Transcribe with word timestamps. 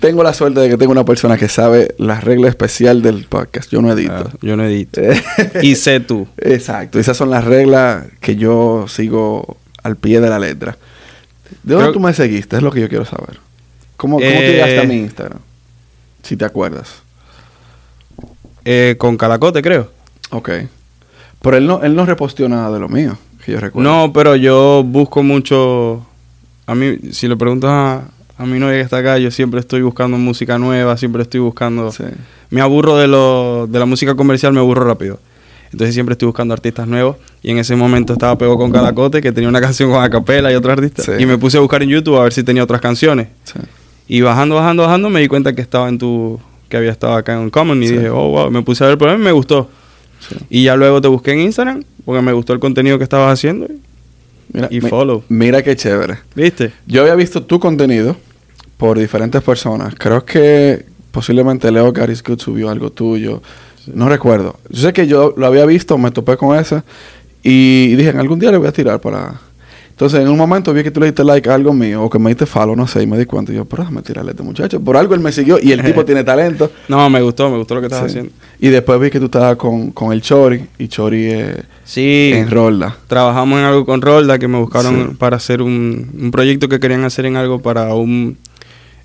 tengo 0.00 0.22
la 0.22 0.32
suerte 0.32 0.60
de 0.60 0.68
que 0.68 0.76
tengo 0.76 0.92
una 0.92 1.04
persona 1.04 1.36
que 1.36 1.48
sabe 1.48 1.94
la 1.98 2.20
regla 2.20 2.48
especial 2.48 3.02
del 3.02 3.24
podcast. 3.24 3.70
Yo 3.70 3.82
no 3.82 3.92
edito. 3.92 4.12
Ah, 4.32 4.36
yo 4.42 4.56
no 4.56 4.64
edito. 4.64 5.00
y 5.62 5.74
sé 5.76 6.00
tú. 6.00 6.26
Exacto. 6.38 6.98
Esas 6.98 7.16
son 7.16 7.30
las 7.30 7.44
reglas 7.44 8.06
que 8.20 8.36
yo 8.36 8.86
sigo 8.88 9.56
al 9.82 9.96
pie 9.96 10.20
de 10.20 10.28
la 10.28 10.38
letra. 10.38 10.76
¿De 11.62 11.74
dónde 11.74 11.86
Creo- 11.88 11.92
tú 11.94 12.00
me 12.00 12.12
seguiste? 12.12 12.56
Es 12.56 12.62
lo 12.62 12.70
que 12.72 12.80
yo 12.80 12.88
quiero 12.88 13.04
saber. 13.04 13.38
¿Cómo, 13.96 14.16
cómo 14.16 14.26
Eh, 14.28 14.34
tú 14.46 14.52
llegaste 14.52 14.80
a 14.80 14.84
mi 14.84 14.94
Instagram? 14.96 15.38
Si 16.22 16.36
te 16.36 16.44
acuerdas. 16.44 17.02
Eh, 18.64 18.96
con 18.98 19.16
Calacote, 19.16 19.62
creo. 19.62 19.90
Ok. 20.30 20.50
Pero 21.40 21.56
él 21.56 21.66
no, 21.66 21.82
él 21.82 21.94
no 21.94 22.04
reposteó 22.04 22.48
nada 22.48 22.70
de 22.72 22.80
lo 22.80 22.88
mío, 22.88 23.16
que 23.44 23.52
yo 23.52 23.60
recuerdo. 23.60 23.88
No, 23.88 24.12
pero 24.12 24.34
yo 24.34 24.82
busco 24.84 25.22
mucho. 25.22 26.04
A 26.66 26.74
mí, 26.74 26.96
si 27.12 27.28
le 27.28 27.36
preguntas 27.36 27.70
a, 27.70 28.02
a 28.38 28.44
mi 28.46 28.58
novia 28.58 28.74
que 28.76 28.80
está 28.82 28.98
acá, 28.98 29.18
yo 29.18 29.30
siempre 29.30 29.60
estoy 29.60 29.82
buscando 29.82 30.18
música 30.18 30.58
nueva, 30.58 30.96
siempre 30.96 31.22
estoy 31.22 31.40
buscando. 31.40 31.90
Sí. 31.92 32.04
Me 32.50 32.60
aburro 32.60 32.96
de, 32.96 33.08
lo, 33.08 33.66
de 33.66 33.78
la 33.78 33.86
música 33.86 34.14
comercial, 34.14 34.52
me 34.52 34.60
aburro 34.60 34.84
rápido. 34.84 35.18
Entonces 35.72 35.94
siempre 35.94 36.12
estoy 36.12 36.26
buscando 36.26 36.54
artistas 36.54 36.86
nuevos. 36.86 37.16
Y 37.42 37.50
en 37.50 37.58
ese 37.58 37.74
momento 37.76 38.12
estaba 38.12 38.36
pegado 38.38 38.56
con 38.56 38.70
Calacote, 38.70 39.20
que 39.20 39.32
tenía 39.32 39.48
una 39.48 39.60
canción 39.66 39.90
con 39.90 40.02
Acapela 40.02 40.52
y 40.52 40.54
otro 40.54 40.72
artista. 40.72 41.02
Sí. 41.02 41.12
Y 41.18 41.26
me 41.26 41.38
puse 41.38 41.56
a 41.56 41.60
buscar 41.60 41.82
en 41.82 41.88
YouTube 41.88 42.16
a 42.18 42.22
ver 42.24 42.32
si 42.32 42.42
tenía 42.42 42.62
otras 42.62 42.80
canciones. 42.80 43.28
Sí. 43.44 43.58
Y 44.08 44.20
bajando, 44.20 44.54
bajando, 44.54 44.84
bajando, 44.84 45.10
me 45.10 45.20
di 45.20 45.28
cuenta 45.28 45.52
que 45.54 45.62
estaba 45.62 45.88
en 45.88 45.98
tu. 45.98 46.38
que 46.68 46.76
había 46.76 46.92
estado 46.92 47.14
acá 47.14 47.34
en 47.40 47.50
Common. 47.50 47.82
Y 47.82 47.88
Sí. 47.88 47.94
dije, 47.94 48.10
oh, 48.10 48.28
wow. 48.30 48.50
Me 48.50 48.62
puse 48.62 48.84
a 48.84 48.86
ver 48.86 48.92
el 48.92 48.98
programa 48.98 49.20
y 49.22 49.24
me 49.24 49.32
gustó. 49.32 49.68
Sí. 50.28 50.36
Y 50.50 50.64
ya 50.64 50.76
luego 50.76 51.00
te 51.00 51.08
busqué 51.08 51.32
en 51.32 51.40
Instagram, 51.40 51.82
porque 52.04 52.22
me 52.22 52.32
gustó 52.32 52.52
el 52.52 52.60
contenido 52.60 52.96
que 52.98 53.04
estabas 53.04 53.32
haciendo. 53.32 53.66
Y- 54.56 54.60
Mira, 54.60 54.68
Y 54.70 54.80
follow. 54.80 55.22
Mira 55.28 55.62
qué 55.62 55.76
chévere. 55.76 56.18
¿Viste? 56.34 56.72
Yo 56.86 57.02
había 57.02 57.14
visto 57.14 57.42
tu 57.44 57.60
contenido 57.60 58.16
por 58.76 58.98
diferentes 58.98 59.42
personas. 59.42 59.94
Creo 59.96 60.24
que 60.24 60.84
posiblemente 61.10 61.70
Leo 61.70 61.92
Garis 61.92 62.22
Good 62.22 62.40
subió 62.40 62.70
algo 62.70 62.90
tuyo. 62.90 63.42
No 63.92 64.08
recuerdo. 64.08 64.58
Yo 64.70 64.80
sé 64.82 64.92
que 64.92 65.06
yo 65.06 65.32
lo 65.36 65.46
había 65.46 65.64
visto, 65.66 65.96
me 65.98 66.10
topé 66.10 66.36
con 66.36 66.58
ese 66.58 66.82
y 67.42 67.94
dije, 67.96 68.10
en 68.10 68.18
algún 68.18 68.38
día 68.38 68.50
le 68.50 68.58
voy 68.58 68.66
a 68.68 68.72
tirar 68.72 69.00
para... 69.00 69.40
Entonces, 69.96 70.20
en 70.20 70.28
un 70.28 70.36
momento 70.36 70.74
vi 70.74 70.82
que 70.82 70.90
tú 70.90 71.00
le 71.00 71.06
diste 71.06 71.24
like 71.24 71.48
a 71.48 71.54
algo 71.54 71.72
mío 71.72 72.02
o 72.02 72.10
que 72.10 72.18
me 72.18 72.28
diste 72.28 72.44
follow, 72.44 72.76
no 72.76 72.86
sé, 72.86 73.02
y 73.02 73.06
me 73.06 73.16
di 73.18 73.24
cuenta. 73.24 73.50
Y 73.50 73.56
yo, 73.56 73.64
pero 73.64 73.82
déjame 73.82 74.02
tirarle 74.02 74.30
a 74.30 74.32
este 74.32 74.42
muchacho. 74.42 74.78
Por 74.78 74.94
algo 74.94 75.14
él 75.14 75.20
me 75.20 75.32
siguió 75.32 75.58
y 75.58 75.72
el 75.72 75.82
tipo 75.82 76.04
tiene 76.04 76.22
talento. 76.22 76.70
No, 76.88 77.08
me 77.08 77.22
gustó, 77.22 77.48
me 77.50 77.56
gustó 77.56 77.76
lo 77.76 77.80
que 77.80 77.88
Sí. 77.88 77.94
haciendo. 77.94 78.30
Y 78.60 78.68
después 78.68 79.00
vi 79.00 79.08
que 79.08 79.18
tú 79.18 79.24
estabas 79.24 79.56
con, 79.56 79.92
con 79.92 80.12
el 80.12 80.20
Chori 80.20 80.66
y 80.78 80.88
Chori 80.88 81.28
eh, 81.30 81.62
Sí. 81.84 82.30
en 82.34 82.50
Rolda. 82.50 82.94
Trabajamos 83.06 83.58
en 83.58 83.64
algo 83.64 83.86
con 83.86 84.02
Rolda 84.02 84.38
que 84.38 84.48
me 84.48 84.58
buscaron 84.58 85.08
Sí. 85.12 85.16
para 85.18 85.38
hacer 85.38 85.62
un, 85.62 86.10
un 86.20 86.30
proyecto 86.30 86.68
que 86.68 86.78
querían 86.78 87.02
hacer 87.04 87.24
en 87.24 87.36
algo 87.36 87.62
para 87.62 87.94
un, 87.94 88.36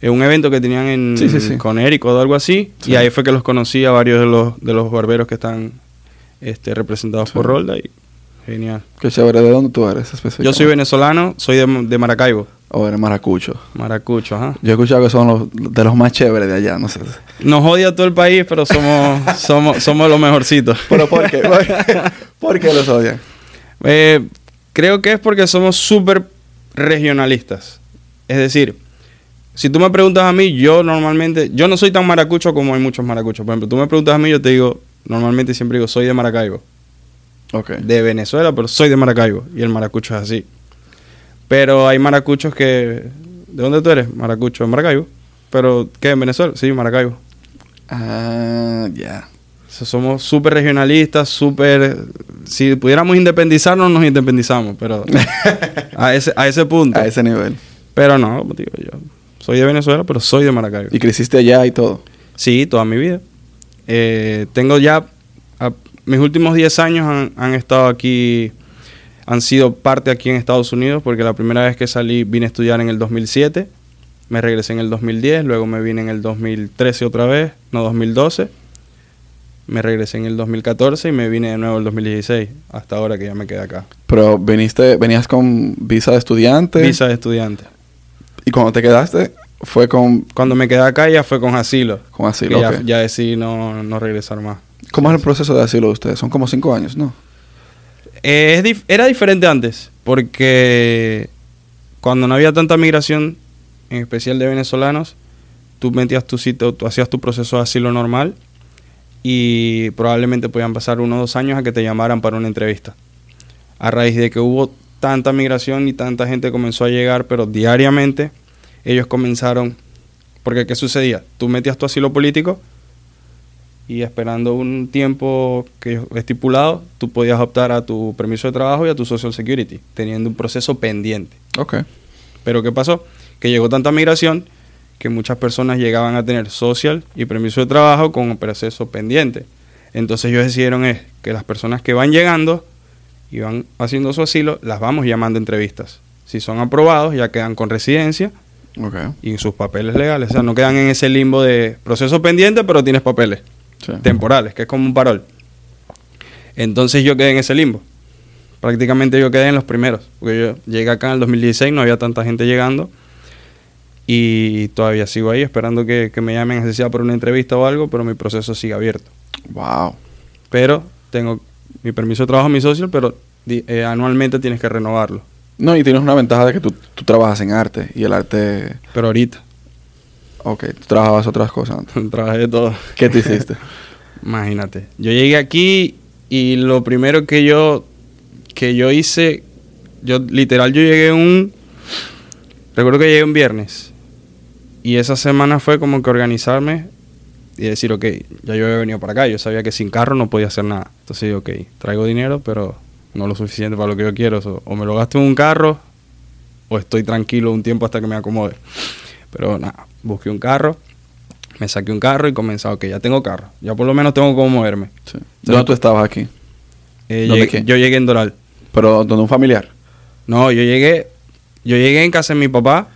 en 0.02 0.11
un 0.11 0.22
evento 0.23 0.52
que 0.52 0.59
tenían 0.59 0.88
en 0.88 1.16
Sí, 1.17 1.55
con 1.58 1.80
Eric 1.80 2.03
o 2.03 2.20
algo 2.20 2.36
así. 2.36 2.73
Sí. 2.81 2.92
Y 2.92 2.95
ahí 2.98 3.09
fue 3.11 3.23
que 3.23 3.31
los 3.31 3.44
conocí 3.44 3.86
a 3.86 3.92
varios 3.92 4.20
de 4.20 4.26
los, 4.26 4.59
de 4.59 4.73
los 4.73 4.92
barberos 4.92 5.26
que 5.26 5.36
están 5.36 5.72
este, 6.42 6.73
representados 6.76 7.31
por 7.31 7.45
Rolda. 7.45 7.78
Y 7.78 7.89
genial. 8.45 8.81
Qué 9.00 9.09
chévere. 9.09 9.42
¿De 9.42 9.50
dónde 9.50 9.70
tú 9.70 9.88
eres 9.88 10.14
específicamente? 10.14 10.44
Yo 10.44 10.53
soy 10.53 10.66
venezolano, 10.66 11.34
soy 11.38 11.58
de, 11.58 11.66
de 11.66 11.97
Maracaibo. 11.97 12.48
O 12.73 12.88
eres 12.88 12.98
maracucho. 13.00 13.53
Maracucho, 13.73 14.36
ajá. 14.38 14.56
Yo 14.61 14.70
he 14.70 14.73
escuchado 14.73 15.03
que 15.03 15.09
son 15.09 15.28
los, 15.28 15.73
de 15.73 15.83
los 15.83 15.94
más 15.94 16.14
chéveres 16.14 16.48
de 16.48 16.56
allá, 16.56 16.80
no 16.80 16.88
sé. 16.88 17.02
Nos 17.42 17.66
odia 17.66 17.94
todo 17.94 18.08
el 18.08 18.14
país, 18.14 18.45
pero 18.48 18.66
somos, 18.66 19.20
somos, 19.38 19.83
somos 19.83 20.09
los 20.09 20.17
mejorcitos. 20.17 20.80
¿Pero 20.88 21.08
por 21.09 21.30
qué? 21.30 21.39
¿Por 21.39 21.67
qué, 21.67 22.02
¿Por 22.39 22.59
qué 22.61 22.73
los 22.73 22.88
odian? 22.88 23.20
Eh, 23.83 24.25
creo 24.72 25.02
que 25.02 25.14
es 25.14 25.20
porque 25.20 25.48
somos 25.48 25.76
súper 25.76 26.23
regionalistas. 26.73 27.81
Es 28.30 28.38
decir, 28.38 28.78
si 29.53 29.70
tú 29.70 29.78
me 29.78 29.89
preguntas 29.89 30.23
a 30.23 30.31
mí, 30.31 30.53
yo 30.53 30.81
normalmente, 30.81 31.52
yo 31.53 31.67
no 31.67 31.76
soy 31.76 31.92
tan 31.92 32.08
maracucho 32.08 32.53
como 32.53 32.73
hay 32.73 32.80
muchos 32.80 33.05
maracuchos. 33.05 33.45
Por 33.45 33.52
ejemplo, 33.52 33.67
tú 33.67 33.76
me 33.76 33.88
preguntas 33.88 34.16
a 34.16 34.17
mí, 34.17 34.30
yo 34.30 34.42
te 34.42 34.48
digo, 34.48 34.80
normalmente 35.05 35.53
siempre 35.53 35.78
digo, 35.78 35.89
soy 35.89 36.05
de 36.05 36.14
Maracaibo. 36.14 36.61
Ok. 37.54 37.72
De 37.72 38.02
Venezuela, 38.02 38.54
pero 38.54 38.67
soy 38.67 38.89
de 38.89 38.95
Maracaibo. 38.95 39.45
Y 39.56 39.62
el 39.62 39.70
maracucho 39.70 40.16
es 40.16 40.23
así. 40.23 40.45
Pero 41.48 41.88
hay 41.88 42.00
maracuchos 42.00 42.56
que... 42.56 42.66
¿De 43.48 43.64
dónde 43.64 43.82
tú 43.82 43.89
eres? 43.89 44.14
Maracucho, 44.16 44.66
Maracaibo. 44.67 45.08
Pero, 45.50 45.90
¿qué? 46.00 46.11
¿En 46.11 46.20
Venezuela? 46.22 46.54
Sí, 46.56 46.72
Maracaibo. 46.72 47.17
Ah, 47.90 48.88
ya. 48.94 49.28
O 49.67 49.72
sea, 49.73 49.86
somos 49.88 50.23
súper 50.23 50.54
regionalistas, 50.54 51.28
súper... 51.30 51.98
Si 52.45 52.76
pudiéramos 52.76 53.16
independizarnos, 53.17 53.92
nos 53.92 54.04
independizamos, 54.06 54.76
pero 54.80 55.06
a 55.98 56.16
ese, 56.16 56.34
a 56.36 56.48
ese 56.48 56.66
punto. 56.66 57.00
A 57.00 57.06
ese 57.06 57.22
nivel. 57.23 57.56
Pero 57.94 58.17
no, 58.17 58.45
digo 58.56 58.72
yo. 58.78 58.98
Soy 59.40 59.60
de 59.60 59.66
Venezuela, 59.66 60.04
pero 60.06 60.20
soy 60.20 60.44
de 60.45 60.52
Maracaibo. 60.52 60.90
Y 60.92 61.00
creciste 61.00 61.38
allá 61.38 61.66
y 61.66 61.72
todo. 61.72 62.02
Sí, 62.36 62.66
toda 62.66 62.86
mi 62.86 62.95
vida. 62.98 63.20
Eh, 63.88 64.45
tengo 64.54 64.78
ya... 64.78 65.06
a- 65.60 65.73
mis 66.11 66.20
últimos 66.20 66.54
10 66.54 66.80
años 66.80 67.08
han, 67.08 67.32
han 67.38 67.54
estado 67.54 67.88
aquí... 67.88 68.52
Han 69.26 69.39
sido 69.39 69.76
parte 69.76 70.11
aquí 70.11 70.30
en 70.30 70.36
Estados 70.36 70.73
Unidos, 70.73 71.02
porque 71.04 71.23
la 71.23 71.33
primera 71.33 71.64
vez 71.64 71.77
que 71.77 71.88
salí 71.88 72.26
vine 72.26 72.45
a 72.45 72.48
estudiar 72.48 72.82
en 72.82 72.89
el 72.89 72.99
2007. 72.99 73.67
Me 74.27 74.42
regresé 74.42 74.73
en 74.73 74.80
el 74.80 74.89
2010, 74.89 75.45
luego 75.45 75.66
me 75.66 75.82
vine 75.82 76.02
en 76.02 76.10
el 76.10 76.22
2013 76.22 77.05
otra 77.05 77.26
vez, 77.27 77.54
no 77.72 77.82
2012. 77.83 78.49
Me 79.67 79.82
regresé 79.82 80.17
en 80.17 80.26
el 80.26 80.36
2014 80.36 81.10
y 81.10 81.11
me 81.14 81.30
vine 81.30 81.52
de 81.52 81.58
nuevo 81.58 81.76
en 81.76 81.80
el 81.80 81.83
2016, 81.86 82.49
hasta 82.72 82.98
ahora 82.98 83.17
que 83.17 83.26
ya 83.26 83.36
me 83.36 83.48
quedé 83.48 83.60
acá. 83.60 83.86
Pero 84.08 84.38
viniste, 84.38 84.98
venías 84.98 85.28
con 85.28 85.76
visa 85.78 86.11
de 86.11 86.17
estudiante. 86.17 86.82
Visa 86.82 87.08
de 87.08 87.14
estudiante. 87.14 87.64
Y 88.43 88.52
cuando 88.52 88.73
te 88.73 88.82
quedaste, 88.82 89.32
fue 89.61 89.88
con, 89.88 90.22
Cuando 90.33 90.55
me 90.55 90.67
quedé 90.67 90.82
acá 90.82 91.08
ya 91.08 91.23
fue 91.23 91.39
con 91.39 91.55
asilo. 91.55 91.99
con 92.11 92.26
asilo. 92.26 92.58
que 92.58 92.61
ya, 92.61 92.82
ya 92.82 92.98
decidí 92.98 93.36
no, 93.36 93.83
no 93.83 93.99
regresar 93.99 94.42
más. 94.42 94.58
¿Cómo 94.92 95.10
es 95.10 95.16
el 95.16 95.22
proceso 95.22 95.54
de 95.56 95.64
asilo 95.64 95.88
de 95.88 95.94
ustedes? 95.94 96.20
Son 96.20 96.30
como 96.30 96.48
cinco 96.48 96.76
años, 96.76 96.98
¿no? 96.98 97.14
Eh, 98.24 98.76
era 98.88 99.06
diferente 99.08 99.48
antes, 99.48 99.90
porque 100.04 101.30
cuando 102.02 102.28
no 102.28 102.36
había 102.36 102.52
tanta 102.52 102.78
migración, 102.78 103.38
en 103.90 104.02
especial 104.02 104.38
de 104.38 104.48
venezolanos, 104.48 105.16
tú 105.80 105.92
metías 105.92 106.26
tu 106.26 106.38
sitio, 106.38 106.74
tú 106.74 106.86
hacías 106.86 107.10
tu 107.10 107.20
proceso 107.20 107.58
de 107.58 107.64
asilo 107.64 107.92
normal 107.92 108.36
y 109.24 109.92
probablemente 109.92 110.50
podían 110.50 110.74
pasar 110.74 111.00
uno 111.00 111.18
o 111.18 111.20
dos 111.20 111.36
años 111.36 111.58
a 111.58 111.64
que 111.64 111.72
te 111.72 111.84
llamaran 111.84 112.22
para 112.22 112.38
una 112.38 112.48
entrevista. 112.48 112.96
A 113.80 113.92
raíz 113.92 114.16
de 114.16 114.30
que 114.30 114.40
hubo 114.40 114.73
tanta 115.00 115.34
migración 115.34 115.88
y 115.88 115.94
tanta 115.94 116.28
gente 116.28 116.52
comenzó 116.52 116.86
a 116.86 116.90
llegar, 116.90 117.26
pero 117.26 117.46
diariamente 117.46 118.32
ellos 118.84 119.08
comenzaron, 119.08 119.76
porque 120.44 120.66
¿qué 120.68 120.76
sucedía? 120.76 121.23
Tú 121.38 121.50
metías 121.50 121.78
tu 121.78 121.86
asilo 121.86 122.14
político 122.14 122.60
y 123.87 124.03
esperando 124.03 124.53
un 124.53 124.87
tiempo 124.92 125.65
que 125.80 125.99
estipulado, 126.15 126.81
tú 126.97 127.09
podías 127.09 127.39
optar 127.39 127.71
a 127.71 127.86
tu 127.86 128.13
permiso 128.18 128.47
de 128.47 128.53
trabajo 128.53 128.86
y 128.86 128.89
a 128.89 128.95
tu 128.95 129.06
Social 129.06 129.33
Security, 129.33 129.80
teniendo 129.94 130.30
un 130.30 130.36
proceso 130.36 130.75
pendiente. 130.80 131.36
Ok. 131.57 131.75
Pero 132.44 132.63
¿qué 132.63 132.71
pasó? 132.71 133.06
Que 133.39 133.50
llegó 133.50 133.69
tanta 133.69 133.92
migración 133.92 134.45
que 134.97 135.09
muchas 135.09 135.38
personas 135.38 135.80
llegaban 135.80 136.15
a 136.15 136.24
tener 136.24 136.50
social 136.51 137.03
y 137.15 137.25
permiso 137.25 137.59
de 137.59 137.65
trabajo 137.68 138.12
con 138.12 138.30
un 138.30 138.38
proceso 138.38 138.89
pendiente. 138.92 139.45
Entonces 139.94 140.31
ellos 140.31 140.44
decidieron 140.45 140.86
es 140.86 141.00
que 141.24 141.33
las 141.33 141.44
personas 141.44 141.81
que 141.81 141.94
van 141.94 142.12
llegando 142.12 142.63
y 143.31 143.39
van 143.39 143.65
haciendo 143.80 144.13
su 144.13 144.21
asilo, 144.21 144.59
las 144.62 144.80
vamos 144.80 145.06
llamando 145.06 145.38
a 145.38 145.42
entrevistas. 145.42 146.00
Si 146.25 146.39
son 146.39 146.59
aprobados, 146.59 147.15
ya 147.15 147.30
quedan 147.31 147.56
con 147.56 147.69
residencia 147.69 148.31
Ok. 148.80 148.95
y 149.21 149.38
sus 149.38 149.53
papeles 149.56 149.95
legales. 149.95 150.30
O 150.30 150.33
sea, 150.33 150.44
no 150.44 150.53
quedan 150.53 150.75
en 150.77 150.88
ese 150.89 151.09
limbo 151.09 151.42
de 151.42 151.77
proceso 151.83 152.21
pendiente, 152.21 152.63
pero 152.63 152.83
tienes 152.83 153.01
papeles 153.01 153.42
Sí. 153.86 153.94
temporales, 154.01 154.53
que 154.53 154.63
es 154.63 154.68
como 154.68 154.86
un 154.86 154.94
parol. 154.94 155.24
Entonces 156.56 157.03
yo 157.03 157.15
quedé 157.15 157.31
en 157.31 157.38
ese 157.38 157.56
limbo. 157.56 157.81
Prácticamente 158.59 159.19
yo 159.19 159.31
quedé 159.31 159.47
en 159.47 159.56
los 159.56 159.63
primeros, 159.63 160.01
porque 160.19 160.39
yo 160.39 160.71
llegué 160.71 160.89
acá 160.92 161.07
en 161.07 161.13
el 161.13 161.19
2016, 161.21 161.74
no 161.74 161.81
había 161.81 161.97
tanta 161.97 162.24
gente 162.24 162.45
llegando 162.45 162.92
y 164.06 164.68
todavía 164.69 165.07
sigo 165.07 165.31
ahí 165.31 165.42
esperando 165.42 165.86
que, 165.86 166.12
que 166.13 166.21
me 166.21 166.33
llamen, 166.33 166.59
así 166.59 166.74
sea 166.74 166.89
por 166.89 167.01
una 167.01 167.13
entrevista 167.13 167.57
o 167.57 167.66
algo, 167.66 167.88
pero 167.88 168.04
mi 168.04 168.13
proceso 168.13 168.54
sigue 168.54 168.74
abierto. 168.74 169.10
Wow. 169.50 169.95
Pero 170.50 170.84
tengo 171.10 171.39
mi 171.81 171.92
permiso 171.92 172.24
de 172.24 172.27
trabajo, 172.27 172.50
mi 172.50 172.62
social, 172.62 172.89
pero 172.89 173.16
eh, 173.48 173.84
anualmente 173.84 174.38
tienes 174.38 174.60
que 174.60 174.69
renovarlo. 174.69 175.24
No, 175.57 175.75
y 175.75 175.84
tienes 175.84 176.01
una 176.01 176.13
ventaja 176.13 176.45
de 176.45 176.54
que 176.54 176.60
tú, 176.60 176.72
tú 176.94 177.04
trabajas 177.04 177.42
en 177.42 177.51
arte 177.51 177.89
y 177.95 178.04
el 178.04 178.13
arte... 178.13 178.77
Pero 178.94 179.07
ahorita 179.07 179.42
Ok, 180.44 180.66
tú 180.68 180.86
trabajabas 180.88 181.28
otras 181.28 181.52
cosas 181.52 181.80
antes. 181.80 182.10
trabajé 182.12 182.40
de 182.40 182.48
todo. 182.48 182.74
¿Qué 182.96 183.10
te 183.10 183.20
hiciste? 183.20 183.56
Imagínate. 184.24 184.88
Yo 184.98 185.12
llegué 185.12 185.38
aquí 185.38 185.96
y 186.30 186.56
lo 186.56 186.84
primero 186.84 187.26
que 187.26 187.44
yo 187.44 187.86
que 188.54 188.76
yo 188.76 188.92
hice, 188.92 189.44
yo 190.04 190.20
literal 190.20 190.74
yo 190.74 190.82
llegué 190.82 191.12
un 191.12 191.54
recuerdo 192.76 193.00
que 193.00 193.06
llegué 193.06 193.24
un 193.24 193.34
viernes 193.34 193.92
y 194.84 194.98
esa 194.98 195.16
semana 195.16 195.60
fue 195.60 195.80
como 195.80 196.02
que 196.02 196.10
organizarme 196.10 196.88
y 197.58 197.64
decir, 197.64 197.92
ok, 197.94 198.06
ya 198.44 198.56
yo 198.56 198.66
había 198.66 198.78
venido 198.78 199.00
para 199.00 199.14
acá, 199.14 199.28
yo 199.28 199.38
sabía 199.38 199.64
que 199.64 199.72
sin 199.72 199.90
carro 199.90 200.16
no 200.16 200.30
podía 200.30 200.48
hacer 200.48 200.64
nada. 200.64 200.92
Entonces 201.02 201.34
ok, 201.34 201.50
traigo 201.78 202.06
dinero, 202.06 202.40
pero 202.40 202.76
no 203.14 203.28
lo 203.28 203.36
suficiente 203.36 203.78
para 203.78 203.90
lo 203.90 203.96
que 203.96 204.04
yo 204.04 204.14
quiero. 204.14 204.40
O 204.66 204.76
me 204.76 204.86
lo 204.86 204.96
gasto 204.96 205.18
en 205.18 205.26
un 205.26 205.36
carro 205.36 205.80
o 206.70 206.78
estoy 206.78 207.04
tranquilo 207.04 207.52
un 207.52 207.64
tiempo 207.64 207.86
hasta 207.86 208.00
que 208.00 208.08
me 208.08 208.16
acomode. 208.16 208.56
Pero 209.31 209.57
nada, 209.57 209.88
busqué 210.04 210.30
un 210.30 210.39
carro, 210.39 210.78
me 211.60 211.68
saqué 211.68 211.92
un 211.92 212.00
carro 212.00 212.28
y 212.28 212.33
comencé, 212.33 212.68
ok, 212.68 212.86
ya 212.86 213.00
tengo 213.00 213.22
carro, 213.24 213.48
ya 213.62 213.75
por 213.75 213.86
lo 213.88 213.94
menos 213.94 214.13
tengo 214.13 214.36
cómo 214.36 214.50
moverme. 214.50 214.89
Sí. 215.06 215.18
¿Dónde 215.44 215.63
tú 215.66 215.74
estabas 215.74 216.04
aquí? 216.06 216.28
Eh, 217.10 217.25
¿Dónde 217.28 217.45
llegué- 217.45 217.50
qué? 217.50 217.63
yo 217.66 217.75
llegué 217.78 217.95
en 217.98 218.06
Doral. 218.06 218.33
Pero 218.74 219.04
donde 219.04 219.16
un 219.24 219.28
familiar. 219.28 219.69
No, 220.28 220.51
yo 220.51 220.62
llegué, 220.63 221.07
yo 221.63 221.75
llegué 221.75 222.04
en 222.04 222.12
casa 222.12 222.33
de 222.33 222.39
mi 222.39 222.48
papá. 222.48 222.88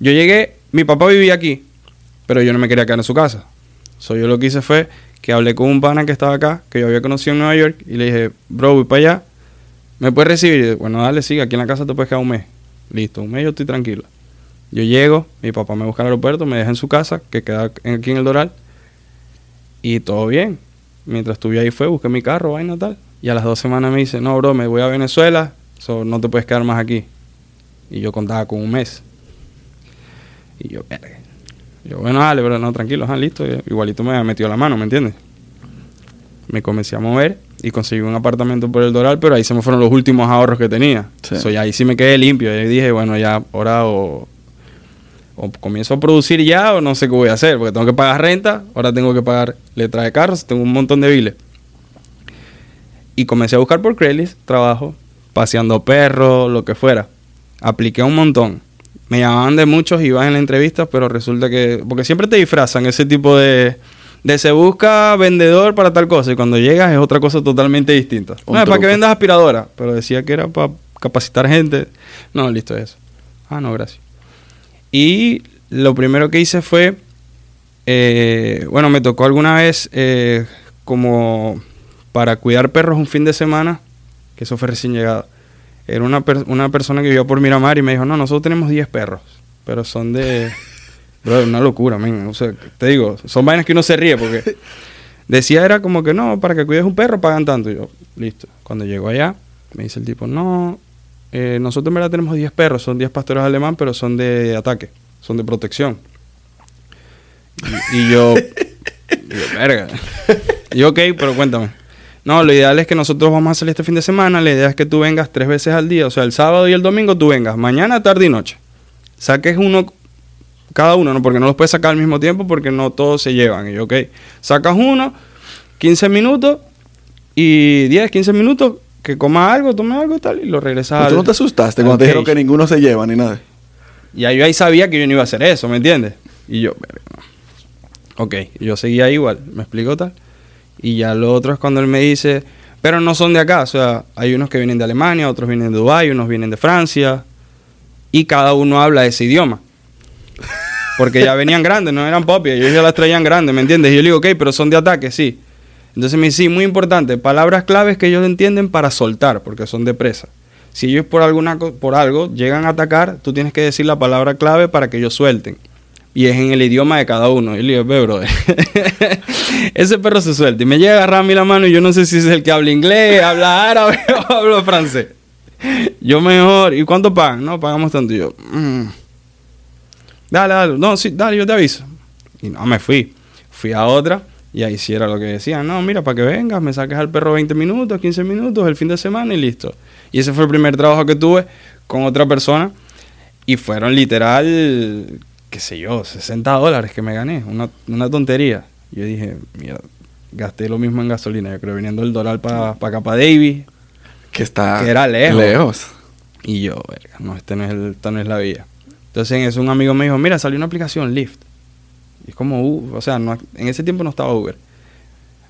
Yo 0.00 0.10
llegué, 0.10 0.54
mi 0.72 0.84
papá 0.84 1.06
vivía 1.08 1.34
aquí, 1.34 1.62
pero 2.26 2.40
yo 2.42 2.52
no 2.52 2.58
me 2.58 2.66
quería 2.68 2.86
quedar 2.86 2.98
en 2.98 3.04
su 3.04 3.12
casa. 3.14 3.44
So, 3.98 4.16
yo 4.16 4.26
lo 4.26 4.38
que 4.38 4.46
hice 4.46 4.62
fue 4.62 4.88
que 5.20 5.32
hablé 5.32 5.54
con 5.54 5.68
un 5.68 5.80
pana 5.80 6.04
que 6.06 6.12
estaba 6.12 6.34
acá, 6.34 6.62
que 6.70 6.80
yo 6.80 6.86
había 6.86 7.00
conocido 7.02 7.34
en 7.34 7.38
Nueva 7.40 7.54
York, 7.56 7.76
y 7.86 7.96
le 7.96 8.04
dije, 8.06 8.30
bro, 8.48 8.74
voy 8.74 8.84
para 8.84 8.98
allá, 9.00 9.22
¿me 10.00 10.10
puedes 10.10 10.28
recibir? 10.28 10.64
Y, 10.64 10.74
bueno, 10.74 11.02
dale, 11.02 11.22
sigue, 11.22 11.42
aquí 11.42 11.54
en 11.54 11.60
la 11.60 11.66
casa 11.66 11.86
te 11.86 11.94
puedes 11.94 12.08
quedar 12.08 12.20
un 12.22 12.28
mes. 12.28 12.44
Listo, 12.90 13.22
un 13.22 13.30
mes 13.30 13.44
yo 13.44 13.50
estoy 13.50 13.66
tranquilo. 13.66 14.02
Yo 14.72 14.82
llego, 14.82 15.26
mi 15.42 15.52
papá 15.52 15.74
me 15.76 15.84
busca 15.84 16.02
al 16.02 16.08
aeropuerto, 16.08 16.46
me 16.46 16.56
deja 16.56 16.70
en 16.70 16.76
su 16.76 16.88
casa, 16.88 17.20
que 17.30 17.42
queda 17.42 17.70
en- 17.84 17.94
aquí 17.96 18.10
en 18.10 18.16
el 18.16 18.24
Doral, 18.24 18.52
y 19.82 20.00
todo 20.00 20.26
bien. 20.26 20.58
Mientras 21.04 21.34
estuve 21.36 21.60
ahí 21.60 21.70
fue, 21.70 21.86
busqué 21.88 22.08
mi 22.08 22.22
carro, 22.22 22.52
vaina 22.52 22.76
tal. 22.76 22.96
Y 23.20 23.28
a 23.28 23.34
las 23.34 23.44
dos 23.44 23.58
semanas 23.58 23.92
me 23.92 23.98
dice, 23.98 24.20
no, 24.20 24.36
bro, 24.38 24.54
me 24.54 24.66
voy 24.66 24.80
a 24.82 24.86
Venezuela, 24.86 25.52
so, 25.78 26.04
no 26.04 26.20
te 26.20 26.28
puedes 26.28 26.46
quedar 26.46 26.64
más 26.64 26.78
aquí. 26.78 27.04
Y 27.90 28.00
yo 28.00 28.12
contaba 28.12 28.46
con 28.46 28.60
un 28.60 28.70
mes. 28.70 29.02
Y 30.58 30.68
yo, 30.68 30.84
verga. 30.88 31.18
Yo, 31.84 31.98
bueno, 31.98 32.20
dale, 32.20 32.40
pero 32.42 32.58
no, 32.58 32.72
tranquilo, 32.72 33.04
ajá, 33.04 33.16
listo. 33.16 33.44
Igualito 33.66 34.02
me 34.04 34.22
metido 34.24 34.48
la 34.48 34.56
mano, 34.56 34.76
¿me 34.76 34.84
entiendes? 34.84 35.14
Me 36.48 36.62
comencé 36.62 36.96
a 36.96 37.00
mover 37.00 37.38
y 37.62 37.70
conseguí 37.70 38.00
un 38.02 38.14
apartamento 38.14 38.70
por 38.70 38.82
el 38.84 38.92
Doral, 38.92 39.18
pero 39.18 39.34
ahí 39.34 39.44
se 39.44 39.52
me 39.54 39.62
fueron 39.62 39.80
los 39.80 39.90
últimos 39.90 40.28
ahorros 40.30 40.58
que 40.58 40.68
tenía. 40.68 41.08
Sí. 41.22 41.36
So, 41.36 41.50
ya 41.50 41.62
ahí 41.62 41.72
sí 41.72 41.84
me 41.84 41.96
quedé 41.96 42.16
limpio. 42.18 42.54
Y 42.60 42.66
dije, 42.68 42.92
bueno, 42.92 43.18
ya 43.18 43.42
ahora 43.52 43.86
o, 43.86 44.28
o 45.36 45.50
comienzo 45.50 45.94
a 45.94 46.00
producir 46.00 46.42
ya 46.42 46.74
o 46.74 46.80
no 46.80 46.94
sé 46.94 47.06
qué 47.06 47.14
voy 47.14 47.28
a 47.28 47.34
hacer, 47.34 47.58
porque 47.58 47.72
tengo 47.72 47.86
que 47.86 47.92
pagar 47.92 48.20
renta, 48.20 48.64
ahora 48.74 48.92
tengo 48.92 49.14
que 49.14 49.22
pagar 49.22 49.56
letra 49.74 50.02
de 50.02 50.12
carros, 50.12 50.44
tengo 50.44 50.62
un 50.62 50.72
montón 50.72 51.00
de 51.00 51.10
biles. 51.10 51.34
Y 53.16 53.26
comencé 53.26 53.56
a 53.56 53.58
buscar 53.58 53.80
por 53.82 53.96
Craigslist 53.96 54.38
trabajo, 54.44 54.94
paseando 55.32 55.84
perros, 55.84 56.50
lo 56.50 56.64
que 56.64 56.74
fuera. 56.74 57.08
Apliqué 57.60 58.02
un 58.02 58.14
montón. 58.14 58.60
Me 59.08 59.20
llamaban 59.20 59.56
de 59.56 59.66
muchos, 59.66 60.02
iba 60.02 60.26
en 60.26 60.32
la 60.32 60.38
entrevista, 60.38 60.86
pero 60.86 61.08
resulta 61.08 61.50
que... 61.50 61.84
Porque 61.86 62.04
siempre 62.04 62.26
te 62.26 62.36
disfrazan 62.36 62.86
ese 62.86 63.04
tipo 63.04 63.36
de... 63.36 63.76
De 64.22 64.38
se 64.38 64.52
busca 64.52 65.16
vendedor 65.16 65.74
para 65.74 65.92
tal 65.92 66.06
cosa 66.06 66.30
y 66.30 66.36
cuando 66.36 66.56
llegas 66.56 66.92
es 66.92 66.98
otra 66.98 67.18
cosa 67.18 67.42
totalmente 67.42 67.92
distinta. 67.92 68.36
Un 68.46 68.54
No, 68.54 68.60
es 68.60 68.68
para 68.68 68.80
que 68.80 68.86
vendas 68.86 69.10
aspiradora, 69.10 69.66
pero 69.76 69.92
decía 69.92 70.22
que 70.22 70.32
era 70.32 70.46
para 70.46 70.72
capacitar 71.00 71.48
gente. 71.48 71.88
No, 72.32 72.48
listo, 72.48 72.76
eso. 72.76 72.96
Ah, 73.50 73.60
no, 73.60 73.72
gracias. 73.72 74.01
Y 74.92 75.42
lo 75.70 75.94
primero 75.94 76.30
que 76.30 76.38
hice 76.40 76.62
fue, 76.62 76.94
eh, 77.86 78.66
bueno, 78.70 78.90
me 78.90 79.00
tocó 79.00 79.24
alguna 79.24 79.56
vez 79.56 79.88
eh, 79.92 80.46
como 80.84 81.60
para 82.12 82.36
cuidar 82.36 82.70
perros 82.70 82.98
un 82.98 83.06
fin 83.06 83.24
de 83.24 83.32
semana, 83.32 83.80
que 84.36 84.44
eso 84.44 84.56
fue 84.56 84.68
recién 84.68 84.92
llegado. 84.92 85.26
Era 85.88 86.04
una, 86.04 86.20
per- 86.20 86.44
una 86.46 86.68
persona 86.68 87.00
que 87.02 87.08
vivía 87.08 87.24
por 87.24 87.40
Miramar 87.40 87.78
y 87.78 87.82
me 87.82 87.92
dijo, 87.92 88.04
no, 88.04 88.16
nosotros 88.16 88.42
tenemos 88.42 88.68
10 88.68 88.86
perros, 88.88 89.20
pero 89.64 89.82
son 89.84 90.12
de... 90.12 90.52
Bro, 91.24 91.44
una 91.44 91.60
locura, 91.60 91.98
men. 91.98 92.26
O 92.26 92.34
sea, 92.34 92.52
te 92.78 92.86
digo, 92.86 93.16
son 93.24 93.44
vainas 93.44 93.64
que 93.64 93.70
uno 93.72 93.82
se 93.84 93.96
ríe 93.96 94.16
porque 94.18 94.56
decía 95.28 95.64
era 95.64 95.80
como 95.80 96.02
que 96.02 96.12
no, 96.12 96.40
para 96.40 96.54
que 96.56 96.66
cuides 96.66 96.84
un 96.84 96.96
perro 96.96 97.20
pagan 97.20 97.44
tanto. 97.44 97.70
Y 97.70 97.76
yo, 97.76 97.88
listo. 98.16 98.48
Cuando 98.64 98.84
llego 98.84 99.08
allá, 99.08 99.36
me 99.74 99.84
dice 99.84 100.00
el 100.00 100.04
tipo, 100.04 100.26
no, 100.26 100.80
eh, 101.32 101.58
nosotros 101.60 101.90
en 101.90 101.94
verdad 101.94 102.10
tenemos 102.10 102.36
10 102.36 102.52
perros, 102.52 102.82
son 102.82 102.98
10 102.98 103.10
pastores 103.10 103.42
alemán, 103.42 103.76
pero 103.76 103.94
son 103.94 104.16
de 104.16 104.56
ataque, 104.56 104.90
son 105.20 105.36
de 105.36 105.44
protección. 105.44 105.98
Y, 107.92 107.96
y 107.96 108.10
yo, 108.10 108.34
verga. 109.54 109.88
Y 110.72 110.78
yo, 110.78 110.90
ok, 110.90 110.98
pero 111.18 111.34
cuéntame. 111.34 111.70
No, 112.24 112.44
lo 112.44 112.52
ideal 112.52 112.78
es 112.78 112.86
que 112.86 112.94
nosotros 112.94 113.32
vamos 113.32 113.50
a 113.50 113.54
salir 113.54 113.70
este 113.70 113.82
fin 113.82 113.96
de 113.96 114.02
semana. 114.02 114.40
La 114.40 114.52
idea 114.52 114.68
es 114.68 114.76
que 114.76 114.86
tú 114.86 115.00
vengas 115.00 115.32
tres 115.32 115.48
veces 115.48 115.74
al 115.74 115.88
día. 115.88 116.06
O 116.06 116.10
sea, 116.10 116.22
el 116.22 116.32
sábado 116.32 116.68
y 116.68 116.72
el 116.72 116.82
domingo 116.82 117.16
tú 117.18 117.28
vengas. 117.28 117.56
Mañana, 117.56 118.02
tarde 118.02 118.26
y 118.26 118.28
noche. 118.28 118.58
Saques 119.18 119.56
uno, 119.56 119.92
cada 120.72 120.94
uno, 120.94 121.12
¿no? 121.12 121.20
Porque 121.20 121.40
no 121.40 121.46
los 121.46 121.56
puedes 121.56 121.72
sacar 121.72 121.92
al 121.92 121.96
mismo 121.96 122.20
tiempo 122.20 122.46
porque 122.46 122.70
no 122.70 122.90
todos 122.90 123.22
se 123.22 123.34
llevan. 123.34 123.68
Y 123.68 123.74
yo, 123.74 123.84
ok. 123.84 123.94
Sacas 124.40 124.76
uno, 124.76 125.14
15 125.78 126.08
minutos 126.08 126.58
y 127.34 127.88
10, 127.88 128.10
15 128.10 128.32
minutos, 128.32 128.74
que 129.02 129.18
coma 129.18 129.52
algo, 129.52 129.74
tome 129.74 129.96
algo 129.96 130.16
y 130.16 130.20
tal, 130.20 130.40
y 130.40 130.46
lo 130.46 130.60
regresas 130.60 131.00
Pero 131.00 131.10
tú 131.10 131.16
no 131.16 131.24
te 131.24 131.32
asustaste 131.32 131.82
cuando 131.82 131.98
te 131.98 132.04
dijeron 132.04 132.24
que 132.24 132.34
ninguno 132.34 132.66
se 132.66 132.80
lleva 132.80 133.06
ni 133.06 133.16
nada. 133.16 133.40
Ya 134.12 134.32
yo 134.32 134.44
ahí 134.44 134.52
sabía 134.52 134.88
que 134.88 135.00
yo 135.00 135.06
no 135.06 135.12
iba 135.12 135.22
a 135.22 135.24
hacer 135.24 135.42
eso, 135.42 135.68
¿me 135.68 135.76
entiendes? 135.76 136.14
Y 136.48 136.60
yo, 136.60 136.74
ok, 138.16 138.34
yo 138.60 138.76
seguía 138.76 139.10
igual, 139.10 139.40
me 139.52 139.62
explicó 139.62 139.96
tal. 139.96 140.12
Y 140.80 140.96
ya 140.96 141.14
lo 141.14 141.32
otro 141.32 141.52
es 141.52 141.58
cuando 141.58 141.80
él 141.80 141.86
me 141.86 142.00
dice, 142.00 142.44
pero 142.80 143.00
no 143.00 143.14
son 143.14 143.32
de 143.32 143.40
acá, 143.40 143.62
o 143.62 143.66
sea, 143.66 144.04
hay 144.14 144.34
unos 144.34 144.48
que 144.48 144.58
vienen 144.58 144.78
de 144.78 144.84
Alemania, 144.84 145.28
otros 145.28 145.48
vienen 145.48 145.72
de 145.72 145.78
Dubái, 145.78 146.10
unos 146.10 146.28
vienen 146.28 146.50
de 146.50 146.56
Francia, 146.56 147.24
y 148.10 148.24
cada 148.26 148.54
uno 148.54 148.82
habla 148.82 149.06
ese 149.06 149.24
idioma. 149.24 149.60
Porque 150.98 151.24
ya 151.24 151.34
venían 151.34 151.62
grandes, 151.62 151.94
no 151.94 152.06
eran 152.06 152.24
popis, 152.24 152.52
ellos 152.52 152.72
ya 152.72 152.82
las 152.82 152.94
traían 152.94 153.24
grandes, 153.24 153.54
¿me 153.54 153.62
entiendes? 153.62 153.92
Y 153.92 153.96
yo 153.96 154.02
le 154.02 154.08
digo, 154.08 154.18
ok, 154.18 154.26
pero 154.38 154.52
son 154.52 154.68
de 154.68 154.76
ataque, 154.76 155.10
sí. 155.10 155.40
Entonces 155.94 156.18
me 156.18 156.26
dice, 156.26 156.44
sí, 156.44 156.48
muy 156.48 156.64
importante, 156.64 157.18
palabras 157.18 157.64
claves 157.64 157.98
que 157.98 158.06
ellos 158.06 158.24
entienden 158.24 158.70
para 158.70 158.90
soltar, 158.90 159.42
porque 159.42 159.66
son 159.66 159.84
de 159.84 159.92
presa. 159.92 160.28
Si 160.72 160.86
ellos 160.86 161.04
por, 161.04 161.20
alguna, 161.20 161.58
por 161.58 161.94
algo 161.94 162.32
llegan 162.32 162.64
a 162.64 162.70
atacar, 162.70 163.18
tú 163.20 163.34
tienes 163.34 163.52
que 163.52 163.60
decir 163.60 163.84
la 163.84 163.98
palabra 163.98 164.34
clave 164.36 164.68
para 164.68 164.88
que 164.88 164.96
ellos 164.96 165.12
suelten. 165.12 165.58
Y 166.14 166.26
es 166.26 166.36
en 166.36 166.52
el 166.52 166.62
idioma 166.62 166.98
de 166.98 167.06
cada 167.06 167.28
uno. 167.28 167.56
Y 167.56 167.62
le 167.62 167.74
digo, 167.74 167.84
ve, 167.84 168.02
brother, 168.02 168.28
ese 169.74 169.98
perro 169.98 170.20
se 170.20 170.34
suelta. 170.34 170.62
Y 170.62 170.66
me 170.66 170.78
llega 170.78 170.94
a 170.94 170.96
agarrar 171.04 171.24
la 171.24 171.44
mano 171.44 171.66
y 171.66 171.72
yo 171.72 171.80
no 171.80 171.92
sé 171.92 172.06
si 172.06 172.18
es 172.18 172.24
el 172.26 172.42
que 172.42 172.52
habla 172.52 172.70
inglés, 172.70 173.22
habla 173.22 173.70
árabe 173.70 173.98
o 174.28 174.32
habla 174.32 174.62
francés. 174.62 175.08
Yo 176.00 176.20
mejor, 176.20 176.74
¿y 176.74 176.84
cuánto 176.84 177.12
pagan? 177.12 177.44
No, 177.44 177.60
pagamos 177.60 177.92
tanto. 177.92 178.12
Y 178.14 178.18
yo, 178.18 178.34
mm. 178.50 178.84
dale, 180.30 180.54
dale, 180.54 180.78
no, 180.78 180.96
sí, 180.96 181.10
dale, 181.10 181.36
yo 181.36 181.46
te 181.46 181.52
aviso. 181.52 181.84
Y 182.40 182.48
no, 182.48 182.64
me 182.64 182.78
fui. 182.78 183.14
Fui 183.50 183.72
a 183.72 183.84
otra 183.86 184.22
y 184.52 184.62
ahí 184.64 184.76
sí 184.78 184.92
era 184.94 185.06
lo 185.06 185.18
que 185.18 185.24
decían. 185.24 185.66
No, 185.66 185.80
mira, 185.82 186.02
para 186.02 186.14
que 186.16 186.22
vengas, 186.22 186.60
me 186.60 186.72
saques 186.72 186.98
al 186.98 187.08
perro 187.10 187.32
20 187.32 187.54
minutos, 187.54 188.00
15 188.00 188.24
minutos, 188.24 188.66
el 188.68 188.76
fin 188.76 188.88
de 188.88 188.96
semana 188.96 189.32
y 189.34 189.38
listo. 189.40 189.74
Y 190.10 190.18
ese 190.20 190.32
fue 190.32 190.44
el 190.44 190.50
primer 190.50 190.76
trabajo 190.76 191.06
que 191.06 191.14
tuve 191.14 191.46
con 191.86 192.04
otra 192.04 192.26
persona. 192.26 192.70
Y 193.46 193.56
fueron 193.56 193.94
literal, 193.94 195.18
qué 195.50 195.58
sé 195.58 195.78
yo, 195.78 196.04
60 196.04 196.50
dólares 196.52 196.92
que 196.92 197.02
me 197.02 197.14
gané. 197.14 197.42
Una, 197.46 197.68
una 197.88 198.08
tontería. 198.08 198.64
Yo 198.92 199.04
dije, 199.04 199.36
mira, 199.58 199.80
gasté 200.32 200.68
lo 200.68 200.78
mismo 200.78 201.02
en 201.02 201.08
gasolina. 201.08 201.50
Yo 201.50 201.60
creo 201.60 201.74
viniendo 201.74 202.02
el 202.02 202.12
dólar 202.12 202.40
para 202.40 202.70
acá, 202.70 203.00
para 203.00 203.16
Davis. 203.16 203.64
Que 204.30 204.42
está 204.42 204.80
Que 204.84 204.90
era 204.90 205.06
lejos. 205.08 205.38
lejos. 205.38 205.86
Y 206.44 206.62
yo, 206.62 206.80
verga, 206.88 207.16
no, 207.18 207.36
este 207.36 207.56
no 207.56 207.64
es 207.64 207.70
el, 207.70 207.90
esta 207.92 208.10
no 208.10 208.20
es 208.20 208.26
la 208.26 208.38
vía. 208.38 208.66
Entonces 209.06 209.38
en 209.38 209.44
eso 209.44 209.60
un 209.60 209.68
amigo 209.68 209.92
me 209.94 210.04
dijo, 210.04 210.18
mira, 210.18 210.38
salió 210.38 210.56
una 210.56 210.66
aplicación 210.66 211.14
Lyft. 211.14 211.40
Y 212.26 212.30
es 212.30 212.36
como, 212.36 212.62
uh, 212.62 212.94
o 212.94 213.00
sea, 213.00 213.18
no, 213.18 213.36
en 213.54 213.68
ese 213.68 213.82
tiempo 213.82 214.04
no 214.04 214.10
estaba 214.10 214.34
Uber. 214.34 214.56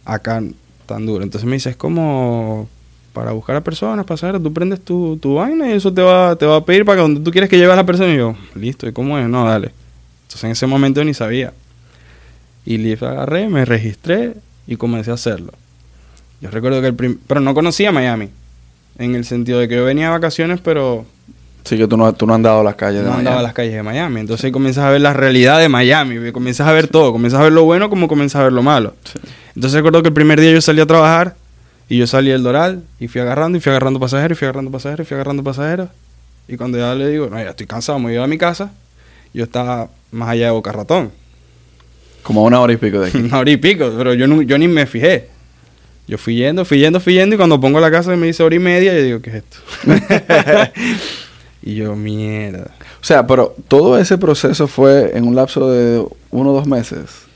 Acá 0.05 0.43
tan 0.87 1.07
duro. 1.07 1.23
Entonces 1.23 1.47
me 1.49 1.55
dice, 1.55 1.71
es 1.71 1.77
como 1.77 2.69
para 3.13 3.33
buscar 3.33 3.57
a 3.57 3.61
personas, 3.61 4.07
pasajeros, 4.07 4.43
tú 4.43 4.53
prendes 4.53 4.81
tu, 4.81 5.19
tu 5.19 5.35
vaina 5.35 5.69
y 5.69 5.73
eso 5.73 5.93
te 5.93 6.01
va, 6.01 6.35
te 6.37 6.47
va 6.47 6.57
a 6.57 6.65
pedir 6.65 6.85
para 6.85 7.03
donde 7.03 7.21
tú 7.21 7.31
quieres 7.31 7.51
que 7.51 7.59
lleve 7.59 7.73
a 7.73 7.77
la 7.77 7.85
persona. 7.85 8.13
Y 8.13 8.17
yo, 8.17 8.35
listo, 8.55 8.89
¿y 8.89 8.93
cómo 8.93 9.19
es? 9.19 9.29
No, 9.29 9.45
dale. 9.47 9.71
Entonces 10.23 10.45
en 10.45 10.51
ese 10.53 10.67
momento 10.67 11.05
ni 11.05 11.13
sabía. 11.15 11.53
Y 12.65 12.79
Lyft 12.79 13.03
agarré, 13.03 13.49
me 13.49 13.65
registré 13.65 14.35
y 14.67 14.77
comencé 14.77 15.11
a 15.11 15.15
hacerlo. 15.15 15.53
Yo 16.41 16.51
recuerdo 16.51 16.81
que 16.81 16.87
el 16.89 16.95
prim- 16.95 17.19
pero 17.27 17.41
no 17.41 17.55
conocía 17.55 17.93
Miami. 17.93 18.31
En 18.99 19.15
el 19.15 19.25
sentido 19.25 19.59
de 19.59 19.69
que 19.69 19.77
yo 19.77 19.85
venía 19.85 20.07
de 20.07 20.13
vacaciones, 20.13 20.61
pero 20.61 21.05
Sí, 21.65 21.77
que 21.79 21.87
tú 21.87 21.97
no, 21.97 22.13
tú 22.13 22.27
no 22.27 22.33
has 22.33 22.37
andado 22.37 22.61
a 22.61 22.65
las 22.65 22.75
calles 22.75 23.03
de 23.03 23.09
no 23.09 23.15
andaba 23.15 23.37
a 23.37 23.39
Miami. 23.39 23.43
las 23.45 23.53
calles 23.55 23.73
de 23.75 23.83
Miami. 23.83 24.21
Entonces 24.21 24.45
ahí 24.47 24.53
comienzas 24.53 24.85
a 24.85 24.91
ver 24.91 25.01
la 25.01 25.13
realidad 25.13 25.61
de 25.61 25.69
Miami. 25.69 26.33
Comienzas 26.33 26.67
a 26.67 26.73
ver 26.73 26.89
todo. 26.89 27.13
Comienzas 27.13 27.41
a 27.41 27.45
ver 27.45 27.53
lo 27.53 27.65
bueno 27.65 27.89
como 27.89 28.09
comienzas 28.09 28.41
a 28.41 28.45
ver 28.45 28.53
lo 28.53 28.63
malo. 28.63 28.95
Sí. 29.05 29.19
Entonces 29.55 29.75
recuerdo 29.77 30.03
que 30.03 30.09
el 30.09 30.15
primer 30.15 30.41
día 30.41 30.51
yo 30.51 30.61
salí 30.61 30.81
a 30.81 30.87
trabajar 30.87 31.37
y 31.89 31.99
yo 31.99 32.07
salí 32.07 32.31
del 32.31 32.43
Doral 32.43 32.83
y 32.99 33.07
fui 33.09 33.21
agarrando 33.21 33.59
y 33.59 33.61
fui 33.61 33.71
agarrando 33.71 34.01
pasajeros 34.01 34.37
y 34.37 34.39
fui 34.39 34.47
agarrando 34.47 34.71
pasajeros 34.73 35.05
y 35.05 35.09
fui 35.09 35.15
agarrando 35.15 35.45
pasajeros. 35.45 35.89
Y 36.49 36.57
cuando 36.57 36.79
ya 36.79 36.95
le 36.95 37.09
digo, 37.09 37.29
no, 37.31 37.39
ya 37.39 37.51
estoy 37.51 37.67
cansado, 37.67 37.99
me 38.01 38.07
voy 38.13 38.17
a 38.23 38.27
mi 38.27 38.39
casa, 38.39 38.73
yo 39.33 39.45
estaba 39.45 39.89
más 40.11 40.31
allá 40.31 40.47
de 40.47 40.51
Boca 40.53 40.73
Ratón. 40.73 41.13
Como 42.25 42.41
a 42.41 42.45
una 42.45 42.61
hora 42.61 42.73
y 42.73 42.77
pico 42.77 42.99
de 43.01 43.09
aquí. 43.11 43.19
Una 43.19 43.39
hora 43.39 43.51
y 43.51 43.57
pico, 43.57 43.93
pero 43.97 44.15
yo, 44.15 44.27
no- 44.27 44.43
yo 44.43 44.59
ni 44.59 44.67
me 44.69 44.87
fijé. 44.87 45.29
Yo 46.09 46.19
fui 46.19 46.35
yendo, 46.35 46.65
fui 46.65 46.79
yendo, 46.81 46.99
fui 46.99 47.15
yendo 47.15 47.37
y 47.37 47.39
cuando 47.39 47.61
pongo 47.61 47.79
la 47.79 47.91
casa 47.91 48.13
y 48.13 48.17
me 48.17 48.27
dice 48.27 48.43
hora 48.43 48.55
y 48.57 48.59
media, 48.59 48.93
yo 48.93 49.03
digo, 49.03 49.23
¿qué 49.23 49.31
es 49.31 49.37
esto? 49.37 49.59
y 51.63 51.77
yo, 51.77 51.95
mierda. 51.97 52.71
O 53.01 53.05
sea, 53.05 53.27
pero 53.27 53.55
todo 53.69 53.99
ese 53.99 54.19
proceso 54.19 54.67
fue 54.67 55.17
en 55.17 55.27
un 55.27 55.35
lapso 55.37 55.71
de 55.71 56.05
uno 56.31 56.51
o 56.51 56.55
dos 56.55 56.67
meses. 56.67 57.27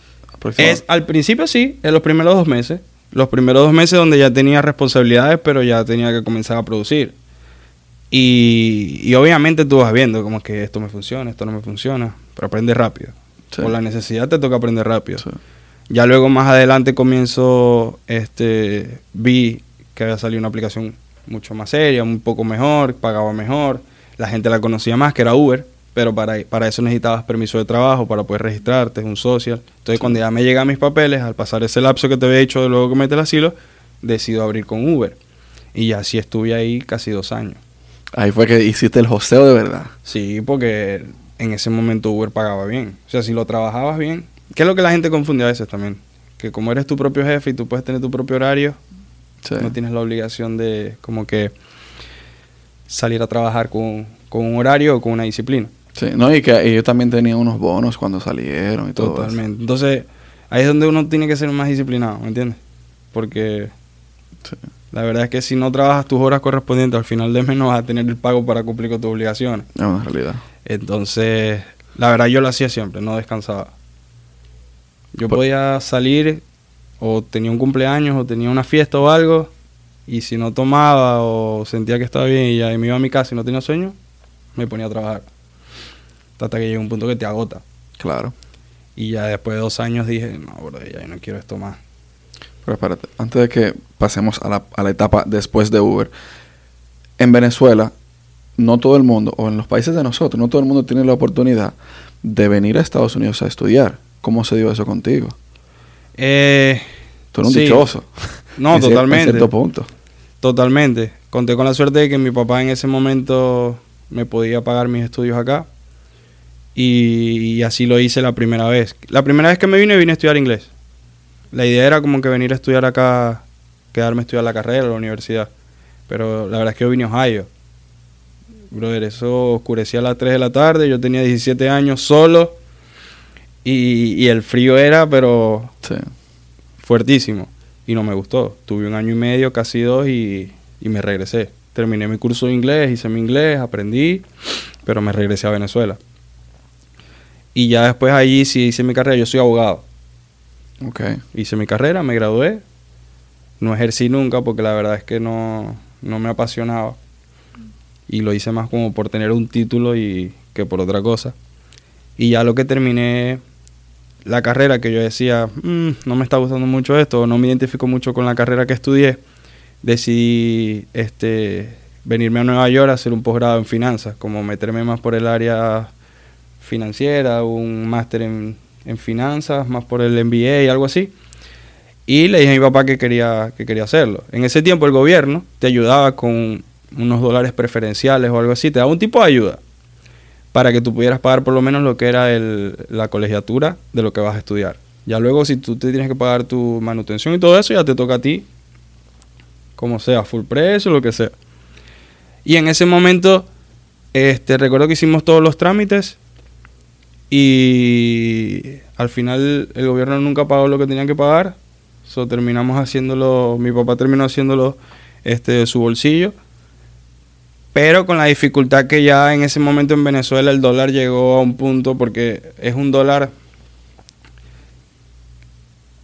Es, 0.59 0.85
al 0.89 1.07
principio 1.07 1.47
sí, 1.47 1.79
en 1.83 1.93
los 1.93 2.03
primeros 2.03 2.35
dos 2.35 2.47
meses. 2.47 2.81
Los 3.13 3.29
primeros 3.29 3.65
dos 3.65 3.73
meses 3.73 3.99
donde 3.99 4.19
ya 4.19 4.33
tenía 4.33 4.63
responsabilidades, 4.63 5.39
pero 5.43 5.63
ya 5.63 5.85
tenía 5.85 6.13
que 6.13 6.23
comenzar 6.23 6.57
a 6.57 6.63
producir. 6.65 7.15
Y, 8.11 9.01
y 9.03 9.15
obviamente 9.15 9.65
tú 9.65 9.79
vas 9.79 9.93
viendo 9.93 10.23
como 10.23 10.41
que 10.41 10.63
esto 10.63 10.81
me 10.81 10.89
funciona, 10.89 11.31
esto 11.31 11.47
no 11.47 11.53
me 11.53 11.61
funciona, 11.61 12.15
pero 12.35 12.47
aprende 12.47 12.75
rápido. 12.75 13.13
Sí. 13.51 13.63
Por 13.63 13.71
la 13.71 13.81
necesidad 13.81 14.29
te 14.29 14.39
toca 14.39 14.57
aprender 14.57 14.87
rápido. 14.87 15.19
Sí. 15.19 15.31
Ya 15.89 16.07
luego 16.07 16.29
más 16.29 16.49
adelante 16.49 16.95
comienzo, 16.95 17.99
este, 18.07 18.99
vi 19.13 19.63
que 19.95 20.05
había 20.05 20.19
salido 20.19 20.41
una 20.41 20.49
aplicación 20.49 20.95
mucho 21.27 21.55
más 21.55 21.71
seria, 21.71 22.03
un 22.03 22.21
poco 22.21 22.45
mejor, 22.45 22.95
pagaba 22.95 23.33
mejor, 23.33 23.81
la 24.19 24.29
gente 24.29 24.49
la 24.51 24.61
conocía 24.61 24.97
más, 24.97 25.13
que 25.15 25.23
era 25.23 25.35
Uber, 25.35 25.67
pero 25.95 26.15
para, 26.15 26.37
para 26.49 26.69
eso 26.69 26.83
necesitabas 26.83 27.25
permiso 27.25 27.59
de 27.59 27.65
trabajo, 27.65 28.07
para 28.07 28.23
poder 28.25 28.43
registrarte, 28.43 29.01
es 29.01 29.07
un 29.07 29.17
social. 29.17 29.61
Entonces 29.79 29.99
cuando 30.01 30.19
ya 30.19 30.31
me 30.31 30.43
llegan 30.45 30.67
mis 30.69 30.79
papeles, 30.79 31.23
al 31.23 31.35
pasar 31.35 31.63
ese 31.65 31.81
lapso 31.81 32.09
que 32.09 32.17
te 32.17 32.27
había 32.27 32.39
dicho 32.39 32.61
de 32.63 32.69
luego 32.69 32.89
que 32.91 32.95
mete 32.97 33.15
el 33.15 33.21
asilo, 33.21 33.55
decido 34.03 34.43
abrir 34.43 34.67
con 34.67 34.93
Uber. 34.93 35.17
Y 35.75 35.89
ya 35.89 35.99
así 35.99 36.19
estuve 36.19 36.55
ahí 36.55 36.81
casi 36.81 37.11
dos 37.11 37.33
años. 37.33 37.55
Ahí 38.15 38.31
fue 38.31 38.47
que 38.47 38.63
hiciste 38.65 39.01
el 39.01 39.07
hosteo 39.07 39.47
de 39.47 39.55
verdad. 39.55 39.87
Sí, 40.03 40.41
porque 40.41 41.05
en 41.39 41.53
ese 41.53 41.69
momento 41.71 42.11
Uber 42.11 42.31
pagaba 42.31 42.65
bien. 42.67 42.97
O 43.07 43.11
sea, 43.11 43.23
si 43.23 43.33
lo 43.33 43.45
trabajabas 43.45 43.99
bien, 43.99 44.25
que 44.55 44.63
es 44.63 44.67
lo 44.67 44.75
que 44.75 44.83
la 44.83 44.91
gente 44.91 45.11
confunde 45.11 45.45
a 45.45 45.49
veces 45.49 45.67
también. 45.69 45.99
Que 46.39 46.51
como 46.53 46.73
eres 46.73 46.87
tu 46.87 46.97
propio 46.97 47.25
jefe 47.25 47.51
y 47.51 47.55
tú 47.55 47.67
puedes 47.67 47.85
tener 47.85 48.01
tu 48.01 48.11
propio 48.11 48.37
horario, 48.37 48.75
Sí. 49.43 49.55
no 49.61 49.71
tienes 49.71 49.93
la 49.93 50.01
obligación 50.01 50.57
de 50.57 50.97
como 51.01 51.27
que 51.27 51.53
salir 52.87 53.23
a 53.23 53.27
trabajar 53.27 53.69
con, 53.69 54.07
con 54.29 54.45
un 54.45 54.57
horario 54.57 54.97
o 54.97 55.01
con 55.01 55.13
una 55.13 55.23
disciplina. 55.25 55.69
Sí, 55.93 56.07
no, 56.15 56.35
y 56.35 56.43
que 56.43 56.69
ellos 56.69 56.85
también 56.85 57.11
tenían 57.11 57.39
unos 57.39 57.59
bonos 57.59 57.97
cuando 57.97 58.21
salieron 58.21 58.91
y 58.91 58.93
todo. 58.93 59.07
eso. 59.07 59.15
Totalmente. 59.23 59.61
Entonces, 59.63 60.05
ahí 60.51 60.61
es 60.63 60.69
donde 60.69 60.87
uno 60.87 61.07
tiene 61.09 61.27
que 61.27 61.37
ser 61.37 61.49
más 61.51 61.69
disciplinado, 61.69 62.19
¿me 62.21 62.29
entiendes? 62.29 62.59
Porque 63.13 63.69
Sí. 64.45 64.55
la 64.93 65.03
verdad 65.03 65.25
es 65.25 65.31
que 65.31 65.41
si 65.43 65.57
no 65.57 65.73
trabajas 65.73 66.07
tus 66.07 66.21
horas 66.21 66.41
correspondientes, 66.41 66.99
al 66.99 67.05
final 67.05 67.33
del 67.33 67.47
mes 67.47 67.57
no 67.57 67.69
vas 67.69 67.81
a 67.81 67.87
tener 67.87 68.07
el 68.07 68.17
pago 68.17 68.45
para 68.45 68.63
cumplir 68.63 68.91
con 68.91 69.01
tus 69.01 69.11
obligaciones. 69.11 69.67
Es 69.75 69.83
una 69.83 70.05
realidad. 70.05 70.35
Entonces, 70.67 71.63
la 71.97 72.11
verdad 72.11 72.27
yo 72.27 72.41
lo 72.43 72.49
hacía 72.49 72.69
siempre, 72.69 73.01
no 73.01 73.17
descansaba. 73.17 73.69
Yo 75.15 75.29
Por- 75.29 75.39
podía 75.39 75.81
salir 75.81 76.43
o 77.01 77.23
tenía 77.23 77.51
un 77.51 77.59
cumpleaños 77.59 78.17
o 78.17 78.25
tenía 78.27 78.51
una 78.51 78.65
fiesta 78.65 78.99
o 78.99 79.09
algo 79.09 79.49
y 80.07 80.21
si 80.21 80.37
no 80.37 80.53
tomaba 80.53 81.23
o 81.23 81.65
sentía 81.67 81.99
que 81.99 82.05
estaba 82.05 82.27
bien 82.27 82.47
y 82.47 82.59
ya 82.59 82.69
me 82.79 82.87
iba 82.87 82.97
a 82.97 83.01
mi 83.01 83.11
casa 83.11 83.35
y 83.35 83.37
no 83.37 83.45
tenía 83.45 83.61
sueño, 83.61 83.93
me 84.55 84.67
ponía 84.67 84.87
a 84.87 84.91
trabajar. 84.91 85.23
Hasta 86.41 86.59
que 86.59 86.69
llega 86.69 86.81
un 86.81 86.89
punto 86.89 87.07
que 87.07 87.17
te 87.17 87.25
agota. 87.27 87.61
Claro. 87.99 88.33
Y 88.95 89.11
ya 89.13 89.25
después 89.27 89.55
de 89.57 89.61
dos 89.61 89.81
años 89.81 90.07
dije, 90.07 90.39
no, 90.39 90.53
bro, 90.65 90.79
ya 90.85 91.03
yo 91.03 91.09
no 91.09 91.17
quiero 91.19 91.39
esto 91.39 91.57
más. 91.59 91.77
Pero 92.65 92.75
espérate, 92.75 93.09
antes 93.19 93.41
de 93.43 93.49
que 93.49 93.75
pasemos 93.99 94.41
a 94.43 94.49
la, 94.49 94.63
a 94.77 94.83
la 94.83 94.91
etapa 94.91 95.25
después 95.27 95.71
de 95.71 95.81
Uber, 95.81 96.11
en 97.19 97.33
Venezuela, 97.33 97.93
no 98.57 98.79
todo 98.79 98.97
el 98.97 99.03
mundo, 99.03 99.33
o 99.37 99.49
en 99.49 99.57
los 99.57 99.67
países 99.67 99.95
de 99.95 100.03
nosotros, 100.03 100.39
no 100.39 100.49
todo 100.49 100.61
el 100.61 100.67
mundo 100.67 100.85
tiene 100.85 101.05
la 101.05 101.13
oportunidad 101.13 101.75
de 102.23 102.49
venir 102.49 102.77
a 102.79 102.81
Estados 102.81 103.17
Unidos 103.17 103.41
a 103.43 103.47
estudiar. 103.47 103.99
¿Cómo 104.21 104.45
se 104.45 104.57
dio 104.57 104.71
eso 104.71 104.85
contigo? 104.85 105.29
Eh, 106.17 106.81
Tú 107.33 107.43
eres 107.43 107.49
un 107.49 107.55
Sí. 107.55 107.61
dichoso. 107.61 108.05
no, 108.59 108.75
En 108.77 108.81
totalmente. 108.81 109.25
En 109.25 109.31
cierto 109.31 109.51
punto. 109.51 109.87
Totalmente. 110.47 111.11
Conté 111.29 111.57
con 111.57 111.65
la 111.67 111.75
suerte 111.75 111.99
de 111.99 112.09
que 112.09 112.19
mi 112.19 112.31
papá 112.31 112.63
en 112.63 112.69
ese 112.69 112.87
momento 112.87 113.77
me 114.11 114.27
podía 114.27 114.61
pagar 114.63 114.87
mis 114.87 115.03
estudios 115.03 115.37
acá. 115.37 115.67
Y, 116.73 117.55
y 117.57 117.63
así 117.65 117.85
lo 117.87 117.99
hice 117.99 118.23
la 118.23 118.31
primera 118.31 118.69
vez. 118.69 118.95
La 119.09 119.25
primera 119.25 119.49
vez 119.49 119.59
que 119.59 119.67
me 119.67 119.77
vine, 119.77 119.97
vine 119.97 120.13
a 120.13 120.15
estudiar 120.15 120.37
inglés. 120.37 120.69
La 121.51 121.67
idea 121.67 121.85
era 121.85 122.01
como 122.01 122.21
que 122.21 122.29
venir 122.29 122.53
a 122.53 122.55
estudiar 122.55 122.85
acá, 122.85 123.43
quedarme 123.93 124.21
a 124.21 124.23
estudiar 124.23 124.45
la 124.45 124.55
carrera, 124.55 124.87
la 124.87 124.93
universidad. 124.93 125.49
Pero 126.09 126.49
la 126.49 126.59
verdad 126.59 126.75
es 126.75 126.79
que 126.79 126.85
yo 126.85 126.91
vine 126.91 127.03
a 127.03 127.09
Ohio. 127.09 127.49
Brother, 128.71 129.03
eso 129.03 129.55
oscurecía 129.55 129.99
a 129.99 130.05
las 130.05 130.19
3 130.19 130.35
de 130.35 130.39
la 130.39 130.51
tarde. 130.53 130.89
Yo 130.89 131.01
tenía 131.01 131.23
17 131.23 131.69
años 131.69 132.01
solo. 132.03 132.55
Y, 133.65 134.15
y 134.15 134.29
el 134.29 134.45
frío 134.45 134.79
era, 134.79 135.09
pero 135.11 135.69
Sí. 135.81 135.95
fuertísimo 136.79 137.49
y 137.87 137.95
no 137.95 138.03
me 138.03 138.15
gustó. 138.15 138.57
Tuve 138.65 138.87
un 138.87 138.95
año 138.95 139.13
y 139.13 139.17
medio, 139.17 139.53
casi 139.53 139.81
dos 139.83 140.09
y, 140.09 140.53
y 140.81 140.89
me 140.89 141.03
regresé. 141.03 141.51
Terminé 141.73 142.09
mi 142.09 142.19
curso 142.19 142.47
de 142.47 142.55
inglés, 142.55 142.91
hice 142.91 143.09
mi 143.09 143.21
inglés, 143.21 143.59
aprendí, 143.59 144.23
pero 144.85 145.01
me 145.01 145.13
regresé 145.13 145.47
a 145.47 145.51
Venezuela. 145.51 145.99
Y 147.55 147.69
ya 147.69 147.85
después 147.87 148.13
allí 148.13 148.45
sí 148.45 148.67
hice 148.67 148.83
mi 148.83 148.95
carrera, 148.95 149.17
yo 149.17 149.27
soy 149.27 149.41
abogado. 149.41 149.85
Ok. 150.85 151.01
Hice 151.35 151.57
mi 151.57 151.67
carrera, 151.67 152.03
me 152.03 152.15
gradué. 152.15 152.61
No 153.61 153.75
ejercí 153.75 154.09
nunca 154.09 154.43
porque 154.43 154.63
la 154.63 154.75
verdad 154.75 154.97
es 154.97 155.05
que 155.05 155.21
no, 155.21 155.77
no 156.03 156.19
me 156.19 156.29
apasionaba. 156.29 156.97
Y 158.09 158.21
lo 158.21 158.35
hice 158.35 158.53
más 158.53 158.69
como 158.69 158.93
por 158.93 159.09
tener 159.09 159.33
un 159.33 159.49
título 159.49 159.97
y 159.97 160.33
que 160.53 160.67
por 160.67 160.81
otra 160.81 161.03
cosa. 161.03 161.35
Y 162.19 162.31
ya 162.31 162.45
lo 162.45 162.55
que 162.55 162.65
terminé 162.65 163.39
la 164.27 164.43
carrera 164.43 164.81
que 164.81 164.93
yo 164.93 165.01
decía, 165.01 165.49
"Mm, 165.63 165.91
no 166.05 166.17
me 166.17 166.25
está 166.25 166.37
gustando 166.37 166.67
mucho 166.67 166.99
esto, 166.99 167.27
no 167.27 167.39
me 167.39 167.49
identifico 167.49 167.87
mucho 167.87 168.13
con 168.13 168.27
la 168.27 168.35
carrera 168.35 168.67
que 168.67 168.75
estudié, 168.75 169.19
decidí 169.83 170.87
este, 170.93 171.69
venirme 172.05 172.41
a 172.41 172.45
Nueva 172.45 172.69
York 172.69 172.91
a 172.91 172.95
hacer 172.95 173.13
un 173.13 173.23
posgrado 173.23 173.59
en 173.59 173.65
finanzas, 173.65 174.17
como 174.17 174.43
meterme 174.43 174.83
más 174.85 175.01
por 175.01 175.15
el 175.15 175.27
área 175.27 175.89
financiera, 176.61 177.45
un 177.45 177.87
máster 177.89 178.23
en, 178.23 178.57
en 178.85 178.99
finanzas, 178.99 179.69
más 179.69 179.85
por 179.85 180.03
el 180.03 180.25
MBA 180.25 180.63
y 180.65 180.69
algo 180.69 180.85
así. 180.85 181.13
Y 182.07 182.29
le 182.29 182.41
dije 182.41 182.53
a 182.53 182.55
mi 182.55 182.61
papá 182.61 182.85
que 182.85 182.99
quería, 182.99 183.53
que 183.57 183.67
quería 183.67 183.85
hacerlo. 183.85 184.25
En 184.33 184.45
ese 184.45 184.63
tiempo 184.63 184.87
el 184.87 184.93
gobierno 184.93 185.45
te 185.59 185.67
ayudaba 185.67 186.15
con 186.17 186.63
unos 186.97 187.21
dólares 187.21 187.53
preferenciales 187.53 188.31
o 188.31 188.39
algo 188.39 188.53
así, 188.53 188.71
te 188.71 188.79
daba 188.79 188.91
un 188.91 188.99
tipo 188.99 189.21
de 189.21 189.27
ayuda 189.27 189.59
para 190.57 190.73
que 190.73 190.81
tú 190.81 190.95
pudieras 190.95 191.21
pagar 191.21 191.45
por 191.45 191.53
lo 191.53 191.61
menos 191.61 191.83
lo 191.83 191.99
que 191.99 192.07
era 192.07 192.35
el, 192.35 192.79
la 192.89 193.09
colegiatura 193.09 193.77
de 193.93 194.01
lo 194.01 194.15
que 194.15 194.23
vas 194.23 194.37
a 194.37 194.39
estudiar. 194.39 194.79
Ya 195.05 195.19
luego 195.19 195.45
si 195.45 195.59
tú 195.59 195.77
te 195.77 195.91
tienes 195.91 196.09
que 196.09 196.15
pagar 196.15 196.45
tu 196.45 196.81
manutención 196.81 197.35
y 197.35 197.39
todo 197.39 197.59
eso, 197.59 197.75
ya 197.75 197.85
te 197.85 197.95
toca 197.95 198.15
a 198.15 198.19
ti, 198.21 198.43
como 199.75 199.99
sea, 199.99 200.25
full 200.25 200.45
precio, 200.45 200.91
lo 200.91 201.03
que 201.03 201.13
sea. 201.13 201.31
Y 202.43 202.57
en 202.57 202.69
ese 202.69 202.87
momento, 202.87 203.45
este, 204.15 204.57
recuerdo 204.57 204.87
que 204.87 204.95
hicimos 204.95 205.25
todos 205.25 205.43
los 205.43 205.59
trámites 205.59 206.17
y 207.29 208.79
al 208.97 209.11
final 209.11 209.69
el 209.75 209.87
gobierno 209.89 210.19
nunca 210.21 210.49
pagó 210.49 210.69
lo 210.69 210.79
que 210.79 210.87
tenían 210.87 211.07
que 211.07 211.15
pagar. 211.15 211.55
So, 212.07 212.27
terminamos 212.27 212.81
haciéndolo, 212.81 213.59
mi 213.61 213.73
papá 213.73 213.97
terminó 213.97 214.25
haciéndolo 214.25 214.79
este, 215.23 215.53
de 215.53 215.67
su 215.67 215.81
bolsillo. 215.81 216.33
Pero 217.77 218.07
con 218.07 218.17
la 218.17 218.25
dificultad 218.25 218.87
que 218.87 219.03
ya 219.03 219.35
en 219.35 219.43
ese 219.43 219.61
momento 219.61 219.93
en 219.93 220.03
Venezuela 220.03 220.51
el 220.51 220.63
dólar 220.63 220.93
llegó 220.93 221.37
a 221.37 221.43
un 221.43 221.59
punto 221.59 221.95
porque 221.95 222.41
es 222.59 222.75
un 222.75 222.91
dólar... 222.91 223.29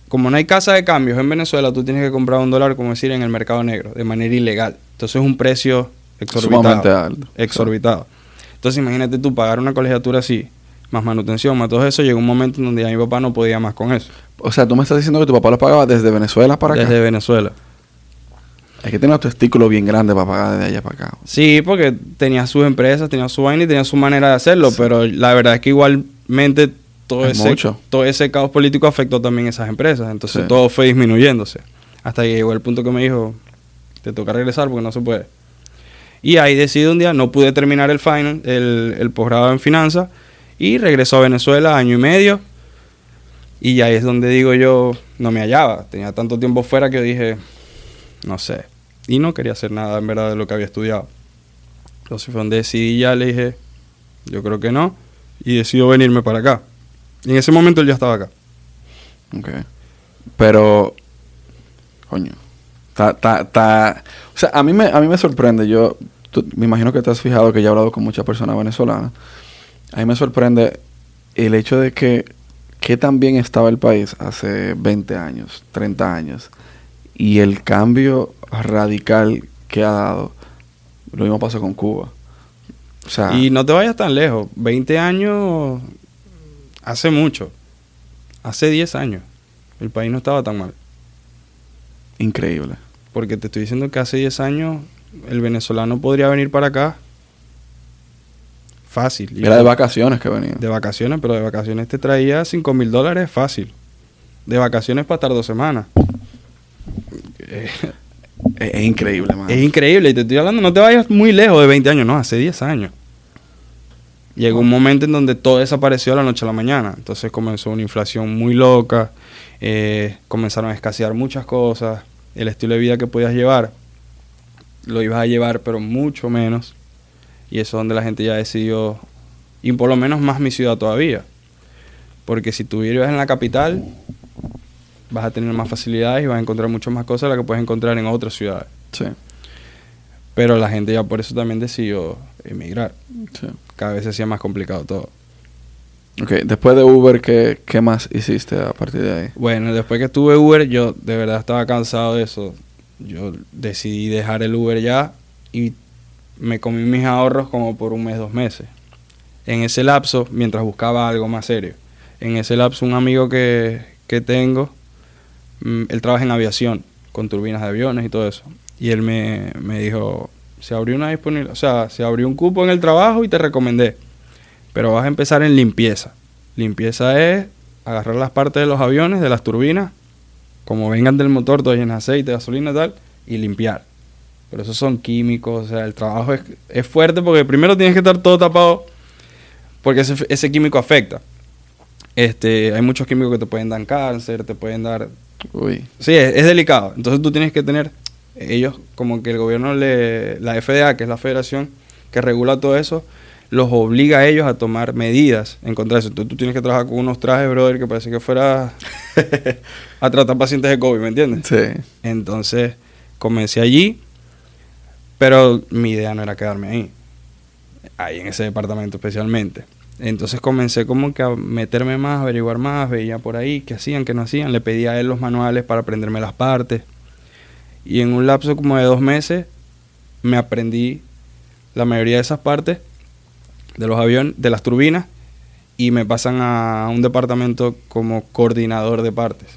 Como 0.09 0.31
no 0.31 0.37
hay 0.37 0.45
casa 0.45 0.75
de 0.75 0.85
cambios 0.85 1.19
en 1.19 1.31
Venezuela, 1.31 1.73
tú 1.73 1.83
tienes 1.83 2.05
que 2.05 2.11
comprar 2.11 2.41
un 2.41 2.51
dólar, 2.51 2.77
como 2.77 2.91
decir, 2.91 3.11
en 3.11 3.23
el 3.23 3.31
mercado 3.31 3.63
negro, 3.63 3.93
de 3.97 4.05
manera 4.05 4.35
ilegal. 4.35 4.77
Entonces 4.93 5.17
es 5.17 5.27
un 5.27 5.39
precio 5.39 5.91
exorbitado. 6.21 6.63
Sumamente 6.63 6.91
alto. 6.91 7.27
Exorbitado. 7.37 8.07
Entonces 8.57 8.79
imagínate 8.79 9.17
tú 9.17 9.35
pagar 9.35 9.59
una 9.59 9.73
colegiatura 9.73 10.19
así, 10.19 10.49
más 10.91 11.03
manutención, 11.03 11.57
más 11.57 11.71
todo 11.71 11.87
eso, 11.87 12.03
llegó 12.03 12.19
un 12.19 12.27
momento 12.27 12.59
en 12.59 12.67
donde 12.67 12.83
ya 12.83 12.89
mi 12.89 12.99
papá 12.99 13.19
no 13.19 13.33
podía 13.33 13.59
más 13.59 13.73
con 13.73 13.95
eso. 13.95 14.11
O 14.37 14.53
sea, 14.53 14.69
tú 14.69 14.77
me 14.77 14.83
estás 14.83 14.99
diciendo 14.99 15.21
que 15.21 15.25
tu 15.25 15.33
papá 15.33 15.49
lo 15.49 15.57
pagaba 15.57 15.87
desde 15.87 16.11
Venezuela 16.11 16.59
para 16.59 16.75
acá. 16.75 16.83
Desde 16.83 17.01
Venezuela. 17.01 17.51
Hay 18.85 18.91
que 18.91 18.99
tener 18.99 19.17
tu 19.19 19.29
testículo 19.29 19.69
bien 19.69 19.85
grande 19.87 20.13
para 20.13 20.27
pagar 20.27 20.53
desde 20.59 20.65
allá 20.67 20.83
para 20.83 20.95
acá. 21.07 21.19
Sí, 21.25 21.63
porque 21.65 21.95
tenía 22.17 22.47
sus 22.47 22.65
empresas, 22.67 23.09
tenía 23.09 23.29
su 23.29 23.43
vaina 23.45 23.65
y 23.65 23.67
tenía 23.67 23.85
su 23.85 23.97
manera 23.97 24.31
de 24.31 24.35
hacerlo, 24.35 24.71
Sí. 24.71 24.77
pero 24.79 25.07
la 25.07 25.35
verdad 25.35 25.55
es 25.55 25.61
que 25.61 25.69
igualmente 25.69 26.71
todo 27.07 27.27
Es 27.27 27.39
ese, 27.39 27.49
mucho. 27.49 27.79
todo 27.91 28.05
ese 28.05 28.31
caos 28.31 28.51
político 28.51 28.87
afectó 28.89 29.21
también 29.21 29.47
a 29.47 29.51
esas 29.51 29.69
empresas, 29.69 30.11
entonces 30.11 30.43
Sí. 30.43 30.49
todo 30.49 30.69
fue 30.69 30.87
disminuyéndose. 30.87 31.61
Hasta 32.03 32.23
que 32.23 32.35
llegó 32.35 32.53
el 32.53 32.61
punto 32.61 32.83
que 32.83 32.91
me 32.91 33.03
dijo, 33.03 33.35
te 34.03 34.13
toca 34.13 34.33
regresar 34.33 34.69
porque 34.69 34.83
no 34.83 34.91
se 34.91 35.01
puede. 35.01 35.27
Y 36.21 36.39
ahí 36.39 36.57
decidí 36.57 36.87
un 36.87 36.99
día, 36.99 37.13
no 37.13 37.31
pude 37.31 37.53
terminar 37.53 37.91
el 37.91 37.99
final, 38.01 38.41
el, 38.45 38.97
el 38.99 39.11
posgrado 39.11 39.53
en 39.53 39.61
finanzas, 39.61 40.09
y 40.59 40.79
regresó 40.79 41.19
a 41.19 41.21
Venezuela 41.21 41.77
año 41.77 41.95
y 41.95 41.99
medio. 41.99 42.41
Y 43.61 43.81
ahí 43.81 43.95
es 43.95 44.03
donde 44.03 44.29
digo 44.29 44.55
yo, 44.55 44.93
no 45.19 45.31
me 45.31 45.41
hallaba. 45.41 45.85
Tenía 45.89 46.11
tanto 46.13 46.39
tiempo 46.39 46.63
fuera 46.65 46.91
que 46.91 47.01
dije, 47.01 47.37
no 48.27 48.39
sé. 48.39 48.65
Y 49.07 49.19
no 49.19 49.35
quería 49.35 49.53
hacer 49.53 49.71
nada 49.71 49.99
en 49.99 50.07
verdad 50.07 50.31
de 50.31 50.37
lo 50.37 50.47
que 50.47 50.55
había 50.55 50.67
estudiado. 50.67 51.09
Entonces 52.05 52.27
fue 52.27 52.39
donde 52.41 52.57
decidí 52.57 52.99
ya, 52.99 53.15
le 53.15 53.27
dije, 53.27 53.57
yo 54.27 54.43
creo 54.43 54.61
que 54.61 54.71
no. 54.73 54.95
Y 55.45 55.57
decidió 55.57 55.89
venirme 55.89 56.23
para 56.23 56.39
acá. 56.39 56.63
Y 57.25 57.31
en 57.33 57.37
ese 57.37 57.53
momento 57.53 57.81
él 57.81 57.87
ya 57.89 57.95
estaba 57.95 58.15
acá. 58.15 58.31
Ok. 59.37 59.49
Pero, 60.37 60.95
coño, 62.09 62.33
ta, 62.95 63.15
ta, 63.15 63.45
ta- 63.45 64.05
o 64.35 64.39
sea, 64.39 64.51
a 64.55 64.63
mí 64.63 64.73
me, 64.73 64.87
a 64.87 65.01
mí 65.01 65.09
me 65.09 65.19
sorprende. 65.19 65.67
Yo, 65.67 65.97
me 66.57 66.67
imagino 66.67 66.93
que 66.93 67.03
te 67.03 67.11
has 67.11 67.21
fijado 67.21 67.53
que 67.53 67.61
ya 67.63 67.69
he 67.69 67.71
hablado 67.71 67.91
con 67.93 68.05
muchas 68.05 68.25
personas 68.25 68.57
venezolanas. 68.57 69.11
A 69.93 69.99
mí 69.99 70.07
me 70.07 70.17
sorprende 70.17 70.79
el 71.35 71.55
hecho 71.55 71.79
de 71.81 71.93
que, 71.93 72.25
que 72.81 72.97
tan 72.97 73.19
bien 73.21 73.37
estaba 73.37 73.69
el 73.69 73.79
país 73.79 74.15
hace 74.19 74.75
20 74.75 75.17
años, 75.17 75.63
30 75.73 76.15
años, 76.15 76.51
y 77.23 77.39
el 77.39 77.63
cambio 77.63 78.35
radical 78.51 79.45
que 79.69 79.85
ha 79.85 79.93
dado 79.93 80.33
Lo 81.13 81.23
mismo 81.23 81.39
pasó 81.39 81.61
con 81.61 81.73
Cuba. 81.73 82.09
O 83.07 83.09
sea, 83.09 83.33
Y 83.35 83.49
no 83.49 83.65
te 83.65 83.73
vayas 83.73 83.95
tan 83.95 84.17
lejos. 84.17 84.49
20 84.57 84.99
años 84.99 85.81
hace 86.83 87.13
mucho. 87.13 87.53
Hace 88.43 88.71
10 88.71 88.97
años. 88.97 89.23
El 89.79 89.91
país 89.91 90.11
no 90.11 90.19
estaba 90.19 90.43
tan 90.43 90.59
mal. 90.59 90.75
increíble. 92.19 92.75
Porque 93.13 93.37
te 93.37 93.47
estoy 93.47 93.63
diciendo 93.63 93.89
que 93.89 94.01
hace 94.01 94.17
10 94.17 94.41
años 94.41 94.83
el 95.29 95.41
venezolano 95.41 96.01
podría 96.01 96.27
venir 96.27 96.51
para 96.51 96.69
acá 96.69 96.97
fácil. 98.89 99.45
Era 99.45 99.59
de 99.59 99.63
vacaciones 99.63 100.19
que 100.19 100.29
venía. 100.29 100.57
de 100.59 100.69
vacaciones, 100.69 101.21
pero 101.23 101.35
de 101.35 101.43
vacaciones 101.43 101.87
te 101.87 101.99
traía 101.99 102.45
5 102.45 102.75
mil 102.75 102.91
dólares 102.91 103.31
fácil. 103.31 103.73
De 104.45 104.59
vacaciones 104.59 105.07
para 105.07 105.17
estar 105.19 105.31
dos 105.31 105.47
semanas. 105.47 105.87
Es, 107.39 107.71
es 108.57 108.83
increíble, 108.83 109.35
man. 109.35 109.51
Es 109.51 109.63
increíble, 109.63 110.11
y 110.11 110.15
te 110.15 110.23
estoy 110.23 110.37
hablando, 110.39 110.61
no 110.61 110.73
te 110.73 110.81
vayas 110.81 111.09
muy 111.11 111.33
lejos 111.33 111.61
de 111.61 111.67
20 111.67 111.91
años, 111.91 112.07
no, 112.07 112.17
hace 112.17 112.37
10 112.37 112.63
años. 112.63 112.93
Llegó 114.35 114.61
un 114.61 114.69
momento 114.69 115.05
en 115.05 115.13
donde 115.13 115.35
todo 115.35 115.59
desapareció 115.59 116.13
de 116.13 116.17
la 116.17 116.23
noche 116.23 116.45
a 116.45 116.47
la 116.47 116.53
mañana. 116.53 116.95
Entonces 116.97 117.31
comenzó 117.31 117.71
una 117.71 117.83
inflación 117.83 118.35
muy 118.35 118.55
loca, 118.55 119.11
eh, 119.61 120.17
comenzaron 120.27 120.71
a 120.71 120.75
escasear 120.75 121.13
muchas 121.13 121.45
cosas, 121.45 122.03
el 122.35 122.49
estilo 122.49 122.75
de 122.75 122.81
vida 122.81 122.97
que 122.97 123.07
podías 123.07 123.35
llevar, 123.35 123.73
lo 124.87 125.03
ibas 125.03 125.19
a 125.19 125.27
llevar, 125.27 125.61
pero 125.61 125.81
mucho 125.81 126.31
menos. 126.31 126.75
Y 127.51 127.59
eso 127.61 127.77
es 127.77 127.81
donde 127.81 127.95
la 127.95 128.03
gente 128.03 128.25
ya 128.25 128.35
decidió, 128.35 128.99
y 129.63 129.73
por 129.73 129.89
lo 129.89 129.97
menos 129.97 130.21
más 130.21 130.41
mi 130.41 130.51
ciudad 130.51 130.79
todavía. 130.79 131.25
Porque 132.25 132.53
si 132.53 132.65
tú 132.65 132.81
vives 132.81 133.09
en 133.09 133.19
la 133.19 133.27
capital, 133.27 133.85
vas 135.13 135.25
a 135.25 135.31
tener 135.31 135.53
más 135.53 135.69
facilidades 135.69 136.25
y 136.25 136.27
vas 136.27 136.39
a 136.39 136.41
encontrar 136.41 136.69
mucho 136.69 136.91
más 136.91 137.05
cosas 137.05 137.29
de 137.29 137.37
las 137.37 137.39
que 137.43 137.47
puedes 137.47 137.63
encontrar 137.63 137.97
en 137.99 138.07
otras 138.07 138.35
ciudades. 138.35 138.67
Sí, 138.93 139.05
Pero 140.35 140.57
la 140.57 140.69
gente 140.69 140.93
ya 140.93 141.03
por 141.05 141.21
eso 141.21 141.35
también 141.35 141.61
decidió 141.61 142.17
emigrar. 142.45 142.93
sí. 143.39 143.47
Cada 143.77 143.95
vez 143.95 144.05
se 144.05 144.11
hacía 144.11 144.27
más 144.27 144.41
complicado 144.41 144.85
todo. 144.85 145.09
Ok, 146.23 146.31
después 146.45 146.77
de 146.77 146.85
Uber, 146.85 147.21
¿qué, 147.21 147.61
¿qué 147.65 147.81
más 147.81 148.09
hiciste 148.13 148.57
a 148.61 148.73
partir 148.73 149.01
de 149.03 149.13
ahí? 149.13 149.29
Bueno, 149.35 149.73
después 149.75 149.99
que 149.99 150.05
estuve 150.05 150.37
Uber, 150.37 150.69
yo 150.69 150.93
de 151.01 151.17
verdad 151.17 151.39
estaba 151.39 151.65
cansado 151.67 152.17
de 152.17 152.25
eso. 152.25 152.55
Yo 152.99 153.33
decidí 153.51 154.09
dejar 154.09 154.43
el 154.43 154.55
Uber 154.55 154.81
ya 154.81 155.13
y 155.53 155.73
me 156.39 156.61
comí 156.61 156.83
mis 156.83 157.05
ahorros 157.05 157.49
como 157.49 157.77
por 157.77 157.93
un 157.93 158.05
mes, 158.05 158.19
dos 158.19 158.33
meses. 158.33 158.67
En 159.47 159.63
ese 159.63 159.83
lapso, 159.83 160.29
mientras 160.31 160.63
buscaba 160.63 161.09
algo 161.09 161.27
más 161.29 161.47
serio, 161.47 161.75
en 162.21 162.37
ese 162.37 162.57
lapso 162.57 162.85
un 162.87 162.93
amigo 162.95 163.29
que, 163.29 163.81
que 164.07 164.21
tengo, 164.21 164.71
él 165.89 166.01
trabaja 166.03 166.25
en 166.25 166.31
aviación, 166.31 166.85
con 167.13 167.29
turbinas 167.29 167.63
de 167.63 167.69
aviones 167.69 168.05
y 168.05 168.09
todo 168.09 168.29
eso. 168.29 168.43
Y 168.79 168.91
él 168.91 169.03
me, 169.03 169.53
me 169.61 169.79
dijo, 169.81 170.31
se 170.61 170.75
abrió 170.75 170.97
una 170.97 171.11
disponibilidad, 171.11 171.53
o 171.53 171.57
sea, 171.57 171.91
se 171.91 172.05
abrió 172.05 172.27
un 172.27 172.35
cupo 172.35 172.65
en 172.65 172.71
el 172.71 172.81
trabajo 172.81 173.25
y 173.25 173.29
te 173.29 173.39
recomendé. 173.39 173.97
Pero 174.73 174.93
vas 174.93 175.05
a 175.05 175.09
empezar 175.09 175.43
en 175.43 175.55
limpieza. 175.57 176.15
Limpieza 176.57 177.21
es 177.21 177.47
agarrar 177.85 178.17
las 178.17 178.31
partes 178.31 178.61
de 178.61 178.67
los 178.67 178.81
aviones, 178.81 179.21
de 179.21 179.29
las 179.29 179.43
turbinas, 179.43 179.93
como 180.65 180.89
vengan 180.91 181.17
del 181.17 181.29
motor, 181.29 181.63
todo 181.63 181.75
lleno 181.75 181.93
de 181.93 181.99
aceite, 181.99 182.33
gasolina 182.33 182.71
y 182.71 182.75
tal, 182.75 182.95
y 183.27 183.39
limpiar. 183.39 183.85
Pero 184.51 184.63
esos 184.63 184.77
son 184.77 184.99
químicos, 184.99 185.67
o 185.67 185.69
sea, 185.69 185.85
el 185.85 185.95
trabajo 185.95 186.35
es, 186.35 186.43
es 186.69 186.87
fuerte 186.87 187.23
porque 187.23 187.45
primero 187.45 187.77
tienes 187.77 187.95
que 187.95 188.01
estar 188.01 188.19
todo 188.19 188.39
tapado 188.39 188.87
porque 189.83 190.01
ese, 190.01 190.15
ese 190.29 190.51
químico 190.51 190.79
afecta. 190.79 191.21
Este, 192.15 192.75
hay 192.75 192.83
muchos 192.83 193.07
químicos 193.07 193.33
que 193.33 193.39
te 193.39 193.47
pueden 193.47 193.69
dar 193.69 193.85
cáncer, 193.85 194.45
te 194.45 194.55
pueden 194.55 194.83
dar... 194.85 195.09
Uy, 195.53 195.85
Sí, 195.99 196.15
es, 196.15 196.37
es 196.37 196.45
delicado. 196.45 196.93
Entonces 196.97 197.23
tú 197.23 197.33
tienes 197.33 197.53
que 197.53 197.63
tener, 197.63 197.91
ellos, 198.37 198.77
como 198.95 199.23
que 199.23 199.31
el 199.31 199.39
gobierno, 199.39 199.75
le, 199.75 200.41
la 200.41 200.61
FDA, 200.61 200.97
que 200.97 201.05
es 201.05 201.09
la 201.09 201.17
federación 201.17 201.71
que 202.11 202.21
regula 202.21 202.61
todo 202.61 202.77
eso, 202.77 203.05
los 203.51 203.69
obliga 203.71 204.19
a 204.19 204.27
ellos 204.27 204.47
a 204.47 204.55
tomar 204.55 204.95
medidas 204.95 205.59
en 205.63 205.75
contra 205.75 205.97
de 205.97 206.01
eso. 206.01 206.11
Tú, 206.11 206.25
tú 206.25 206.37
tienes 206.37 206.55
que 206.55 206.63
trabajar 206.63 206.87
con 206.87 206.99
unos 206.99 207.21
trajes, 207.21 207.51
brother, 207.51 207.79
que 207.79 207.87
parece 207.87 208.11
que 208.11 208.21
fuera 208.21 208.73
a 210.01 210.11
tratar 210.11 210.39
pacientes 210.39 210.71
de 210.71 210.79
COVID, 210.79 211.01
¿me 211.01 211.09
entiendes? 211.09 211.47
sí. 211.47 211.81
Entonces 212.03 212.75
comencé 213.19 213.61
allí, 213.61 214.01
pero 215.19 215.63
mi 215.71 215.93
idea 215.93 216.15
no 216.15 216.23
era 216.23 216.35
quedarme 216.35 216.69
ahí, 216.69 216.91
ahí 217.97 218.21
en 218.21 218.29
ese 218.29 218.45
departamento 218.45 218.97
especialmente. 218.97 219.65
Entonces 219.99 220.41
comencé 220.41 220.87
como 220.87 221.15
que 221.15 221.23
a 221.23 221.31
meterme 221.31 221.97
más, 221.99 222.19
a 222.19 222.23
averiguar 222.23 222.59
más, 222.59 222.91
veía 222.91 223.19
por 223.19 223.37
ahí 223.37 223.61
qué 223.61 223.75
hacían, 223.75 224.05
qué 224.05 224.15
no 224.15 224.23
hacían, 224.23 224.51
le 224.53 224.61
pedía 224.61 224.93
a 224.93 225.01
él 225.01 225.07
los 225.07 225.21
manuales 225.21 225.65
para 225.65 225.83
aprenderme 225.83 226.21
las 226.21 226.33
partes. 226.33 226.83
Y 227.85 228.01
en 228.01 228.13
un 228.13 228.27
lapso 228.27 228.57
como 228.57 228.77
de 228.77 228.85
dos 228.85 229.01
meses 229.01 229.47
me 230.23 230.37
aprendí 230.37 231.03
la 231.75 231.85
mayoría 231.85 232.17
de 232.17 232.23
esas 232.23 232.41
partes 232.41 232.79
de 233.77 233.87
los 233.87 233.99
aviones, 233.99 234.35
de 234.37 234.51
las 234.51 234.63
turbinas, 234.63 235.07
y 235.77 235.91
me 235.91 236.05
pasan 236.05 236.39
a 236.41 236.89
un 236.91 237.01
departamento 237.03 237.77
como 237.89 238.25
coordinador 238.33 239.03
de 239.03 239.11
partes, 239.13 239.49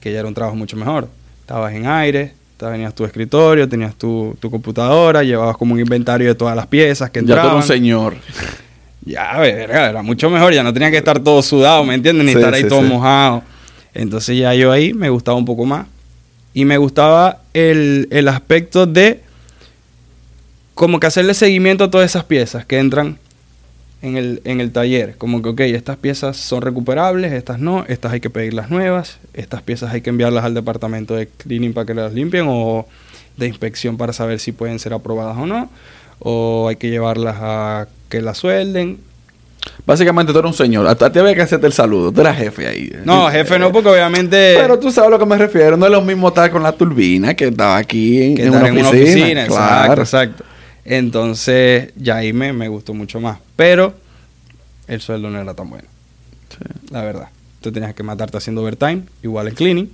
que 0.00 0.12
ya 0.12 0.20
era 0.20 0.28
un 0.28 0.34
trabajo 0.34 0.56
mucho 0.56 0.76
mejor. 0.76 1.08
Estabas 1.40 1.74
en 1.74 1.86
aire, 1.86 2.32
tenías 2.56 2.94
tu 2.94 3.04
escritorio, 3.04 3.68
tenías 3.68 3.94
tu, 3.96 4.36
tu 4.40 4.50
computadora, 4.50 5.22
llevabas 5.22 5.56
como 5.56 5.74
un 5.74 5.80
inventario 5.80 6.28
de 6.28 6.34
todas 6.34 6.56
las 6.56 6.66
piezas 6.66 7.10
que 7.10 7.18
Ya 7.20 7.22
entraban. 7.22 7.52
eres 7.56 7.64
un 7.64 7.68
señor. 7.68 8.16
Ya, 9.06 9.38
verga, 9.38 9.88
era 9.90 10.02
mucho 10.02 10.28
mejor, 10.28 10.52
ya 10.52 10.62
no 10.64 10.72
tenía 10.72 10.90
que 10.90 10.96
estar 10.98 11.20
todo 11.20 11.40
sudado, 11.40 11.84
¿me 11.84 11.94
entiendes? 11.94 12.26
Ni 12.26 12.32
Sí, 12.32 12.38
estar 12.38 12.52
ahí 12.52 12.62
sí, 12.64 12.68
todo 12.68 12.82
sí. 12.82 12.88
mojado. 12.88 13.42
Entonces 13.94 14.36
ya 14.36 14.52
yo 14.52 14.72
ahí 14.72 14.92
me 14.92 15.08
gustaba 15.08 15.38
un 15.38 15.44
poco 15.44 15.64
más. 15.64 15.86
Y 16.52 16.64
me 16.64 16.76
gustaba 16.76 17.42
el, 17.54 18.08
el 18.10 18.28
aspecto 18.28 18.86
de 18.86 19.20
como 20.74 21.00
que 21.00 21.06
hacerle 21.06 21.34
seguimiento 21.34 21.84
a 21.84 21.90
todas 21.90 22.10
esas 22.10 22.24
piezas 22.24 22.66
que 22.66 22.78
entran 22.78 23.18
en 24.02 24.16
el, 24.16 24.42
en 24.44 24.60
el 24.60 24.72
taller. 24.72 25.16
Como 25.16 25.40
que, 25.40 25.50
ok, 25.50 25.60
estas 25.60 25.96
piezas 25.96 26.36
son 26.36 26.62
recuperables, 26.62 27.32
estas 27.32 27.58
no, 27.58 27.84
estas 27.88 28.12
hay 28.12 28.20
que 28.20 28.30
pedirlas 28.30 28.70
nuevas, 28.70 29.18
estas 29.34 29.62
piezas 29.62 29.92
hay 29.92 30.00
que 30.00 30.10
enviarlas 30.10 30.44
al 30.44 30.54
departamento 30.54 31.14
de 31.14 31.28
cleaning 31.28 31.72
para 31.72 31.86
que 31.86 31.94
las 31.94 32.12
limpien 32.12 32.46
o 32.48 32.86
de 33.36 33.46
inspección 33.46 33.96
para 33.96 34.12
saber 34.12 34.40
si 34.40 34.52
pueden 34.52 34.78
ser 34.78 34.92
aprobadas 34.94 35.36
o 35.36 35.46
no, 35.46 35.70
o 36.18 36.68
hay 36.68 36.76
que 36.76 36.90
llevarlas 36.90 37.36
a 37.38 37.88
que 38.08 38.20
las 38.22 38.38
suelden. 38.38 38.98
Básicamente 39.84 40.32
tú 40.32 40.38
eres 40.38 40.50
un 40.50 40.56
señor. 40.56 40.86
Hasta 40.86 41.10
te 41.10 41.18
había 41.18 41.34
que 41.34 41.42
hacerte 41.42 41.66
el 41.66 41.72
saludo. 41.72 42.12
Tú 42.12 42.20
eras 42.20 42.36
jefe 42.36 42.66
ahí. 42.68 42.92
No, 43.04 43.28
jefe 43.30 43.58
no, 43.58 43.72
porque 43.72 43.88
obviamente... 43.88 44.54
Pero 44.58 44.78
tú 44.78 44.92
sabes 44.92 45.08
a 45.08 45.10
lo 45.10 45.18
que 45.18 45.26
me 45.26 45.36
refiero. 45.36 45.76
No 45.76 45.86
es 45.86 45.92
lo 45.92 46.02
mismo 46.02 46.28
estar 46.28 46.50
con 46.50 46.62
la 46.62 46.72
turbina 46.72 47.34
que 47.34 47.48
estaba 47.48 47.76
aquí 47.76 48.22
en, 48.22 48.34
que 48.36 48.42
en 48.46 48.54
estar 48.54 48.72
una 48.72 48.88
oficina. 48.88 49.44
exacto, 49.44 50.00
exacto. 50.02 50.44
Entonces, 50.84 51.92
ya 51.96 52.16
ahí 52.16 52.32
me, 52.32 52.52
me 52.52 52.68
gustó 52.68 52.94
mucho 52.94 53.20
más. 53.20 53.38
Pero 53.56 53.92
el 54.86 55.00
sueldo 55.00 55.30
no 55.30 55.40
era 55.40 55.52
tan 55.54 55.68
bueno, 55.68 55.88
Sí. 56.48 56.58
la 56.90 57.02
verdad. 57.02 57.28
Tú 57.60 57.72
tenías 57.72 57.92
que 57.94 58.04
matarte 58.04 58.36
haciendo 58.36 58.62
overtime, 58.62 59.02
igual 59.24 59.48
en 59.48 59.54
cleaning. 59.56 59.90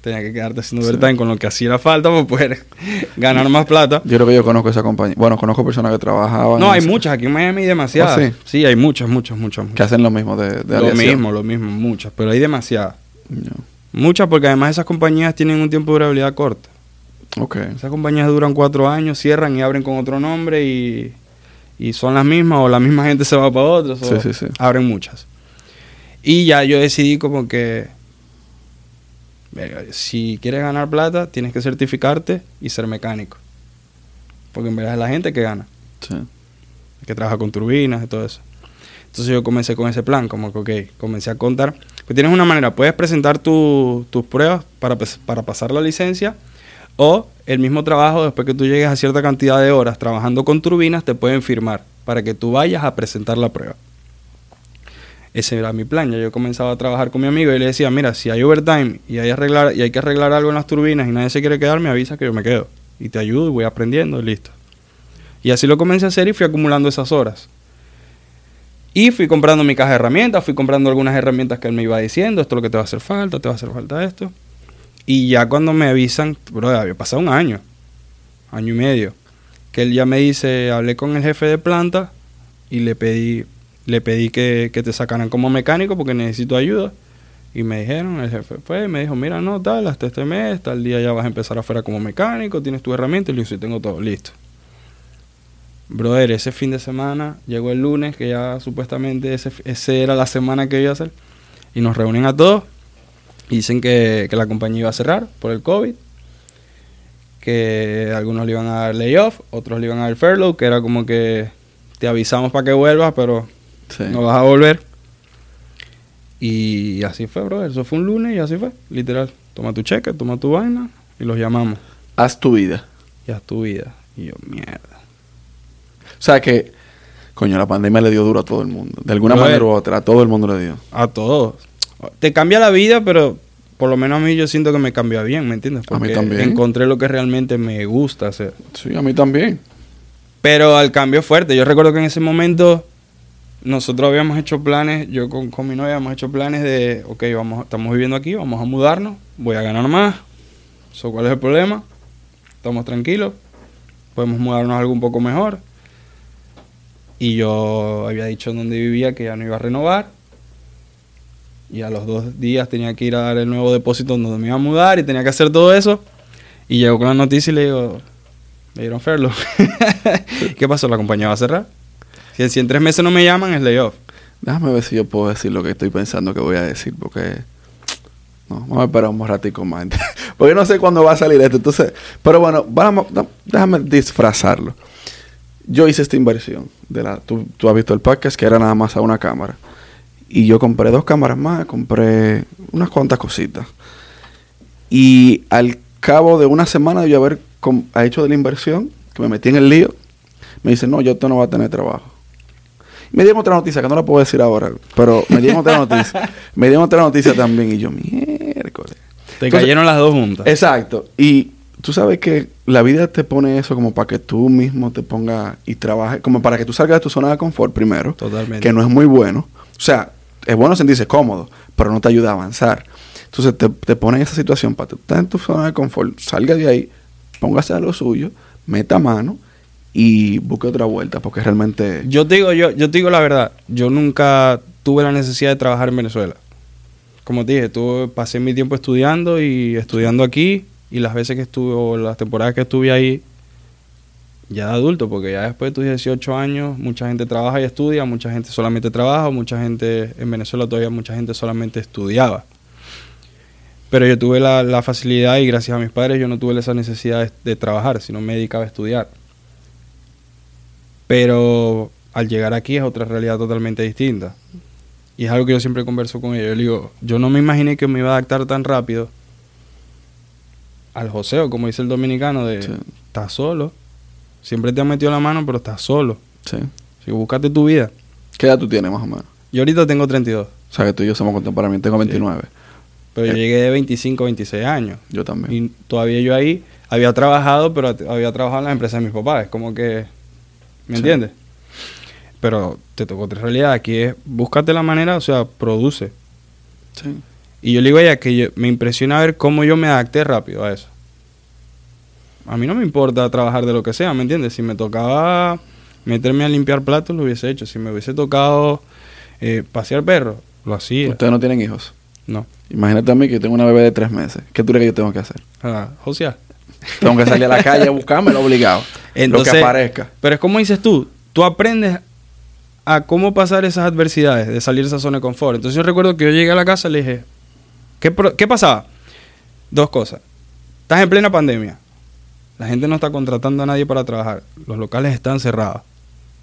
Tenías 0.00 0.22
que 0.22 0.32
quedarte 0.32 0.60
haciendo 0.60 0.86
Sí. 0.86 0.90
overtime 0.94 1.16
con 1.16 1.28
lo 1.28 1.36
que 1.36 1.46
hacía 1.46 1.78
falta 1.78 2.08
para 2.08 2.24
poder 2.26 2.64
ganar 3.18 3.46
más 3.50 3.66
plata. 3.66 4.00
Yo 4.04 4.16
creo 4.16 4.26
que 4.26 4.34
yo 4.34 4.42
conozco 4.44 4.70
esa 4.70 4.82
compañía. 4.82 5.14
Bueno, 5.18 5.36
conozco 5.36 5.62
personas 5.64 5.92
que 5.92 5.98
trabajaban. 5.98 6.58
No, 6.58 6.72
hay 6.72 6.78
esa- 6.78 6.88
muchas, 6.88 7.12
aquí 7.12 7.26
en 7.26 7.32
Miami 7.32 7.64
demasiadas. 7.66 8.16
¿Oh, 8.16 8.20
sí? 8.22 8.32
sí? 8.44 8.64
hay 8.64 8.76
muchas, 8.76 9.08
muchas, 9.10 9.36
muchas. 9.36 9.66
Que 9.74 9.82
hacen 9.82 10.02
lo 10.02 10.10
mismo 10.10 10.36
de, 10.36 10.62
de 10.62 10.64
Lo 10.80 10.86
aviación. 10.86 10.96
mismo, 11.06 11.32
lo 11.32 11.42
mismo, 11.42 11.70
muchas. 11.70 12.12
Pero 12.16 12.30
hay 12.30 12.38
demasiadas. 12.38 12.94
No. 13.28 13.50
Muchas 13.92 14.28
porque 14.28 14.46
además 14.46 14.70
esas 14.70 14.84
compañías 14.86 15.34
tienen 15.34 15.60
un 15.60 15.68
tiempo 15.68 15.92
de 15.92 15.98
durabilidad 15.98 16.32
corta. 16.34 16.68
Ok. 17.38 17.56
Esas 17.76 17.90
compañías 17.90 18.26
duran 18.28 18.54
cuatro 18.54 18.88
años, 18.88 19.18
cierran 19.18 19.56
y 19.56 19.62
abren 19.62 19.82
con 19.82 19.98
otro 19.98 20.18
nombre 20.18 20.64
y, 20.64 21.12
y 21.78 21.92
son 21.92 22.14
las 22.14 22.24
mismas 22.24 22.60
o 22.60 22.68
la 22.68 22.80
misma 22.80 23.04
gente 23.04 23.24
se 23.26 23.36
va 23.36 23.50
para 23.52 23.66
otros. 23.66 24.00
o 24.02 24.04
Sí, 24.06 24.14
sí, 24.22 24.32
sí. 24.32 24.46
Abren 24.58 24.86
muchas. 24.86 25.26
Y 26.22 26.46
ya 26.46 26.64
yo 26.64 26.78
decidí 26.80 27.18
como 27.18 27.46
que 27.48 27.88
si 29.90 30.38
quieres 30.40 30.62
ganar 30.62 30.88
plata 30.88 31.26
tienes 31.30 31.52
que 31.52 31.60
certificarte 31.62 32.42
y 32.60 32.70
ser 32.70 32.86
mecánico. 32.86 33.36
Porque 34.52 34.68
en 34.68 34.76
verdad 34.76 34.94
es 34.94 34.98
la 35.00 35.08
gente 35.08 35.32
que 35.32 35.42
gana, 35.42 35.66
Sí. 36.00 36.14
que 37.06 37.14
trabaja 37.14 37.38
con 37.38 37.50
turbinas 37.50 38.02
y 38.04 38.06
todo 38.06 38.24
eso. 38.24 38.40
Entonces 39.06 39.26
yo 39.32 39.42
comencé 39.42 39.74
con 39.74 39.88
ese 39.88 40.02
plan, 40.04 40.28
como 40.28 40.52
que, 40.52 40.58
ok, 40.58 40.70
comencé 40.98 41.30
a 41.30 41.34
contar. 41.34 41.74
Pues 42.06 42.14
tienes 42.14 42.32
una 42.32 42.44
manera, 42.44 42.74
puedes 42.74 42.92
presentar 42.94 43.38
tu- 43.38 44.06
tus 44.10 44.24
pruebas 44.24 44.64
para, 44.78 44.96
pes- 44.96 45.18
para 45.26 45.42
pasar 45.42 45.72
la 45.72 45.80
licencia 45.80 46.36
o 46.96 47.28
el 47.46 47.58
mismo 47.58 47.82
trabajo, 47.82 48.24
después 48.24 48.46
que 48.46 48.54
tú 48.54 48.64
llegues 48.66 48.86
a 48.88 48.94
cierta 48.96 49.20
cantidad 49.22 49.60
de 49.60 49.72
horas 49.72 49.98
trabajando 49.98 50.44
con 50.44 50.62
turbinas, 50.62 51.02
te 51.04 51.14
pueden 51.14 51.42
firmar 51.42 51.84
para 52.04 52.22
que 52.22 52.34
tú 52.34 52.52
vayas 52.52 52.84
a 52.84 52.94
presentar 52.94 53.36
la 53.38 53.48
prueba. 53.48 53.74
Ese 55.32 55.56
era 55.58 55.72
mi 55.72 55.84
plan. 55.84 56.10
Ya 56.10 56.18
yo 56.18 56.32
comenzaba 56.32 56.72
a 56.72 56.76
trabajar 56.76 57.10
con 57.10 57.20
mi 57.20 57.28
amigo 57.28 57.52
y 57.52 57.58
le 57.58 57.66
decía, 57.66 57.90
mira, 57.90 58.14
si 58.14 58.30
hay 58.30 58.42
overtime 58.42 59.00
y 59.08 59.18
hay, 59.18 59.30
arreglar, 59.30 59.74
y 59.74 59.82
hay 59.82 59.90
que 59.90 60.00
arreglar 60.00 60.32
algo 60.32 60.48
en 60.48 60.56
las 60.56 60.66
turbinas 60.66 61.08
y 61.08 61.12
nadie 61.12 61.30
se 61.30 61.40
quiere 61.40 61.58
quedar, 61.58 61.80
me 61.80 61.88
avisa 61.88 62.16
que 62.16 62.24
yo 62.24 62.32
me 62.32 62.42
quedo. 62.42 62.68
Y 62.98 63.08
te 63.08 63.18
ayudo 63.18 63.46
y 63.46 63.50
voy 63.50 63.64
aprendiendo 63.64 64.20
y 64.20 64.24
listo. 64.24 64.50
Y 65.42 65.52
así 65.52 65.66
lo 65.66 65.78
comencé 65.78 66.04
a 66.04 66.08
hacer 66.08 66.28
y 66.28 66.32
fui 66.32 66.46
acumulando 66.46 66.88
esas 66.88 67.12
horas. 67.12 67.48
Y 68.92 69.12
fui 69.12 69.28
comprando 69.28 69.62
mi 69.62 69.76
caja 69.76 69.90
de 69.90 69.96
herramientas, 69.96 70.44
fui 70.44 70.54
comprando 70.54 70.90
algunas 70.90 71.14
herramientas 71.14 71.60
que 71.60 71.68
él 71.68 71.74
me 71.74 71.82
iba 71.82 71.98
diciendo, 71.98 72.42
esto 72.42 72.54
es 72.54 72.56
lo 72.56 72.62
que 72.62 72.70
te 72.70 72.76
va 72.76 72.82
a 72.82 72.84
hacer 72.84 73.00
falta, 73.00 73.38
te 73.38 73.48
va 73.48 73.54
a 73.54 73.56
hacer 73.56 73.70
falta 73.70 74.02
esto. 74.02 74.32
Y 75.06 75.28
ya 75.28 75.48
cuando 75.48 75.72
me 75.72 75.86
avisan, 75.88 76.36
bro, 76.50 76.68
había 76.68 76.94
pasado 76.94 77.20
un 77.22 77.28
año, 77.28 77.60
año 78.50 78.74
y 78.74 78.76
medio. 78.76 79.14
que 79.72 79.82
él 79.82 79.92
ya 79.92 80.04
me 80.06 80.18
dice, 80.18 80.72
hablé 80.72 80.96
con 80.96 81.16
el 81.16 81.22
jefe 81.22 81.46
de 81.46 81.58
planta 81.58 82.12
y 82.70 82.80
le 82.80 82.96
pedí, 82.96 83.44
le 83.86 84.00
pedí 84.00 84.30
que, 84.30 84.70
que 84.72 84.82
te 84.82 84.92
sacaran 84.92 85.28
como 85.28 85.50
mecánico 85.50 85.96
porque 85.96 86.14
necesito 86.14 86.56
ayuda. 86.56 86.92
Y 87.52 87.64
me 87.64 87.80
dijeron, 87.80 88.20
el 88.20 88.30
jefe 88.30 88.56
fue, 88.64 88.86
me 88.86 89.00
dijo, 89.00 89.16
mira, 89.16 89.40
no, 89.40 89.60
tal, 89.60 89.88
hasta 89.88 90.06
este 90.06 90.24
mes, 90.24 90.62
tal 90.62 90.84
día 90.84 91.00
ya 91.00 91.12
vas 91.12 91.24
a 91.24 91.28
empezar 91.28 91.58
afuera 91.58 91.82
como 91.82 91.98
mecánico, 91.98 92.62
tienes 92.62 92.80
tu 92.80 92.94
herramienta, 92.94 93.32
y 93.32 93.34
le 93.34 93.42
dije, 93.42 93.58
tengo 93.58 93.80
todo, 93.80 94.00
listo. 94.00 94.30
Brother, 95.88 96.30
ese 96.30 96.52
fin 96.52 96.70
de 96.70 96.78
semana, 96.78 97.38
llegó 97.48 97.72
el 97.72 97.82
lunes, 97.82 98.16
que 98.16 98.28
ya 98.28 98.60
supuestamente 98.60 99.34
ese, 99.34 99.50
ese 99.64 100.02
era 100.02 100.14
la 100.14 100.26
semana 100.26 100.68
que 100.68 100.80
iba 100.80 100.90
a 100.90 100.92
hacer, 100.92 101.10
y 101.74 101.80
nos 101.80 101.96
reúnen 101.96 102.24
a 102.24 102.36
todos, 102.36 102.62
dicen 103.48 103.80
que, 103.80 104.28
que 104.30 104.36
la 104.36 104.46
compañía 104.46 104.80
iba 104.80 104.90
a 104.90 104.92
cerrar 104.92 105.26
por 105.40 105.50
el 105.50 105.60
COVID, 105.60 105.94
que 107.40 108.12
algunos 108.14 108.46
le 108.46 108.52
iban 108.52 108.68
a 108.68 108.74
dar 108.74 108.94
layoff, 108.94 109.40
otros 109.50 109.80
le 109.80 109.86
iban 109.86 109.98
a 109.98 110.02
dar 110.02 110.14
furlough, 110.14 110.56
que 110.56 110.66
era 110.66 110.80
como 110.80 111.04
que 111.04 111.48
te 111.98 112.06
avisamos 112.06 112.52
para 112.52 112.66
que 112.66 112.72
vuelvas, 112.72 113.12
pero 113.14 113.48
Sí. 113.96 114.04
no 114.10 114.22
vas 114.22 114.36
a 114.38 114.42
volver. 114.42 114.80
Y 116.38 117.02
así 117.04 117.26
fue, 117.26 117.42
bro. 117.42 117.64
Eso 117.66 117.84
fue 117.84 117.98
un 117.98 118.06
lunes 118.06 118.34
y 118.34 118.38
así 118.38 118.56
fue, 118.56 118.70
literal. 118.88 119.30
Toma 119.54 119.74
tu 119.74 119.82
cheque, 119.82 120.12
toma 120.12 120.38
tu 120.38 120.50
vaina 120.52 120.88
y 121.18 121.24
los 121.24 121.36
llamamos. 121.38 121.78
Haz 122.16 122.40
tu 122.40 122.52
vida. 122.52 122.86
Y 123.26 123.32
haz 123.32 123.42
tu 123.42 123.62
vida. 123.62 123.94
Y 124.16 124.26
yo, 124.26 124.34
mierda. 124.46 124.78
O 126.18 126.22
sea 126.22 126.40
que, 126.40 126.72
coño, 127.34 127.58
la 127.58 127.66
pandemia 127.66 128.00
le 128.00 128.10
dio 128.10 128.24
duro 128.24 128.40
a 128.40 128.44
todo 128.44 128.62
el 128.62 128.68
mundo. 128.68 129.00
De 129.04 129.12
alguna 129.12 129.34
Brother. 129.34 129.50
manera 129.52 129.64
u 129.64 129.68
otra, 129.68 129.96
a 129.98 130.00
todo 130.00 130.22
el 130.22 130.28
mundo 130.28 130.46
le 130.48 130.64
dio. 130.64 130.76
A 130.92 131.08
todos. 131.08 131.54
Te 132.18 132.32
cambia 132.32 132.58
la 132.58 132.70
vida, 132.70 133.02
pero 133.04 133.36
por 133.76 133.90
lo 133.90 133.96
menos 133.96 134.18
a 134.18 134.24
mí 134.24 134.34
yo 134.36 134.46
siento 134.46 134.72
que 134.72 134.78
me 134.78 134.92
cambió 134.92 135.22
bien, 135.24 135.46
¿me 135.48 135.54
entiendes? 135.54 135.84
A 135.90 135.94
mí 135.94 135.98
Porque 136.00 136.14
también. 136.14 136.40
encontré 136.40 136.86
lo 136.86 136.96
que 136.98 137.08
realmente 137.08 137.58
me 137.58 137.84
gusta 137.84 138.28
hacer. 138.28 138.54
Sí, 138.74 138.94
a 138.94 139.02
mí 139.02 139.12
también. 139.14 139.58
Pero 140.40 140.76
al 140.76 140.90
cambio 140.90 141.22
fuerte. 141.22 141.54
Yo 141.54 141.64
recuerdo 141.66 141.92
que 141.92 141.98
en 141.98 142.06
ese 142.06 142.20
momento 142.20 142.86
nosotros 143.62 144.08
habíamos 144.08 144.38
hecho 144.38 144.62
planes, 144.62 145.08
yo 145.10 145.28
con, 145.28 145.50
con 145.50 145.68
mi 145.68 145.76
novia 145.76 145.96
habíamos 145.96 146.14
hecho 146.14 146.32
planes 146.32 146.62
de, 146.62 147.04
ok, 147.06 147.24
vamos, 147.34 147.64
estamos 147.64 147.92
viviendo 147.92 148.16
aquí, 148.16 148.34
vamos 148.34 148.60
a 148.60 148.64
mudarnos, 148.64 149.16
voy 149.36 149.56
a 149.56 149.62
ganar 149.62 149.86
más. 149.88 150.16
So, 150.92 151.12
¿Cuál 151.12 151.26
es 151.26 151.32
el 151.32 151.38
problema? 151.38 151.84
Estamos 152.56 152.84
tranquilos, 152.84 153.34
podemos 154.14 154.40
mudarnos 154.40 154.72
a 154.74 154.78
algo 154.78 154.92
un 154.92 155.00
poco 155.00 155.20
mejor. 155.20 155.58
Y 157.18 157.36
yo 157.36 158.06
había 158.08 158.24
dicho 158.24 158.50
en 158.50 158.56
donde 158.56 158.78
vivía 158.78 159.14
que 159.14 159.24
ya 159.24 159.36
no 159.36 159.44
iba 159.44 159.56
a 159.56 159.58
renovar. 159.58 160.08
Y 161.70 161.82
a 161.82 161.90
los 161.90 162.06
dos 162.06 162.40
días 162.40 162.68
tenía 162.68 162.94
que 162.94 163.04
ir 163.04 163.14
a 163.14 163.20
dar 163.20 163.36
el 163.36 163.48
nuevo 163.48 163.72
depósito 163.72 164.16
donde 164.16 164.38
me 164.38 164.46
iba 164.46 164.56
a 164.56 164.58
mudar 164.58 164.98
y 164.98 165.02
tenía 165.02 165.22
que 165.22 165.28
hacer 165.28 165.52
todo 165.52 165.74
eso. 165.74 166.02
Y 166.66 166.78
llego 166.78 166.98
con 166.98 167.08
la 167.08 167.14
noticia 167.14 167.50
y 167.50 167.54
le 167.54 167.64
digo, 167.66 168.00
me 168.74 168.82
dieron 168.82 169.00
Ferlo. 169.00 169.30
¿Qué 170.58 170.66
pasó? 170.66 170.88
¿La 170.88 170.96
compañía 170.96 171.28
va 171.28 171.34
a 171.34 171.36
cerrar? 171.36 171.79
Si, 172.36 172.60
en 172.60 172.68
tres 172.68 172.80
meses 172.80 173.04
no 173.04 173.10
me 173.10 173.24
llaman, 173.24 173.54
es 173.54 173.62
layoff. 173.62 173.94
Déjame 174.40 174.72
ver 174.72 174.82
si 174.82 174.96
yo 174.96 175.04
puedo 175.04 175.28
decir 175.28 175.52
lo 175.52 175.62
que 175.62 175.70
estoy 175.70 175.90
pensando 175.90 176.32
que 176.32 176.40
voy 176.40 176.56
a 176.56 176.62
decir, 176.62 176.94
porque... 176.98 177.42
No, 178.48 178.60
vamos 178.60 178.78
a 178.78 178.84
esperar 178.84 179.10
un 179.10 179.28
ratico 179.28 179.64
más. 179.64 179.86
porque 180.36 180.54
no 180.54 180.64
sé 180.64 180.78
cuándo 180.78 181.04
va 181.04 181.12
a 181.12 181.16
salir 181.16 181.40
esto. 181.40 181.56
Entonces, 181.56 181.92
pero 182.22 182.40
bueno, 182.40 182.64
vamos, 182.68 183.06
déjame 183.44 183.78
disfrazarlo. 183.80 184.74
Yo 185.66 185.86
hice 185.86 186.02
esta 186.02 186.16
inversión. 186.16 186.68
De 186.88 187.02
la, 187.02 187.18
tú, 187.18 187.46
has 187.68 187.74
visto 187.74 187.94
el 187.94 188.00
podcast 188.00 188.36
que 188.36 188.46
era 188.46 188.58
nada 188.58 188.74
más 188.74 188.96
a 188.96 189.00
una 189.00 189.18
cámara. 189.18 189.56
Y 190.28 190.46
yo 190.46 190.58
compré 190.58 190.90
dos 190.90 191.04
cámaras 191.04 191.36
más, 191.36 191.66
compré 191.66 192.44
unas 192.72 192.88
cuantas 192.88 193.18
cositas. 193.18 193.66
Y 194.88 195.44
al 195.50 195.78
cabo 196.00 196.38
de 196.38 196.46
una 196.46 196.66
semana 196.66 197.02
de 197.02 197.10
yo 197.10 197.18
haber 197.18 197.38
hecho 198.02 198.22
de 198.22 198.28
la 198.28 198.34
inversión, 198.34 198.90
que 199.14 199.22
me 199.22 199.28
metí 199.28 199.50
en 199.50 199.56
el 199.56 199.68
lío, 199.68 199.94
me 200.62 200.72
dice, 200.72 200.86
no, 200.86 201.00
yo 201.00 201.12
usted 201.12 201.28
no 201.28 201.36
va 201.36 201.44
a 201.44 201.50
tener 201.50 201.68
trabajo. 201.68 202.19
Me 203.12 203.24
dieron 203.24 203.40
otra 203.40 203.54
noticia 203.54 203.82
que 203.82 203.88
no 203.88 203.94
la 203.96 204.04
puedo 204.04 204.20
decir 204.20 204.40
ahora, 204.40 204.70
pero 204.94 205.24
me 205.28 205.38
dieron 205.40 205.60
otra 205.60 205.78
noticia. 205.78 206.30
Me 206.54 206.68
dieron 206.68 206.84
otra 206.84 207.00
noticia 207.02 207.34
también 207.34 207.72
y 207.72 207.78
yo, 207.78 207.90
miércoles. 207.90 208.94
Te 209.38 209.46
Entonces- 209.46 209.52
cayeron 209.60 209.86
las 209.86 209.96
dos 209.98 210.12
juntas. 210.12 210.46
Exacto. 210.46 211.06
Y 211.16 211.52
tú 211.80 211.92
sabes 211.92 212.18
que 212.18 212.48
la 212.66 212.82
vida 212.82 213.08
te 213.08 213.24
pone 213.24 213.58
eso 213.58 213.74
como 213.74 213.92
para 213.94 214.06
que 214.06 214.18
tú 214.18 214.48
mismo 214.48 214.90
te 214.92 215.02
pongas 215.02 215.56
y 215.66 215.74
trabajes, 215.76 216.20
como 216.20 216.40
para 216.42 216.56
que 216.58 216.64
tú 216.64 216.72
salgas 216.72 216.96
de 216.96 217.02
tu 217.02 217.10
zona 217.10 217.30
de 217.30 217.38
confort 217.38 217.72
primero, 217.72 218.12
Totalmente. 218.14 218.60
que 218.60 218.72
no 218.72 218.80
es 218.82 218.88
muy 218.88 219.06
bueno. 219.06 219.48
O 219.76 219.80
sea, 219.80 220.12
es 220.46 220.54
bueno 220.56 220.76
sentirse 220.76 221.06
cómodo, 221.06 221.48
pero 221.74 221.90
no 221.90 222.00
te 222.00 222.08
ayuda 222.08 222.30
a 222.30 222.32
avanzar. 222.34 222.84
Entonces 223.24 223.56
te, 223.56 223.68
te 223.68 223.96
pone 223.96 224.18
en 224.18 224.22
esa 224.24 224.34
situación 224.34 224.74
para 224.74 224.88
que 224.88 224.96
tú 224.96 225.00
estés 225.02 225.18
en 225.18 225.26
tu 225.28 225.38
zona 225.38 225.66
de 225.66 225.72
confort, 225.72 226.18
salga 226.18 226.54
de 226.54 226.68
ahí, 226.68 226.90
póngase 227.40 227.72
a 227.72 227.80
lo 227.80 227.92
suyo, 227.92 228.30
meta 228.66 228.98
mano 228.98 229.36
y 229.92 230.38
busque 230.38 230.68
otra 230.68 230.84
vuelta, 230.84 231.20
porque 231.20 231.40
realmente... 231.40 232.04
Yo 232.06 232.26
te 232.26 232.36
digo, 232.36 232.52
yo, 232.52 232.70
yo 232.70 232.88
digo 232.88 233.10
la 233.10 233.20
verdad, 233.20 233.52
yo 233.68 233.90
nunca 233.90 234.60
tuve 234.82 235.02
la 235.02 235.12
necesidad 235.12 235.50
de 235.50 235.56
trabajar 235.56 235.88
en 235.88 235.96
Venezuela. 235.96 236.36
Como 237.24 237.44
te 237.44 237.54
dije, 237.54 237.68
tuve, 237.68 238.08
pasé 238.08 238.40
mi 238.40 238.54
tiempo 238.54 238.74
estudiando 238.74 239.40
y 239.40 239.76
estudiando 239.76 240.22
aquí, 240.22 240.64
y 240.90 241.00
las 241.00 241.14
veces 241.14 241.36
que 241.36 241.42
estuve, 241.42 241.74
o 241.74 241.96
las 241.96 242.16
temporadas 242.16 242.54
que 242.54 242.62
estuve 242.62 242.92
ahí, 242.92 243.22
ya 244.48 244.66
de 244.66 244.72
adulto, 244.72 245.08
porque 245.08 245.32
ya 245.32 245.42
después 245.42 245.70
de 245.70 245.74
tus 245.74 245.84
18 245.84 246.36
años, 246.36 246.78
mucha 246.78 247.06
gente 247.08 247.26
trabaja 247.26 247.60
y 247.60 247.64
estudia, 247.64 248.04
mucha 248.04 248.30
gente 248.30 248.50
solamente 248.50 248.90
trabaja, 248.90 249.30
mucha 249.30 249.60
gente, 249.60 250.12
en 250.18 250.30
Venezuela 250.30 250.66
todavía 250.66 250.90
mucha 250.90 251.14
gente 251.14 251.34
solamente 251.34 251.78
estudiaba. 251.78 252.44
Pero 253.90 254.06
yo 254.06 254.18
tuve 254.18 254.40
la, 254.40 254.62
la 254.62 254.82
facilidad 254.82 255.38
y 255.38 255.46
gracias 255.46 255.76
a 255.76 255.80
mis 255.80 255.90
padres 255.90 256.20
yo 256.20 256.28
no 256.28 256.38
tuve 256.38 256.58
esa 256.58 256.74
necesidad 256.74 257.24
de, 257.24 257.30
de 257.44 257.56
trabajar, 257.56 258.00
sino 258.00 258.20
me 258.20 258.34
dedicaba 258.34 258.64
a 258.64 258.66
estudiar. 258.66 259.08
Pero 261.10 261.90
al 262.12 262.28
llegar 262.28 262.54
aquí 262.54 262.76
es 262.76 262.84
otra 262.84 263.04
realidad 263.04 263.36
totalmente 263.36 263.82
distinta. 263.82 264.36
Y 265.16 265.24
es 265.24 265.32
algo 265.32 265.44
que 265.44 265.50
yo 265.54 265.58
siempre 265.58 265.84
converso 265.84 266.20
con 266.20 266.36
ellos. 266.36 266.46
Yo 266.50 266.54
le 266.54 266.62
digo, 266.62 266.92
yo 267.00 267.18
no 267.18 267.28
me 267.30 267.40
imaginé 267.40 267.76
que 267.76 267.88
me 267.88 267.98
iba 267.98 268.10
a 268.10 268.12
adaptar 268.12 268.46
tan 268.46 268.62
rápido 268.62 269.08
al 270.94 271.08
joseo, 271.10 271.50
como 271.50 271.66
dice 271.66 271.82
el 271.82 271.88
dominicano, 271.88 272.46
de 272.46 272.62
Sí. 272.62 272.70
estás 273.08 273.32
solo. 273.32 273.72
Siempre 274.40 274.72
te 274.72 274.80
han 274.82 274.86
metido 274.86 275.10
la 275.10 275.18
mano, 275.18 275.44
pero 275.44 275.58
estás 275.58 275.82
solo. 275.82 276.16
Sí. 276.48 276.58
Si 277.04 277.10
búscate 277.10 277.50
tu 277.50 277.64
vida. 277.64 277.90
¿Qué 278.38 278.46
edad 278.46 278.56
tú 278.56 278.68
tienes 278.68 278.88
más 278.92 279.02
o 279.02 279.06
menos? 279.06 279.24
Yo 279.50 279.62
ahorita 279.62 279.88
tengo 279.88 280.06
32, 280.06 280.46
O 280.46 280.72
sea, 280.72 280.84
que 280.84 280.92
tú 280.92 281.02
y 281.02 281.08
yo 281.08 281.16
somos 281.16 281.34
contemporáneos, 281.34 281.82
tengo 281.82 281.98
29. 281.98 282.42
pero 283.14 283.26
yo 283.26 283.32
Eh. 283.32 283.36
llegué 283.36 283.56
de 283.62 283.70
25 283.70 284.22
a 284.22 284.26
26 284.26 284.64
años. 284.64 284.98
Yo 285.10 285.24
también. 285.24 285.52
Y 285.64 285.68
todavía 285.88 286.20
yo 286.20 286.36
ahí 286.36 286.62
había 286.88 287.12
trabajado, 287.12 287.74
pero 287.74 287.88
había 288.08 288.30
trabajado 288.30 288.60
en 288.60 288.64
las 288.66 288.72
empresas 288.74 289.00
de 289.00 289.06
mis 289.06 289.12
papás. 289.12 289.46
Es 289.46 289.50
como 289.50 289.74
que. 289.74 290.06
¿Me 290.90 290.96
Sí. 290.96 291.00
entiendes? 291.00 291.30
Pero 292.40 292.78
te 292.94 293.06
tocó 293.06 293.22
otra 293.22 293.40
realidad. 293.42 293.72
Aquí 293.72 293.96
es. 293.96 294.14
Búscate 294.24 294.72
la 294.72 294.82
manera, 294.82 295.16
o 295.16 295.20
sea, 295.20 295.44
produce. 295.44 296.12
Sí. 297.00 297.14
Y 297.62 297.74
yo 297.74 297.80
le 297.80 297.88
digo 297.90 297.98
a 297.98 298.02
ella 298.02 298.16
que 298.18 298.36
yo- 298.36 298.48
me 298.56 298.68
impresiona 298.68 299.20
ver 299.20 299.36
cómo 299.36 299.64
yo 299.64 299.76
me 299.76 299.86
adapté 299.86 300.24
rápido 300.24 300.64
a 300.64 300.72
eso. 300.72 300.88
A 302.46 302.56
mí 302.56 302.66
no 302.66 302.74
me 302.74 302.82
importa 302.84 303.28
trabajar 303.30 303.66
de 303.66 303.72
lo 303.72 303.82
que 303.82 303.92
sea, 303.92 304.12
¿me 304.14 304.22
entiendes? 304.22 304.54
Si 304.54 304.62
me 304.62 304.74
tocaba 304.74 305.60
meterme 306.04 306.44
a 306.44 306.48
limpiar 306.48 306.82
platos, 306.82 307.14
lo 307.14 307.24
hubiese 307.24 307.50
hecho. 307.50 307.66
Si 307.66 307.78
me 307.78 307.90
hubiese 307.92 308.14
tocado 308.14 308.82
eh, 309.42 309.62
pasear 309.70 310.02
perros, 310.02 310.36
lo 310.64 310.74
hacía. 310.74 311.10
Ustedes 311.10 311.30
no 311.30 311.38
tienen 311.40 311.60
hijos. 311.60 311.92
No. 312.26 312.46
Imagínate 312.70 313.10
a 313.12 313.14
mí 313.14 313.26
que 313.26 313.34
yo 313.34 313.40
tengo 313.40 313.54
una 313.54 313.64
bebé 313.66 313.82
de 313.82 313.90
tres 313.90 314.10
meses. 314.10 314.42
¿Qué 314.52 314.62
tú 314.64 314.72
crees 314.72 314.82
que 314.82 314.86
yo 314.86 314.94
tengo 314.94 315.12
que 315.12 315.18
hacer? 315.18 315.40
Ah, 315.62 315.90
José. 316.04 316.30
Tengo 317.00 317.16
que 317.16 317.26
salir 317.26 317.44
a 317.44 317.48
la 317.48 317.62
calle 317.62 317.88
a 317.88 317.90
buscármelo 317.90 318.40
obligado. 318.40 318.82
Entonces, 319.14 319.54
lo 319.54 319.58
que 319.58 319.64
aparezca. 319.64 320.10
Pero 320.20 320.34
es 320.34 320.40
como 320.40 320.58
dices 320.58 320.80
tú, 320.80 321.08
tú 321.32 321.44
aprendes 321.44 321.98
a 322.84 323.02
cómo 323.02 323.34
pasar 323.34 323.64
esas 323.64 323.84
adversidades, 323.84 324.48
de 324.48 324.60
salir 324.60 324.84
de 324.84 324.88
esa 324.88 324.98
zona 324.98 325.18
de 325.18 325.22
confort. 325.22 325.56
Entonces 325.56 325.76
yo 325.76 325.82
recuerdo 325.82 326.16
que 326.16 326.24
yo 326.24 326.30
llegué 326.30 326.50
a 326.50 326.54
la 326.54 326.64
casa 326.64 326.88
y 326.88 326.92
le 326.92 326.98
dije, 326.98 327.24
¿qué, 328.00 328.14
qué 328.36 328.48
pasaba? 328.48 328.86
Dos 329.70 329.90
cosas. 329.90 330.20
Estás 330.82 331.02
en 331.02 331.10
plena 331.10 331.30
pandemia. 331.30 331.78
La 332.58 332.66
gente 332.66 332.88
no 332.88 332.96
está 332.96 333.10
contratando 333.10 333.62
a 333.62 333.66
nadie 333.66 333.86
para 333.86 334.04
trabajar. 334.04 334.42
Los 334.66 334.76
locales 334.76 335.14
están 335.14 335.40
cerrados. 335.40 335.82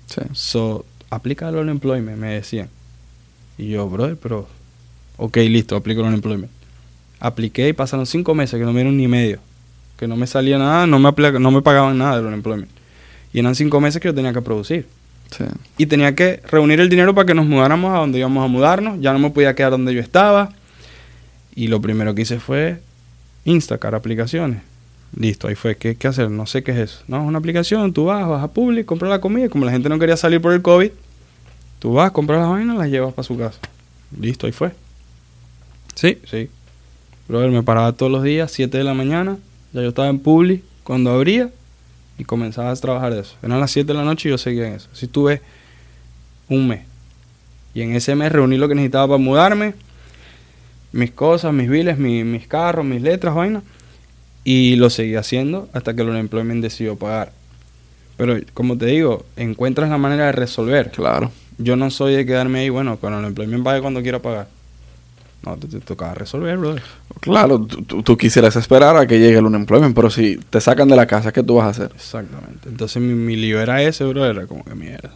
Sí. 0.08 0.22
So, 0.34 0.86
aplica 1.10 1.50
el 1.50 1.56
unemployment, 1.56 2.18
me 2.18 2.34
decían. 2.34 2.70
Y 3.58 3.70
yo, 3.70 3.88
brother, 3.90 4.18
pero... 4.18 4.48
Ok, 5.18 5.38
listo, 5.38 5.76
aplico 5.76 6.02
el 6.02 6.08
unemployment. 6.08 6.52
Apliqué 7.20 7.68
y 7.68 7.74
pasaron 7.74 8.06
cinco 8.06 8.36
meses 8.36 8.60
que 8.60 8.66
no 8.66 8.72
me 8.72 8.80
dieron 8.80 8.96
ni 8.96 9.08
medio. 9.08 9.40
Que 9.98 10.08
no 10.08 10.16
me 10.16 10.28
salía 10.28 10.58
nada, 10.58 10.88
no 10.88 11.00
me, 11.00 11.12
no 11.40 11.52
me 11.52 11.62
pagaban 11.62 11.98
nada 11.98 12.18
del 12.18 12.26
unemployment. 12.26 12.70
Y 13.34 13.40
eran 13.40 13.56
cinco 13.56 13.82
meses 13.82 14.02
que 14.02 14.08
yo 14.08 14.16
tenía 14.16 14.34
que 14.34 14.42
producir. 14.42 14.86
Sí. 15.36 15.44
Y 15.78 15.88
tenía 15.88 16.16
que 16.16 16.42
reunir 16.50 16.80
el 16.80 16.90
dinero 16.90 17.14
para 17.14 17.26
que 17.26 17.34
nos 17.34 17.46
mudáramos 17.46 17.94
a 17.94 17.98
donde 17.98 18.20
íbamos 18.20 18.46
a 18.46 18.48
mudarnos. 18.48 19.00
Ya 19.02 19.12
no 19.14 19.20
me 19.20 19.30
podía 19.32 19.56
quedar 19.56 19.72
donde 19.72 19.94
yo 19.94 20.02
estaba. 20.02 20.54
Y 21.56 21.68
lo 21.68 21.82
primero 21.82 22.16
que 22.16 22.22
hice 22.22 22.40
fue 22.40 22.80
Instacar 23.44 23.96
aplicaciones. 23.96 24.62
Listo, 25.16 25.48
ahí 25.48 25.56
fue. 25.56 25.78
¿Qué, 25.78 25.96
qué 25.96 26.08
hacer? 26.08 26.30
No 26.30 26.46
sé 26.46 26.64
qué 26.64 26.72
es 26.72 26.78
eso. 26.78 27.04
No, 27.08 27.22
es 27.22 27.28
una 27.28 27.40
aplicación. 27.40 27.94
Tú 27.94 28.06
vas, 28.06 28.28
vas 28.28 28.44
a 28.44 28.50
Public, 28.50 28.86
compras 28.86 29.10
la 29.10 29.22
comida. 29.22 29.50
Como 29.50 29.66
la 29.66 29.72
gente 29.72 29.90
no 29.90 30.00
quería 30.00 30.18
salir 30.18 30.42
por 30.42 30.54
el 30.54 30.62
COVID, 30.62 30.92
tú 31.80 31.94
vas, 31.94 32.12
compras 32.12 32.40
las 32.40 32.50
vainas, 32.50 32.78
las 32.78 32.90
llevas 32.90 33.14
para 33.14 33.24
su 33.24 33.38
casa. 33.38 33.60
Listo, 34.20 34.46
ahí 34.46 34.52
fue. 34.52 34.72
Sí, 35.96 36.20
sí. 36.30 36.50
Brother, 37.28 37.50
me 37.50 37.64
paraba 37.64 37.94
todos 37.94 38.12
los 38.12 38.24
días, 38.24 38.52
7 38.52 38.78
de 38.78 38.84
la 38.84 38.94
mañana. 38.94 39.38
Ya 39.78 39.84
yo 39.84 39.90
estaba 39.90 40.08
en 40.10 40.20
Public 40.20 40.64
cuando 40.84 41.12
abría. 41.12 41.50
y 42.20 42.24
comenzaba 42.24 42.72
a 42.72 42.76
trabajar 42.76 43.14
de 43.14 43.22
eso. 43.22 43.36
Eran 43.44 43.60
las 43.60 43.70
7 43.70 43.90
de 43.90 43.94
la 43.94 44.04
noche 44.04 44.28
y 44.28 44.32
yo 44.32 44.40
seguía 44.40 44.68
en 44.68 44.74
eso. 44.74 44.90
Así 44.92 45.06
tuve 45.08 45.40
un 46.50 46.68
mes. 46.68 46.82
Y 47.76 47.82
en 47.84 47.96
ese 47.96 48.16
mes 48.16 48.32
reuní 48.32 48.58
lo 48.58 48.68
que 48.68 48.74
necesitaba 48.74 49.08
para 49.08 49.18
mudarme, 49.20 49.76
mis 50.94 51.12
cosas, 51.12 51.54
mis 51.54 51.70
biles, 51.70 52.00
mi- 52.00 52.24
mis 52.24 52.48
carros, 52.48 52.84
mis 52.86 53.04
letras, 53.04 53.36
vaina. 53.36 53.62
Y 54.44 54.78
lo 54.78 54.90
seguí 54.90 55.14
haciendo 55.14 55.70
hasta 55.74 55.94
que 55.94 56.02
el 56.02 56.10
unemployment 56.10 56.64
decidió 56.64 56.96
pagar. 56.96 57.34
Pero 58.18 58.36
como 58.56 58.76
te 58.80 58.88
digo, 58.88 59.24
encuentras 59.36 59.88
la 59.90 60.00
manera 60.00 60.26
de 60.26 60.32
resolver. 60.32 60.90
Claro. 60.90 61.32
Yo 61.60 61.76
no 61.76 61.92
soy 61.92 62.16
de 62.16 62.26
quedarme 62.26 62.62
ahí, 62.62 62.70
bueno, 62.70 62.98
con 62.98 63.14
el 63.14 63.20
unemployment 63.20 63.64
pague 63.64 63.82
cuando 63.82 64.02
quiera 64.02 64.20
pagar. 64.24 64.48
No, 65.48 65.56
te, 65.56 65.68
te 65.68 65.80
tocaba 65.80 66.14
resolver, 66.14 66.58
brother. 66.58 66.84
Claro, 67.22 67.66
tú, 67.66 68.18
quisieras 68.18 68.56
esperar 68.58 68.98
a 68.98 69.08
que 69.08 69.18
llegue 69.18 69.38
el 69.38 69.46
unemployment, 69.46 69.96
pero 69.96 70.10
si 70.10 70.38
te 70.38 70.60
sacan 70.60 70.90
de 70.90 70.96
la 70.96 71.06
casa, 71.06 71.32
¿qué 71.32 71.42
tú 71.42 71.56
vas 71.56 71.68
a 71.68 71.70
hacer? 71.70 71.92
Exactamente. 71.96 72.68
Entonces 72.68 73.02
mi, 73.02 73.14
mi 73.14 73.38
lío 73.38 73.62
era 73.62 73.82
ese, 73.82 74.04
bro, 74.04 74.26
era 74.26 74.46
como 74.46 74.66
que 74.66 74.76
mierda. 74.76 75.12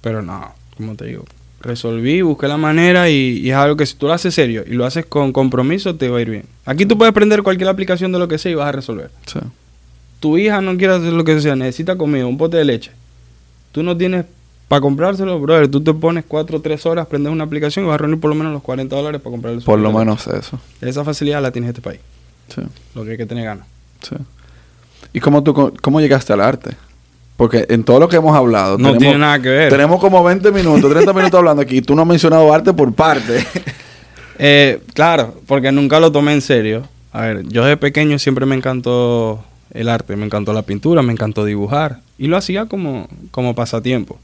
Pero 0.00 0.22
no, 0.22 0.54
como 0.76 0.94
te 0.94 1.06
digo, 1.06 1.24
resolví, 1.60 2.22
busqué 2.22 2.46
la 2.46 2.56
manera 2.56 3.10
y, 3.10 3.40
y 3.40 3.50
es 3.50 3.56
algo 3.56 3.76
que 3.76 3.84
si 3.84 3.96
tú 3.96 4.06
lo 4.06 4.12
haces 4.12 4.32
serio 4.32 4.62
y 4.64 4.74
lo 4.74 4.86
haces 4.86 5.06
con 5.06 5.32
compromiso, 5.32 5.96
te 5.96 6.08
va 6.08 6.18
a 6.18 6.20
ir 6.20 6.30
bien. 6.30 6.44
Aquí 6.64 6.86
tú 6.86 6.96
puedes 6.96 7.12
prender 7.12 7.42
cualquier 7.42 7.68
aplicación 7.68 8.12
de 8.12 8.20
lo 8.20 8.28
que 8.28 8.38
sea 8.38 8.52
y 8.52 8.54
vas 8.54 8.68
a 8.68 8.72
resolver. 8.72 9.10
Sí. 9.26 9.40
Tu 10.20 10.38
hija 10.38 10.60
no 10.60 10.76
quiere 10.76 10.94
hacer 10.94 11.12
lo 11.12 11.24
que 11.24 11.40
sea, 11.40 11.56
necesita 11.56 11.96
comida, 11.96 12.26
un 12.26 12.38
pote 12.38 12.56
de 12.58 12.64
leche. 12.64 12.92
Tú 13.72 13.82
no 13.82 13.96
tienes 13.96 14.24
para 14.68 14.80
comprárselo, 14.80 15.40
brother. 15.40 15.68
Tú 15.68 15.82
te 15.82 15.94
pones 15.94 16.24
4 16.28 16.58
o 16.58 16.60
3 16.60 16.86
horas, 16.86 17.06
prendes 17.06 17.32
una 17.32 17.44
aplicación 17.44 17.86
y 17.86 17.88
vas 17.88 17.94
a 17.94 17.98
reunir 17.98 18.20
por 18.20 18.28
lo 18.28 18.36
menos 18.36 18.52
los 18.52 18.62
40 18.62 18.94
dólares 18.94 19.20
para 19.20 19.30
comprarle 19.32 19.60
su 19.60 19.66
Por 19.66 19.78
lo 19.78 19.92
menos 19.92 20.26
eso. 20.26 20.60
Esa 20.80 21.04
facilidad 21.04 21.42
la 21.42 21.50
tienes 21.50 21.68
en 21.68 21.76
este 21.76 21.82
país. 21.82 22.00
Sí. 22.54 22.62
Lo 22.94 23.04
que 23.04 23.12
hay 23.12 23.16
que 23.16 23.26
tener 23.26 23.44
ganas. 23.44 23.66
Sí. 24.02 24.14
¿Y 25.12 25.20
cómo 25.20 25.42
tú 25.42 25.72
cómo 25.80 26.00
llegaste 26.00 26.34
al 26.34 26.42
arte? 26.42 26.76
Porque 27.38 27.66
en 27.68 27.84
todo 27.84 28.00
lo 28.00 28.08
que 28.08 28.16
hemos 28.16 28.36
hablado... 28.36 28.78
No 28.78 28.96
tiene 28.96 29.16
nada 29.16 29.40
que 29.40 29.48
ver. 29.48 29.70
Tenemos 29.70 30.00
como 30.00 30.22
20 30.24 30.50
minutos, 30.50 30.90
30 30.90 31.12
minutos 31.12 31.38
hablando 31.38 31.62
aquí 31.62 31.78
y 31.78 31.82
tú 31.82 31.94
no 31.94 32.02
has 32.02 32.08
mencionado 32.08 32.52
arte 32.52 32.72
por 32.72 32.92
parte. 32.92 33.44
Eh, 34.40 34.80
claro, 34.94 35.34
porque 35.48 35.72
nunca 35.72 35.98
lo 35.98 36.12
tomé 36.12 36.32
en 36.32 36.40
serio. 36.40 36.84
A 37.10 37.22
ver, 37.22 37.48
yo 37.48 37.64
de 37.64 37.76
pequeño 37.76 38.20
siempre 38.20 38.46
me 38.46 38.54
encantó 38.54 39.42
el 39.72 39.88
arte, 39.88 40.14
me 40.14 40.24
encantó 40.24 40.52
la 40.52 40.62
pintura, 40.62 41.02
me 41.02 41.12
encantó 41.12 41.44
dibujar. 41.44 42.02
Y 42.18 42.28
lo 42.28 42.36
hacía 42.36 42.66
como, 42.66 43.08
como 43.32 43.56
pasatiempo. 43.56 44.20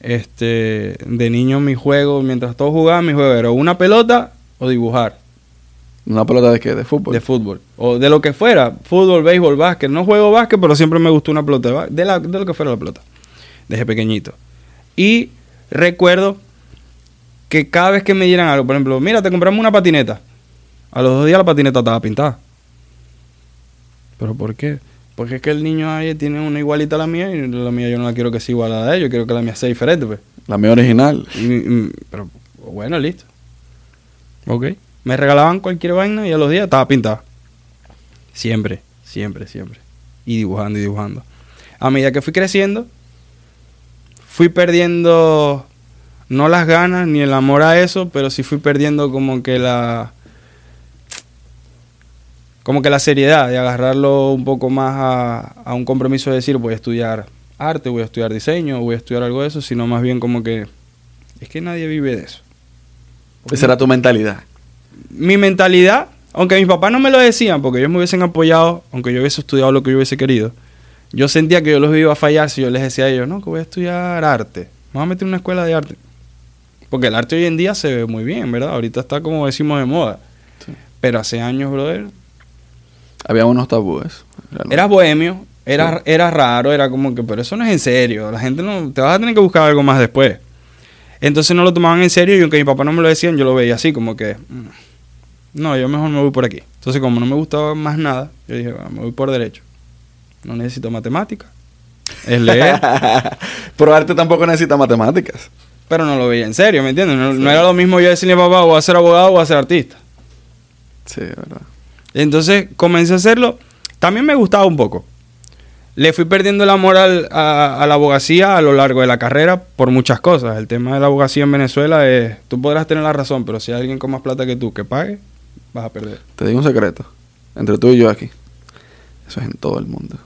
Este, 0.00 0.96
de 1.04 1.30
niño 1.30 1.60
mi 1.60 1.74
juego, 1.74 2.22
mientras 2.22 2.56
todos 2.56 2.72
jugaban, 2.72 3.04
mi 3.06 3.12
juego 3.12 3.34
era 3.34 3.50
una 3.50 3.76
pelota 3.76 4.32
o 4.58 4.68
dibujar 4.68 5.18
¿Una 6.06 6.24
pelota 6.24 6.50
de 6.50 6.58
qué? 6.58 6.74
¿De 6.74 6.84
fútbol? 6.84 7.12
de 7.12 7.20
fútbol. 7.20 7.60
O 7.76 7.98
de 7.98 8.08
lo 8.08 8.20
que 8.22 8.32
fuera, 8.32 8.72
fútbol, 8.84 9.22
béisbol, 9.22 9.56
básquet. 9.56 9.90
No 9.90 10.04
juego 10.04 10.30
básquet, 10.32 10.58
pero 10.58 10.74
siempre 10.74 10.98
me 10.98 11.10
gustó 11.10 11.30
una 11.30 11.44
pelota 11.44 11.68
de, 11.86 11.94
de, 11.94 12.04
la- 12.06 12.18
de 12.18 12.38
lo 12.38 12.46
que 12.46 12.54
fuera 12.54 12.72
la 12.72 12.78
pelota. 12.78 13.02
Desde 13.68 13.84
pequeñito. 13.86 14.32
Y 14.96 15.28
recuerdo 15.70 16.38
que 17.50 17.68
cada 17.68 17.90
vez 17.90 18.02
que 18.02 18.14
me 18.14 18.24
dieran 18.24 18.48
algo, 18.48 18.66
por 18.66 18.74
ejemplo, 18.74 18.98
mira, 18.98 19.20
te 19.22 19.30
compramos 19.30 19.60
una 19.60 19.70
patineta. 19.70 20.20
A 20.90 21.02
los 21.02 21.12
dos 21.12 21.26
días 21.26 21.38
la 21.38 21.44
patineta 21.44 21.78
estaba 21.80 22.00
pintada. 22.00 22.38
¿Pero 24.18 24.34
por 24.34 24.54
qué? 24.54 24.78
Porque 25.20 25.34
es 25.36 25.42
que 25.42 25.50
el 25.50 25.62
niño 25.62 25.90
ahí 25.90 26.14
tiene 26.14 26.40
una 26.40 26.58
igualita 26.60 26.96
a 26.96 26.98
la 27.00 27.06
mía 27.06 27.30
y 27.30 27.46
la 27.46 27.70
mía 27.70 27.90
yo 27.90 27.98
no 27.98 28.04
la 28.04 28.14
quiero 28.14 28.30
que 28.30 28.40
sea 28.40 28.54
igual 28.54 28.72
a 28.72 28.80
la 28.80 28.86
de 28.90 28.96
ellos, 28.96 29.10
quiero 29.10 29.26
que 29.26 29.34
la 29.34 29.42
mía 29.42 29.54
sea 29.54 29.68
diferente, 29.68 30.06
pues. 30.06 30.18
La 30.46 30.56
mía 30.56 30.72
original. 30.72 31.28
Y, 31.34 31.56
y- 31.56 31.92
pero 32.08 32.30
bueno, 32.72 32.98
listo. 32.98 33.24
Ok. 34.46 34.68
Me 35.04 35.18
regalaban 35.18 35.60
cualquier 35.60 35.92
vaina 35.92 36.26
y 36.26 36.32
a 36.32 36.38
los 36.38 36.50
días 36.50 36.64
estaba 36.64 36.88
pintada. 36.88 37.22
Siempre, 38.32 38.80
siempre, 39.04 39.46
siempre. 39.46 39.78
Y 40.24 40.38
dibujando 40.38 40.78
y 40.78 40.80
dibujando. 40.80 41.22
A 41.78 41.90
medida 41.90 42.12
que 42.12 42.22
fui 42.22 42.32
creciendo, 42.32 42.86
fui 44.26 44.48
perdiendo 44.48 45.66
no 46.30 46.48
las 46.48 46.66
ganas 46.66 47.06
ni 47.06 47.20
el 47.20 47.34
amor 47.34 47.60
a 47.60 47.78
eso, 47.78 48.08
pero 48.08 48.30
sí 48.30 48.42
fui 48.42 48.56
perdiendo 48.56 49.12
como 49.12 49.42
que 49.42 49.58
la 49.58 50.14
como 52.62 52.82
que 52.82 52.90
la 52.90 52.98
seriedad 52.98 53.48
de 53.48 53.58
agarrarlo 53.58 54.32
un 54.32 54.44
poco 54.44 54.70
más 54.70 54.94
a, 54.96 55.40
a 55.64 55.74
un 55.74 55.84
compromiso 55.84 56.30
de 56.30 56.36
decir 56.36 56.56
voy 56.56 56.72
a 56.72 56.76
estudiar 56.76 57.26
arte, 57.58 57.88
voy 57.88 58.02
a 58.02 58.06
estudiar 58.06 58.32
diseño, 58.32 58.80
voy 58.80 58.94
a 58.94 58.98
estudiar 58.98 59.22
algo 59.22 59.42
de 59.42 59.48
eso, 59.48 59.60
sino 59.60 59.86
más 59.86 60.02
bien 60.02 60.20
como 60.20 60.42
que 60.42 60.66
es 61.40 61.48
que 61.48 61.60
nadie 61.60 61.86
vive 61.86 62.16
de 62.16 62.24
eso. 62.24 62.40
Esa 63.50 63.66
era 63.66 63.76
tu 63.76 63.86
mentalidad. 63.86 64.44
Mi 65.08 65.38
mentalidad, 65.38 66.08
aunque 66.32 66.56
mis 66.56 66.66
papás 66.66 66.92
no 66.92 67.00
me 67.00 67.10
lo 67.10 67.18
decían, 67.18 67.62
porque 67.62 67.78
ellos 67.78 67.90
me 67.90 67.96
hubiesen 67.96 68.22
apoyado, 68.22 68.84
aunque 68.92 69.12
yo 69.12 69.20
hubiese 69.20 69.40
estudiado 69.40 69.72
lo 69.72 69.82
que 69.82 69.90
yo 69.90 69.96
hubiese 69.96 70.16
querido, 70.16 70.52
yo 71.12 71.28
sentía 71.28 71.62
que 71.62 71.70
yo 71.70 71.80
los 71.80 71.96
iba 71.96 72.12
a 72.12 72.16
fallar 72.16 72.50
si 72.50 72.60
yo 72.60 72.70
les 72.70 72.82
decía 72.82 73.06
a 73.06 73.08
ellos, 73.08 73.26
no, 73.26 73.40
que 73.40 73.48
voy 73.48 73.60
a 73.60 73.62
estudiar 73.62 74.22
arte, 74.22 74.68
me 74.92 74.98
voy 74.98 75.02
a 75.02 75.06
meter 75.06 75.22
en 75.22 75.28
una 75.28 75.38
escuela 75.38 75.64
de 75.64 75.74
arte. 75.74 75.96
Porque 76.90 77.06
el 77.06 77.14
arte 77.14 77.36
hoy 77.36 77.46
en 77.46 77.56
día 77.56 77.74
se 77.74 77.94
ve 77.94 78.06
muy 78.06 78.24
bien, 78.24 78.50
¿verdad? 78.52 78.70
Ahorita 78.70 79.00
está 79.00 79.20
como 79.20 79.46
decimos 79.46 79.78
de 79.78 79.86
moda. 79.86 80.18
Sí. 80.64 80.72
Pero 81.00 81.20
hace 81.20 81.40
años, 81.40 81.72
brother, 81.72 82.06
Había 83.26 83.44
unos 83.46 83.68
tabúes. 83.68 84.24
realmente. 84.50 84.74
Eras 84.74 84.88
bohemio, 84.88 85.44
era, 85.66 86.02
era 86.04 86.30
raro, 86.30 86.72
era 86.72 86.88
como 86.90 87.14
que, 87.14 87.22
pero 87.22 87.42
eso 87.42 87.56
no 87.56 87.64
es 87.64 87.70
en 87.70 87.78
serio, 87.78 88.30
la 88.30 88.40
gente 88.40 88.62
no, 88.62 88.90
te 88.92 89.00
vas 89.00 89.16
a 89.16 89.18
tener 89.18 89.34
que 89.34 89.40
buscar 89.40 89.62
algo 89.68 89.82
más 89.82 89.98
después. 89.98 90.38
Entonces 91.20 91.54
no 91.54 91.62
lo 91.64 91.72
tomaban 91.74 92.02
en 92.02 92.10
serio 92.10 92.36
y 92.36 92.40
aunque 92.40 92.56
mi 92.56 92.64
papá 92.64 92.82
no 92.82 92.92
me 92.92 93.02
lo 93.02 93.08
decían, 93.08 93.36
yo 93.36 93.44
lo 93.44 93.54
veía 93.54 93.74
así, 93.74 93.92
como 93.92 94.16
que, 94.16 94.36
mm, 94.48 94.66
no, 95.60 95.76
yo 95.76 95.88
mejor 95.88 96.08
me 96.08 96.20
voy 96.20 96.30
por 96.30 96.44
aquí. 96.44 96.62
Entonces 96.78 97.00
como 97.02 97.20
no 97.20 97.26
me 97.26 97.34
gustaba 97.34 97.74
más 97.74 97.98
nada, 97.98 98.30
yo 98.48 98.56
dije, 98.56 98.74
"Ah, 98.78 98.88
me 98.90 99.00
voy 99.00 99.12
por 99.12 99.30
derecho. 99.30 99.62
No 100.44 100.56
necesito 100.56 100.90
matemática, 100.90 101.46
es 102.26 102.40
leer, 102.40 102.80
Pero 103.76 103.94
arte 103.94 104.14
tampoco 104.14 104.46
necesita 104.46 104.76
matemáticas. 104.78 105.50
pero 105.88 106.06
no 106.06 106.16
lo 106.16 106.28
veía 106.28 106.46
en 106.46 106.54
serio, 106.54 106.82
¿me 106.82 106.88
entiendes? 106.90 107.16
No, 107.18 107.34
no 107.34 107.50
era 107.50 107.62
lo 107.62 107.74
mismo 107.74 108.00
yo 108.00 108.08
decirle 108.08 108.32
a 108.32 108.38
papá, 108.38 108.62
voy 108.62 108.78
a 108.78 108.82
ser 108.82 108.96
abogado 108.96 109.28
o 109.32 109.38
a 109.40 109.44
ser 109.44 109.58
artista. 109.58 109.96
Sí, 111.04 111.20
verdad. 111.20 111.60
Entonces 112.14 112.68
comencé 112.76 113.12
a 113.12 113.16
hacerlo. 113.16 113.58
También 113.98 114.26
me 114.26 114.34
gustaba 114.34 114.64
un 114.66 114.76
poco. 114.76 115.04
Le 115.96 116.12
fui 116.12 116.24
perdiendo 116.24 116.64
el 116.64 116.70
amor 116.70 116.96
al- 116.96 117.28
a, 117.30 117.82
a 117.82 117.86
la 117.86 117.94
abogacía 117.94 118.56
a 118.56 118.62
lo 118.62 118.72
largo 118.72 119.00
de 119.02 119.06
la 119.06 119.18
carrera 119.18 119.62
por 119.76 119.90
muchas 119.90 120.20
cosas. 120.20 120.56
El 120.56 120.66
tema 120.66 120.94
de 120.94 121.00
la 121.00 121.06
abogacía 121.06 121.42
en 121.42 121.52
Venezuela 121.52 122.08
es, 122.08 122.36
tú 122.48 122.60
podrás 122.60 122.86
tener 122.86 123.02
la 123.04 123.12
razón, 123.12 123.44
pero 123.44 123.60
si 123.60 123.72
hay 123.72 123.80
alguien 123.80 123.98
con 123.98 124.10
más 124.10 124.22
plata 124.22 124.46
que 124.46 124.56
tú 124.56 124.72
que 124.72 124.84
pague, 124.84 125.18
vas 125.74 125.84
a 125.84 125.88
perder. 125.90 126.20
Te 126.36 126.46
digo 126.46 126.58
un 126.58 126.64
secreto. 126.64 127.04
Entre 127.56 127.76
tú 127.76 127.88
y 127.88 127.98
yo 127.98 128.08
aquí. 128.08 128.30
Eso 129.28 129.40
es 129.40 129.46
en 129.46 129.52
todo 129.54 129.78
el 129.78 129.86
mundo. 129.86 130.16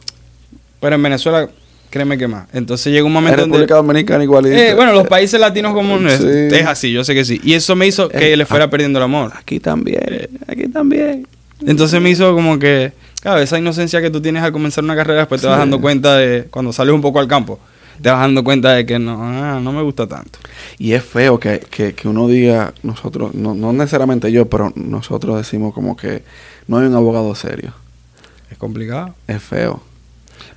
Pero 0.80 0.94
en 0.96 1.02
Venezuela, 1.02 1.48
créeme 1.90 2.18
que 2.18 2.28
más. 2.28 2.46
Entonces 2.52 2.92
llegó 2.92 3.06
un 3.06 3.10
En 3.12 3.14
momento 3.14 3.40
donde... 3.40 3.56
República 3.58 3.74
Dominicana 3.76 4.22
igual. 4.22 4.46
Eh, 4.46 4.74
bueno, 4.74 4.92
los 4.92 5.06
países 5.08 5.40
latinos 5.40 5.72
comunes 5.72 6.18
Sí. 6.18 6.26
es 6.56 6.66
así, 6.66 6.92
yo 6.92 7.02
sé 7.04 7.14
que 7.14 7.24
sí. 7.24 7.40
Y 7.42 7.54
eso 7.54 7.74
me 7.74 7.86
hizo 7.86 8.08
que 8.10 8.34
Eh, 8.34 8.36
le 8.36 8.46
fuera 8.46 8.68
perdiendo 8.70 8.98
el 8.98 9.04
amor. 9.04 9.32
Aquí 9.34 9.58
también. 9.60 10.28
Aquí 10.46 10.68
también. 10.68 11.26
Entonces 11.66 12.00
me 12.00 12.11
hizo 12.11 12.35
como 12.35 12.59
que, 12.59 12.92
claro, 13.20 13.40
esa 13.40 13.59
inocencia 13.59 14.00
que 14.00 14.11
tú 14.11 14.20
tienes 14.20 14.42
al 14.42 14.53
comenzar 14.53 14.85
una 14.85 14.94
carrera, 14.96 15.20
después 15.20 15.40
te 15.40 15.46
vas 15.46 15.59
dando 15.59 15.81
cuenta 15.81 16.16
de, 16.16 16.44
cuando 16.50 16.72
sales 16.72 16.94
un 16.94 17.00
poco 17.00 17.20
al 17.20 17.29
campo, 17.29 17.59
te 18.00 18.11
vas 18.11 18.20
dando 18.20 18.42
cuenta 18.44 18.72
de 18.72 18.85
que 18.85 18.98
no, 18.98 19.18
ah, 19.22 19.61
no 19.62 19.72
me 19.72 19.83
gusta 19.83 20.07
tanto. 20.07 20.38
Y 20.79 20.92
es 20.92 21.03
feo 21.05 21.38
que, 21.38 21.61
que, 21.70 21.94
que 21.94 22.09
uno 22.09 22.27
diga, 22.29 22.74
nosotros, 22.83 23.35
no, 23.35 23.55
no 23.55 23.72
necesariamente 23.72 24.31
yo, 24.33 24.46
pero 24.46 24.72
nosotros 24.77 25.37
decimos 25.37 25.72
como 25.74 25.96
que 25.96 26.22
no 26.66 26.79
hay 26.79 26.87
un 26.87 26.94
abogado 26.94 27.35
serio. 27.35 27.72
Es 28.50 28.59
complicado. 28.59 29.14
Es 29.27 29.42
feo. 29.42 29.83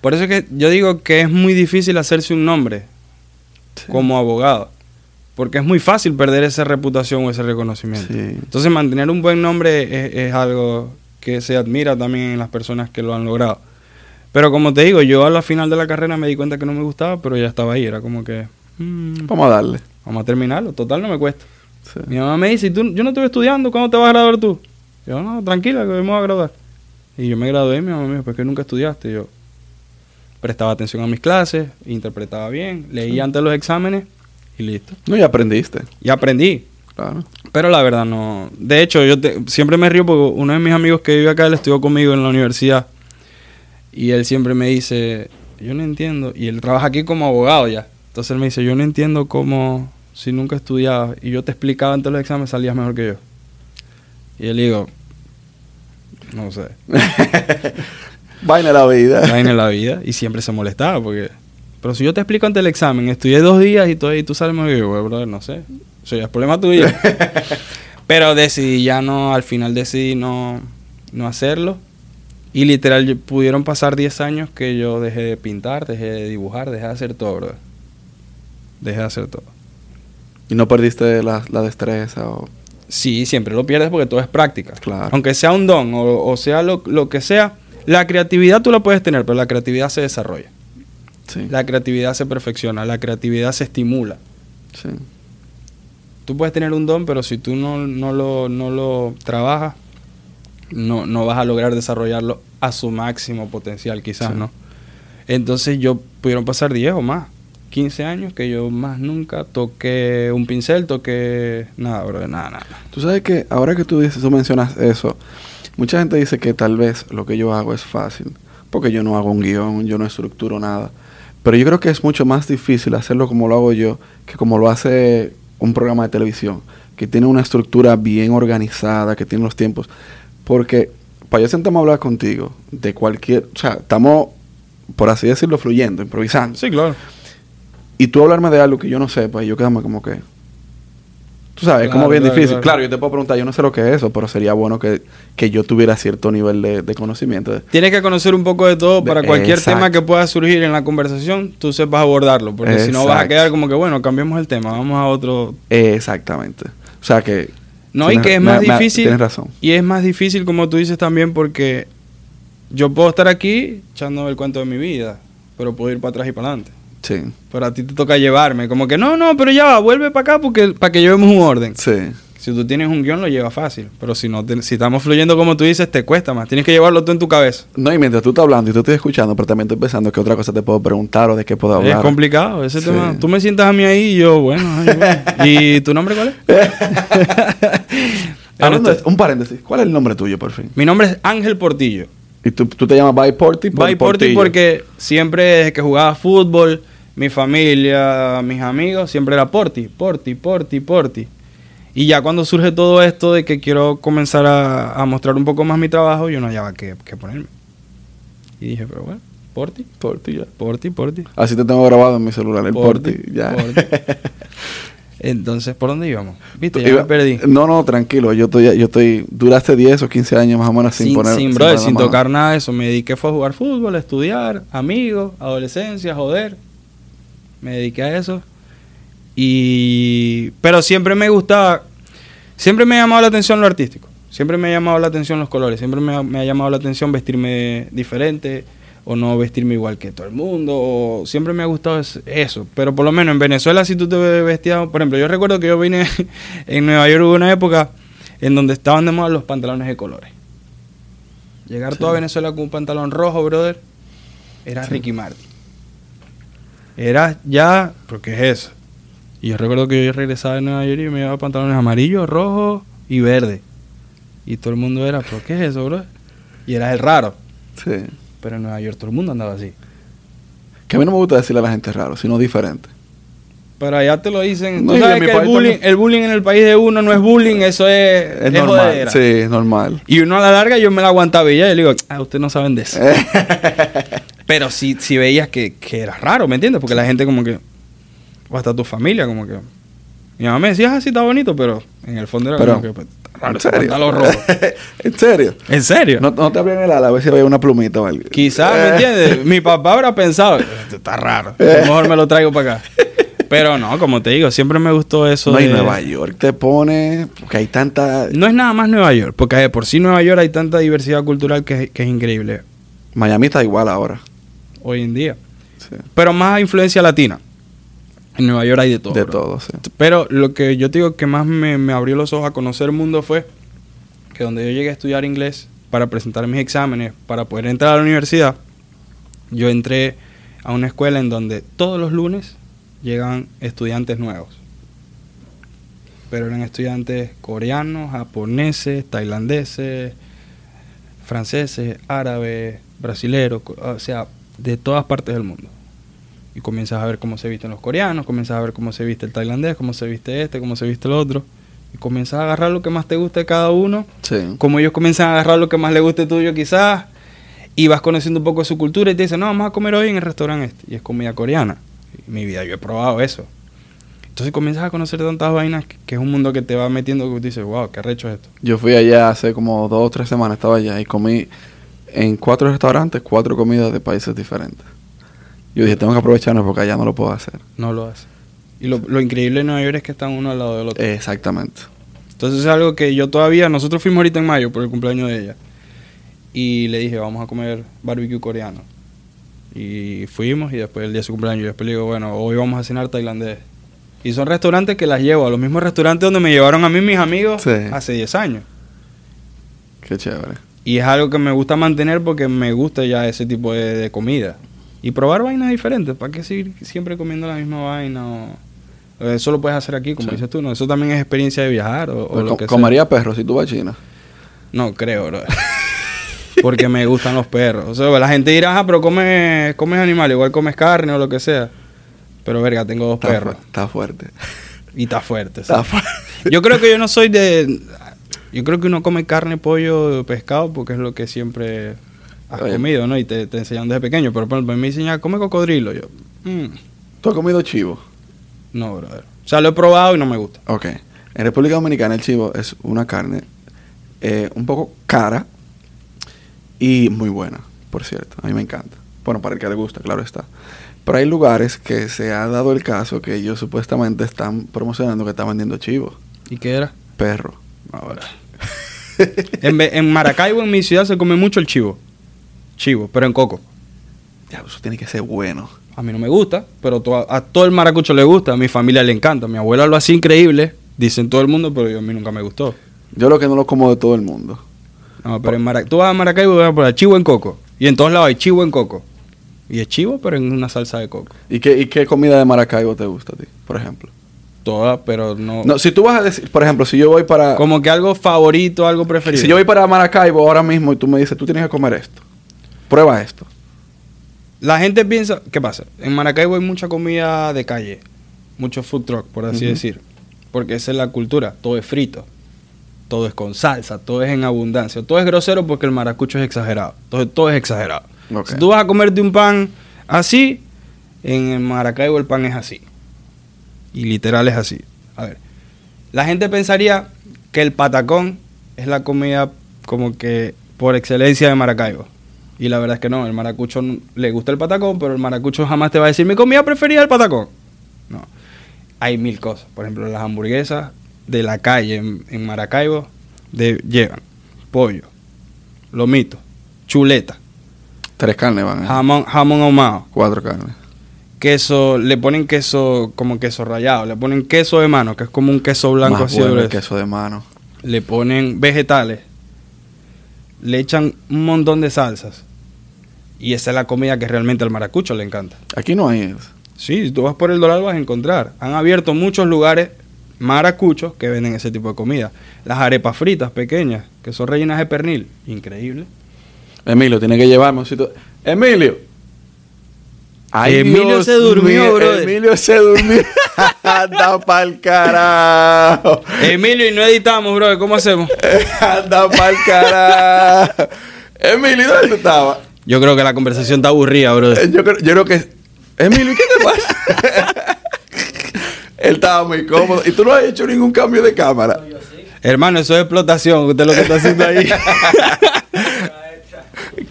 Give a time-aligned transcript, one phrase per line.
[0.02, 2.84] Por eso es que yo digo que es muy difícil hacerse un nombre
[3.76, 3.91] Sí.
[3.91, 4.72] como abogado,
[5.38, 8.12] porque es muy fácil perder esa reputación o ese reconocimiento.
[8.12, 8.19] Sí.
[8.19, 12.89] Entonces mantener un buen nombre es, es algo que se admira también en las personas
[12.89, 13.62] que lo han logrado.
[14.32, 16.65] Pero como te digo, yo a la final de la carrera me di cuenta que
[16.65, 18.47] no me gustaba, pero ya estaba ahí, era como que...
[18.80, 19.80] mm, Vamos a darle.
[20.04, 21.45] Vamos a terminarlo, total no me cuesta.
[21.84, 22.00] Sí.
[22.08, 24.38] Mi mamá me dice, ¿y tú, yo no estuve estudiando, ¿cuándo te vas a graduar
[24.39, 24.60] tú?
[25.06, 26.52] Yo, no, tranquila, que me voy a graduar.
[27.15, 29.12] Y yo me gradué y mi mamá me dijo, ¿por qué nunca estudiaste?
[29.12, 29.28] Yo
[30.41, 34.06] prestaba atención a mis clases, interpretaba bien, leía antes los exámenes
[34.58, 34.93] y listo.
[35.08, 35.80] No, y aprendiste.
[36.02, 36.65] Y aprendí.
[36.96, 37.24] Claro.
[37.52, 38.50] Pero la verdad no.
[38.58, 41.46] De hecho, yo te- siempre me río porque uno de mis amigos que vive acá,
[41.46, 42.88] él estudió conmigo en la universidad.
[43.91, 46.34] Y él siempre me dice, yo no entiendo.
[46.36, 47.88] Y él trabaja aquí como abogado ya.
[48.10, 51.93] Entonces él me dice, yo no entiendo cómo, si nunca estudiabas y yo te explicaba
[51.93, 53.13] antes de los exámenes, salías mejor que yo.
[54.39, 54.88] Y él digo,
[56.34, 56.63] no sé.
[58.43, 59.22] Vaina la vida.
[59.22, 60.02] Vaina la vida.
[60.04, 61.30] Y siempre se molestaba porque...
[61.88, 64.36] Pero si yo te explico ante el examen, estudié dos días y, todo, y tú
[64.36, 65.62] sales muy bien, brother, no sé.
[66.04, 66.86] Eso ya es problema tuyo.
[68.08, 70.60] Pero decidí ya no, al final decidí no,
[71.13, 71.78] no hacerlo.
[72.52, 76.88] Y literal pudieron pasar 10 años que yo dejé de pintar, dejé de dibujar, dejé
[76.88, 77.56] de hacer todo, brother.
[78.82, 79.43] Dejé de hacer todo.
[80.50, 82.50] ¿Y no perdiste la, la destreza o...?
[82.89, 84.73] Sí, siempre lo pierdes porque todo es práctica.
[84.73, 85.08] Claro.
[85.13, 87.54] Aunque sea un don o, o sea lo, lo, que sea,
[87.86, 90.50] la creatividad tú la puedes tener, pero la creatividad se desarrolla.
[91.27, 91.47] Sí.
[91.49, 94.17] La creatividad se perfecciona, la creatividad se estimula.
[94.73, 94.89] Sí.
[96.25, 99.75] Tú puedes tener un don, pero si tú no, no, lo, no lo trabajas,
[100.71, 104.37] no, no vas a lograr desarrollarlo a su máximo potencial, quizás, Sí.
[104.37, 104.51] ¿no?
[105.27, 107.27] Entonces yo pudieron pasar 10 o más,
[107.69, 112.65] 15 años que yo más nunca toqué un pincel, toqué nada, bro, nada, nada.
[112.91, 115.17] Tú sabes que ahora que tú dices, tú mencionas eso,
[115.75, 118.31] mucha gente dice que tal vez lo que yo hago es fácil,
[118.69, 120.91] porque yo no hago un guion, yo no estructuro nada.
[121.47, 124.57] Pero yo creo que es mucho más difícil hacerlo como lo hago yo que como
[124.57, 126.62] lo hace un programa de televisión,
[126.97, 129.88] que tiene una estructura bien organizada, que tiene los tiempos.
[130.43, 130.91] Porque
[131.29, 134.27] para yo sentarme a hablar contigo de cualquier, o sea, estamos,
[134.97, 136.60] por así decirlo, fluyendo, improvisando.
[136.60, 136.95] Sí, claro.
[137.97, 140.19] Y tú hablarme de algo que yo no sepa y yo quedarme como que...
[141.60, 142.50] Tú sabes, es como Claro, bien claro, difícil.
[142.60, 142.62] claro.
[142.62, 144.78] Claro, yo te puedo preguntar, yo no sé lo que es eso, pero sería bueno
[144.78, 145.02] que,
[145.36, 147.62] que yo tuviera cierto nivel de, de conocimiento.
[147.72, 149.78] Tienes que conocer un poco de todo De- para cualquier exacto.
[149.80, 153.28] tema que pueda surgir en la conversación, tú sepas abordarlo, porque si no vas a
[153.28, 155.56] quedar como que, bueno, cambiemos el tema, vamos a otro...
[155.70, 156.65] Exactamente.
[157.02, 157.50] O sea que...
[157.93, 159.06] No, y que es más me- difícil.
[159.06, 159.48] Tienes razón.
[159.60, 161.88] Y es más difícil, como tú dices también, porque
[162.70, 165.20] yo puedo estar aquí echando el cuento de mi vida,
[165.58, 166.72] pero puedo ir para atrás y para adelante.
[167.01, 167.23] Sí.
[167.51, 170.21] Pero a ti te toca llevarme, como que no, no, pero ya va, vuelve para
[170.36, 171.73] acá porque para que llevemos un orden.
[171.75, 171.93] Sí.
[172.39, 175.36] Si tú tienes un guion, lo llevas fácil, pero si no, te- si estamos fluyendo
[175.36, 176.47] como tú dices, te cuesta más.
[176.47, 177.65] Tienes que llevarlo tú en tu cabeza.
[177.75, 180.19] No, y mientras tú estás hablando y tú estoy escuchando, pero también estoy pensando que
[180.21, 181.97] otra cosa te puedo preguntar o de qué puedo hablar.
[181.97, 182.86] Es complicado ese Sí.
[182.86, 183.17] tema.
[183.19, 185.21] Tú me sientas a mí ahí y yo, bueno, ay, bueno.
[185.45, 186.69] ¿Y tu nombre cuál es?
[188.60, 189.60] Hablando de- un paréntesis.
[189.63, 190.69] ¿Cuál es el nombre tuyo, por fin?
[190.75, 192.07] Mi nombre es Ángel Portillo.
[192.43, 196.15] Y tú, tú te llamas By Porty por By Porti porque siempre desde que jugaba
[196.15, 196.84] fútbol,
[197.15, 201.28] mi familia, mis amigos, siempre era Porti, Porti, Porti, Porti.
[201.93, 205.63] Y ya cuando surge todo esto de que quiero comenzar a, a mostrar un poco
[205.63, 207.47] más mi trabajo, yo no hallaba qué, qué ponerme.
[208.62, 209.19] Y dije, pero bueno,
[209.54, 210.45] Porti, Porti, ya.
[210.58, 211.23] Porti, Porti.
[211.36, 213.15] Así te tengo grabado en mi celular, el Porti.
[213.34, 213.52] ya.
[213.56, 213.82] Porti.
[215.19, 216.36] Entonces, ¿por dónde íbamos?
[216.60, 217.39] Viste, ya Iba- me perdí.
[217.47, 218.34] No, no, tranquilo.
[218.34, 221.36] Yo estoy, yo estoy, duraste 10 o 15 años más o menos sin, sin, poner.
[221.36, 222.06] sin, brother, sin mano.
[222.06, 222.71] tocar nada de eso.
[222.71, 226.56] Me dediqué fue a jugar fútbol, a estudiar, amigos, adolescencia, joder.
[227.62, 228.43] Me dediqué a eso.
[229.36, 230.51] Y...
[230.62, 231.84] Pero siempre me gustaba...
[232.56, 234.08] Siempre me ha llamado la atención lo artístico.
[234.30, 235.80] Siempre me ha llamado la atención los colores.
[235.80, 238.65] Siempre me ha, me ha llamado la atención vestirme diferente
[239.10, 240.74] o no vestirme igual que todo el mundo.
[240.76, 242.67] O siempre me ha gustado es- eso.
[242.74, 244.86] Pero por lo menos en Venezuela si tú te vestías...
[244.89, 246.06] Por ejemplo, yo recuerdo que yo vine
[246.67, 247.91] en Nueva York hubo una época
[248.41, 250.30] en donde estaban de moda los pantalones de colores.
[251.67, 252.00] Llegar Sí.
[252.00, 253.80] toda Venezuela con un pantalón rojo, brother,
[254.65, 254.91] era Sí.
[254.91, 255.46] Ricky Martin.
[256.98, 258.72] Era ya, porque es eso.
[259.41, 262.82] Y yo recuerdo que yo regresaba de Nueva York y me llevaba pantalones amarillos, rojos
[263.08, 263.62] y verde.
[264.46, 266.04] Y todo el mundo era, ¿pero qué es eso, bro?
[266.65, 267.36] Y era el raro.
[267.84, 267.91] Sí.
[268.41, 269.73] Pero en Nueva York todo el mundo andaba así.
[270.88, 272.89] Que a mí no me gusta decirle a la gente raro, sino diferente.
[273.80, 274.86] Pero allá te lo dicen.
[274.86, 275.80] No, Tú sabes que el bullying, también.
[275.84, 278.80] el bullying en el país de uno no es bullying, eso es, Es, es normal.
[278.80, 279.12] jodedera.
[279.12, 280.02] Sí, es normal.
[280.08, 282.21] Y uno a la larga yo me la aguantaba y ya, y le digo, ah,
[282.21, 283.00] ustedes no saben de eso.
[284.47, 286.80] Pero si, si veías que, que era raro, ¿me entiendes?
[286.80, 287.60] Porque la gente como que,
[288.50, 289.56] o hasta tu familia como que...
[290.38, 292.84] Mi mamá me decía, ah, sí, está bonito, pero en el fondo era Pero, como
[292.84, 294.12] que, pues, está raro ¿En serio?
[294.12, 294.32] rojo.
[295.04, 295.54] ¿En serio?
[295.69, 296.19] ¿En serio?
[296.21, 298.23] No, no te abrían el ala a ver si había una plumita o algo.
[298.30, 299.45] Quizás, ¿me entiendes?
[299.45, 302.84] Mi papá habrá pensado, esto está raro, a lo mejor me lo traigo para acá.
[303.50, 305.65] Pero no, como te digo, siempre me gustó eso No, de...
[305.65, 307.28] y Nueva York te pone.
[307.39, 308.28] Porque hay tanta.
[308.34, 311.23] No es nada más Nueva York, porque de por sí Nueva York hay tanta diversidad
[311.23, 312.62] cultural que, es- que es increíble
[313.15, 314.19] Miami está igual ahora.
[314.84, 315.38] hoy en día.
[315.78, 315.95] Sí.
[316.13, 317.39] Pero más influencia latina.
[318.38, 319.13] En Nueva York hay de todo.
[319.13, 319.31] de bro.
[319.31, 319.71] todo, sí.
[319.97, 322.85] Pero lo que yo te digo que más me, me abrió los ojos a conocer
[322.85, 323.47] el mundo fue
[324.33, 327.97] que donde yo llegué a estudiar inglés para presentar mis exámenes, para poder entrar a
[327.97, 328.55] la universidad,
[329.51, 330.15] yo entré
[330.63, 332.55] a una escuela en donde todos los lunes
[333.01, 334.49] llegan estudiantes nuevos.
[336.29, 340.13] Pero eran estudiantes coreanos, japoneses, tailandeses,
[341.25, 344.27] franceses, árabes, brasileros, o sea,
[344.57, 345.69] de todas partes del mundo.
[346.58, 349.28] Y comienzas a ver cómo se visten los coreanos, comienzas a ver cómo se viste
[349.28, 351.43] el tailandés, cómo se viste este, cómo se viste el otro.
[351.93, 354.55] Y comienzas a agarrar lo que más te guste de cada uno, Sí.
[354.58, 357.05] como ellos comienzan a agarrar lo que más les guste tuyo quizás.
[357.76, 359.93] Y vas conociendo un poco de su cultura y te dicen, no, vamos a comer
[359.93, 360.84] hoy en el restaurante este.
[360.91, 361.78] Y es comida coreana.
[362.28, 363.45] En mi vida yo he probado eso.
[364.28, 367.26] Entonces comienzas a conocer tantas vainas que, que es un mundo que te va metiendo
[367.26, 368.49] que tú dices, wow, qué arrecho es esto.
[368.64, 371.47] Yo fui allá hace como dos o tres semanas, estaba allá y comí
[372.14, 374.86] en cuatro restaurantes, cuatro comidas de países diferentes.
[375.78, 377.59] Yo dije, tengo que aprovecharme porque allá no lo puedo hacer.
[377.78, 378.25] No lo hace.
[378.80, 381.03] Y lo, lo increíble de Nueva York es que están uno al lado del otro.
[381.03, 381.82] Exactamente.
[382.32, 385.39] Entonces es algo que yo todavía, nosotros fuimos ahorita en mayo por el cumpleaños de
[385.43, 385.55] ella.
[386.53, 388.82] Y le dije, vamos a comer barbecue coreano.
[389.75, 392.55] Y fuimos y después el día de su cumpleaños, yo después le digo, bueno, hoy
[392.55, 393.59] vamos a cenar tailandés.
[394.23, 397.01] Y son restaurantes que las llevo a los mismos restaurantes donde me llevaron a mí
[397.01, 397.71] mis amigos Sí.
[397.91, 398.63] hace 10 años.
[400.01, 400.53] Qué chévere.
[400.84, 404.09] Y es algo que me gusta mantener porque me gusta ya ese tipo de, de
[404.11, 404.57] comida.
[405.08, 406.16] Y probar vainas diferentes.
[406.18, 408.28] ¿Para qué seguir siempre comiendo la misma vaina?
[408.28, 408.47] O,
[409.22, 410.36] o eso lo puedes hacer aquí, como Sí.
[410.36, 410.62] dices tú.
[410.62, 410.72] ¿no?
[410.72, 412.68] Eso también es experiencia de viajar o, o lo Com- que sea.
[412.68, 413.95] comería perro si tú vas a China.
[414.74, 415.43] No, creo, bro.
[416.62, 417.86] Porque me gustan los perros.
[417.88, 421.30] O sea, la gente dirá, ah, pero comes, comes animal, igual comes carne o lo
[421.30, 421.70] que sea.
[422.43, 423.55] Pero verga, tengo dos Está, perros.
[423.55, 424.28] fu- está fuerte.
[424.95, 425.64] Y está fuerte.
[425.64, 425.72] sí.
[425.72, 426.10] Está fuerte.
[426.51, 427.80] Yo creo que yo no soy de...
[428.51, 431.95] Yo creo que uno come carne, pollo, pescado, porque es lo que siempre
[432.50, 432.74] has Oye.
[432.74, 433.18] comido, ¿no?
[433.18, 434.32] Y te, te enseñan desde pequeño.
[434.34, 435.93] Pero por ejemplo, me dicen, "Ah, come cocodrilo.
[435.93, 436.02] Yo,
[436.43, 436.68] "Mm,
[437.22, 438.00] ¿Tú has comido chivo?
[438.74, 439.24] no, brother.
[439.45, 440.60] O sea, lo he probado y no me gusta.
[440.68, 440.86] Ok.
[440.86, 443.41] En República Dominicana el chivo es una carne
[444.22, 445.45] eh, un poco cara
[446.80, 448.36] y muy buena, por cierto.
[448.41, 448.98] A mí me encanta.
[449.24, 450.45] Bueno, para el que le gusta, claro está.
[451.06, 455.30] Pero hay lugares que se ha dado el caso que ellos supuestamente están promocionando que
[455.32, 456.14] están vendiendo chivo,
[456.50, 456.91] ¿Y qué era?
[457.18, 457.56] perro.
[457.91, 458.22] Ahora.
[459.62, 461.98] en, en Maracaibo, en mi ciudad, se come mucho el chivo.
[462.78, 463.59] Chivo, pero en coco.
[464.49, 465.69] Ya, eso tiene que ser bueno.
[465.95, 469.03] A mí no me gusta, pero a, todo el maracucho le gusta, a mi familia
[469.03, 469.47] le encanta.
[469.47, 472.41] Mi abuela lo hace increíble, dicen todo el mundo, pero yo- a mí nunca me
[472.41, 472.75] gustó.
[473.15, 474.59] Yo lo que no lo como de todo el mundo.
[475.23, 477.57] No, pero en Mara- tú vas a Maracaibo y vas a poner chivo en coco.
[477.80, 479.01] Y en todos lados hay chivo en coco.
[479.69, 481.34] Y es chivo, pero en una salsa de coco.
[481.49, 484.09] ¿Y qué, y qué comida de Maracaibo te gusta a ti, por ejemplo?
[484.63, 485.63] Toda, pero no...
[485.65, 487.55] No, si tú vas a decir, por ejemplo, si yo voy para...
[487.55, 489.41] Como que algo favorito, algo preferido.
[489.41, 491.93] Si yo voy para Maracaibo ahora mismo y tú me dices, tú tienes que comer
[491.93, 492.21] esto.
[492.89, 493.45] Prueba esto.
[494.59, 495.85] La gente piensa, ¿qué pasa?
[495.99, 497.99] En Maracaibo hay mucha comida de calle,
[498.57, 499.73] mucho food truck, por así Ujú.
[499.73, 500.01] decir,
[500.51, 502.25] porque esa es la cultura, todo es frito,
[503.07, 506.45] todo es con salsa, todo es en abundancia, todo es grosero porque el maracucho es
[506.45, 508.03] exagerado, entonces todo es exagerado.
[508.45, 509.69] Si tú vas a comerte un pan
[510.07, 510.61] así,
[511.23, 512.81] en el Maracaibo el pan es así,
[513.93, 514.81] y literal es así.
[515.15, 515.38] A ver,
[516.13, 517.09] la gente pensaría
[517.51, 518.39] que el patacón
[518.75, 519.51] es la comida
[519.85, 522.07] como que por excelencia de Maracaibo.
[522.60, 523.82] Y la verdad es que no, el maracucho
[524.16, 526.99] le gusta el patacón, pero el maracucho jamás te va a decir mi comida preferida
[526.99, 527.47] es el patacón.
[528.10, 528.24] No.
[528.99, 529.68] Hay mil cosas.
[529.76, 530.91] Por ejemplo, las hamburguesas
[531.28, 533.08] de la calle en, en Maracaibo
[533.51, 534.22] de- llevan
[534.72, 535.03] pollo,
[535.91, 536.38] lomito,
[536.88, 537.38] chuleta,
[538.18, 538.84] Tres carnes van.
[538.84, 538.88] ¿eh?
[538.88, 540.74] jamón, jamón ahumado, Cuatro carnes.
[541.39, 545.51] queso, le ponen queso como queso rallado, le ponen queso de mano, que es como
[545.51, 547.43] un queso blanco Más así bueno el queso de mano.
[547.84, 549.20] le ponen vegetales,
[550.62, 552.43] le echan un montón de salsas.
[553.39, 555.57] Y esa es la comida que realmente al maracucho le encanta.
[555.75, 556.49] Aquí no hay eso.
[556.75, 558.53] Sí, si tú vas por el dólar vas a encontrar.
[558.59, 559.89] Han abierto muchos lugares
[560.39, 562.31] maracuchos que venden ese tipo de comida.
[562.65, 565.27] Las arepas fritas pequeñas, que son rellenas de pernil.
[565.47, 566.05] Increíble.
[566.85, 568.11] Emilio, tiene que llevarme un sitio.
[568.43, 568.97] Emilio.
[570.53, 572.23] Emilio se durmió, brother.
[572.23, 573.21] Emilio se durmió.
[573.83, 576.21] Anda pa'l carajo.
[576.41, 577.77] Emilio, y no editamos, bro.
[577.77, 578.29] ¿Cómo hacemos?
[578.79, 580.89] Anda pa'l carajo.
[581.39, 582.66] Emilio, ¿dónde tú estabas?
[582.88, 584.53] Yo creo que la conversación está aburrida, bro.
[584.53, 585.49] Eh, Yo creo, yo creo que.
[585.97, 587.77] Emilio, ¿y qué te pasa?
[588.97, 590.01] Él estaba muy cómodo.
[590.05, 591.81] Y tú no has hecho ningún cambio de cámara.
[592.41, 593.65] Hermano, eso es explotación.
[593.65, 594.69] Usted lo que está haciendo ahí.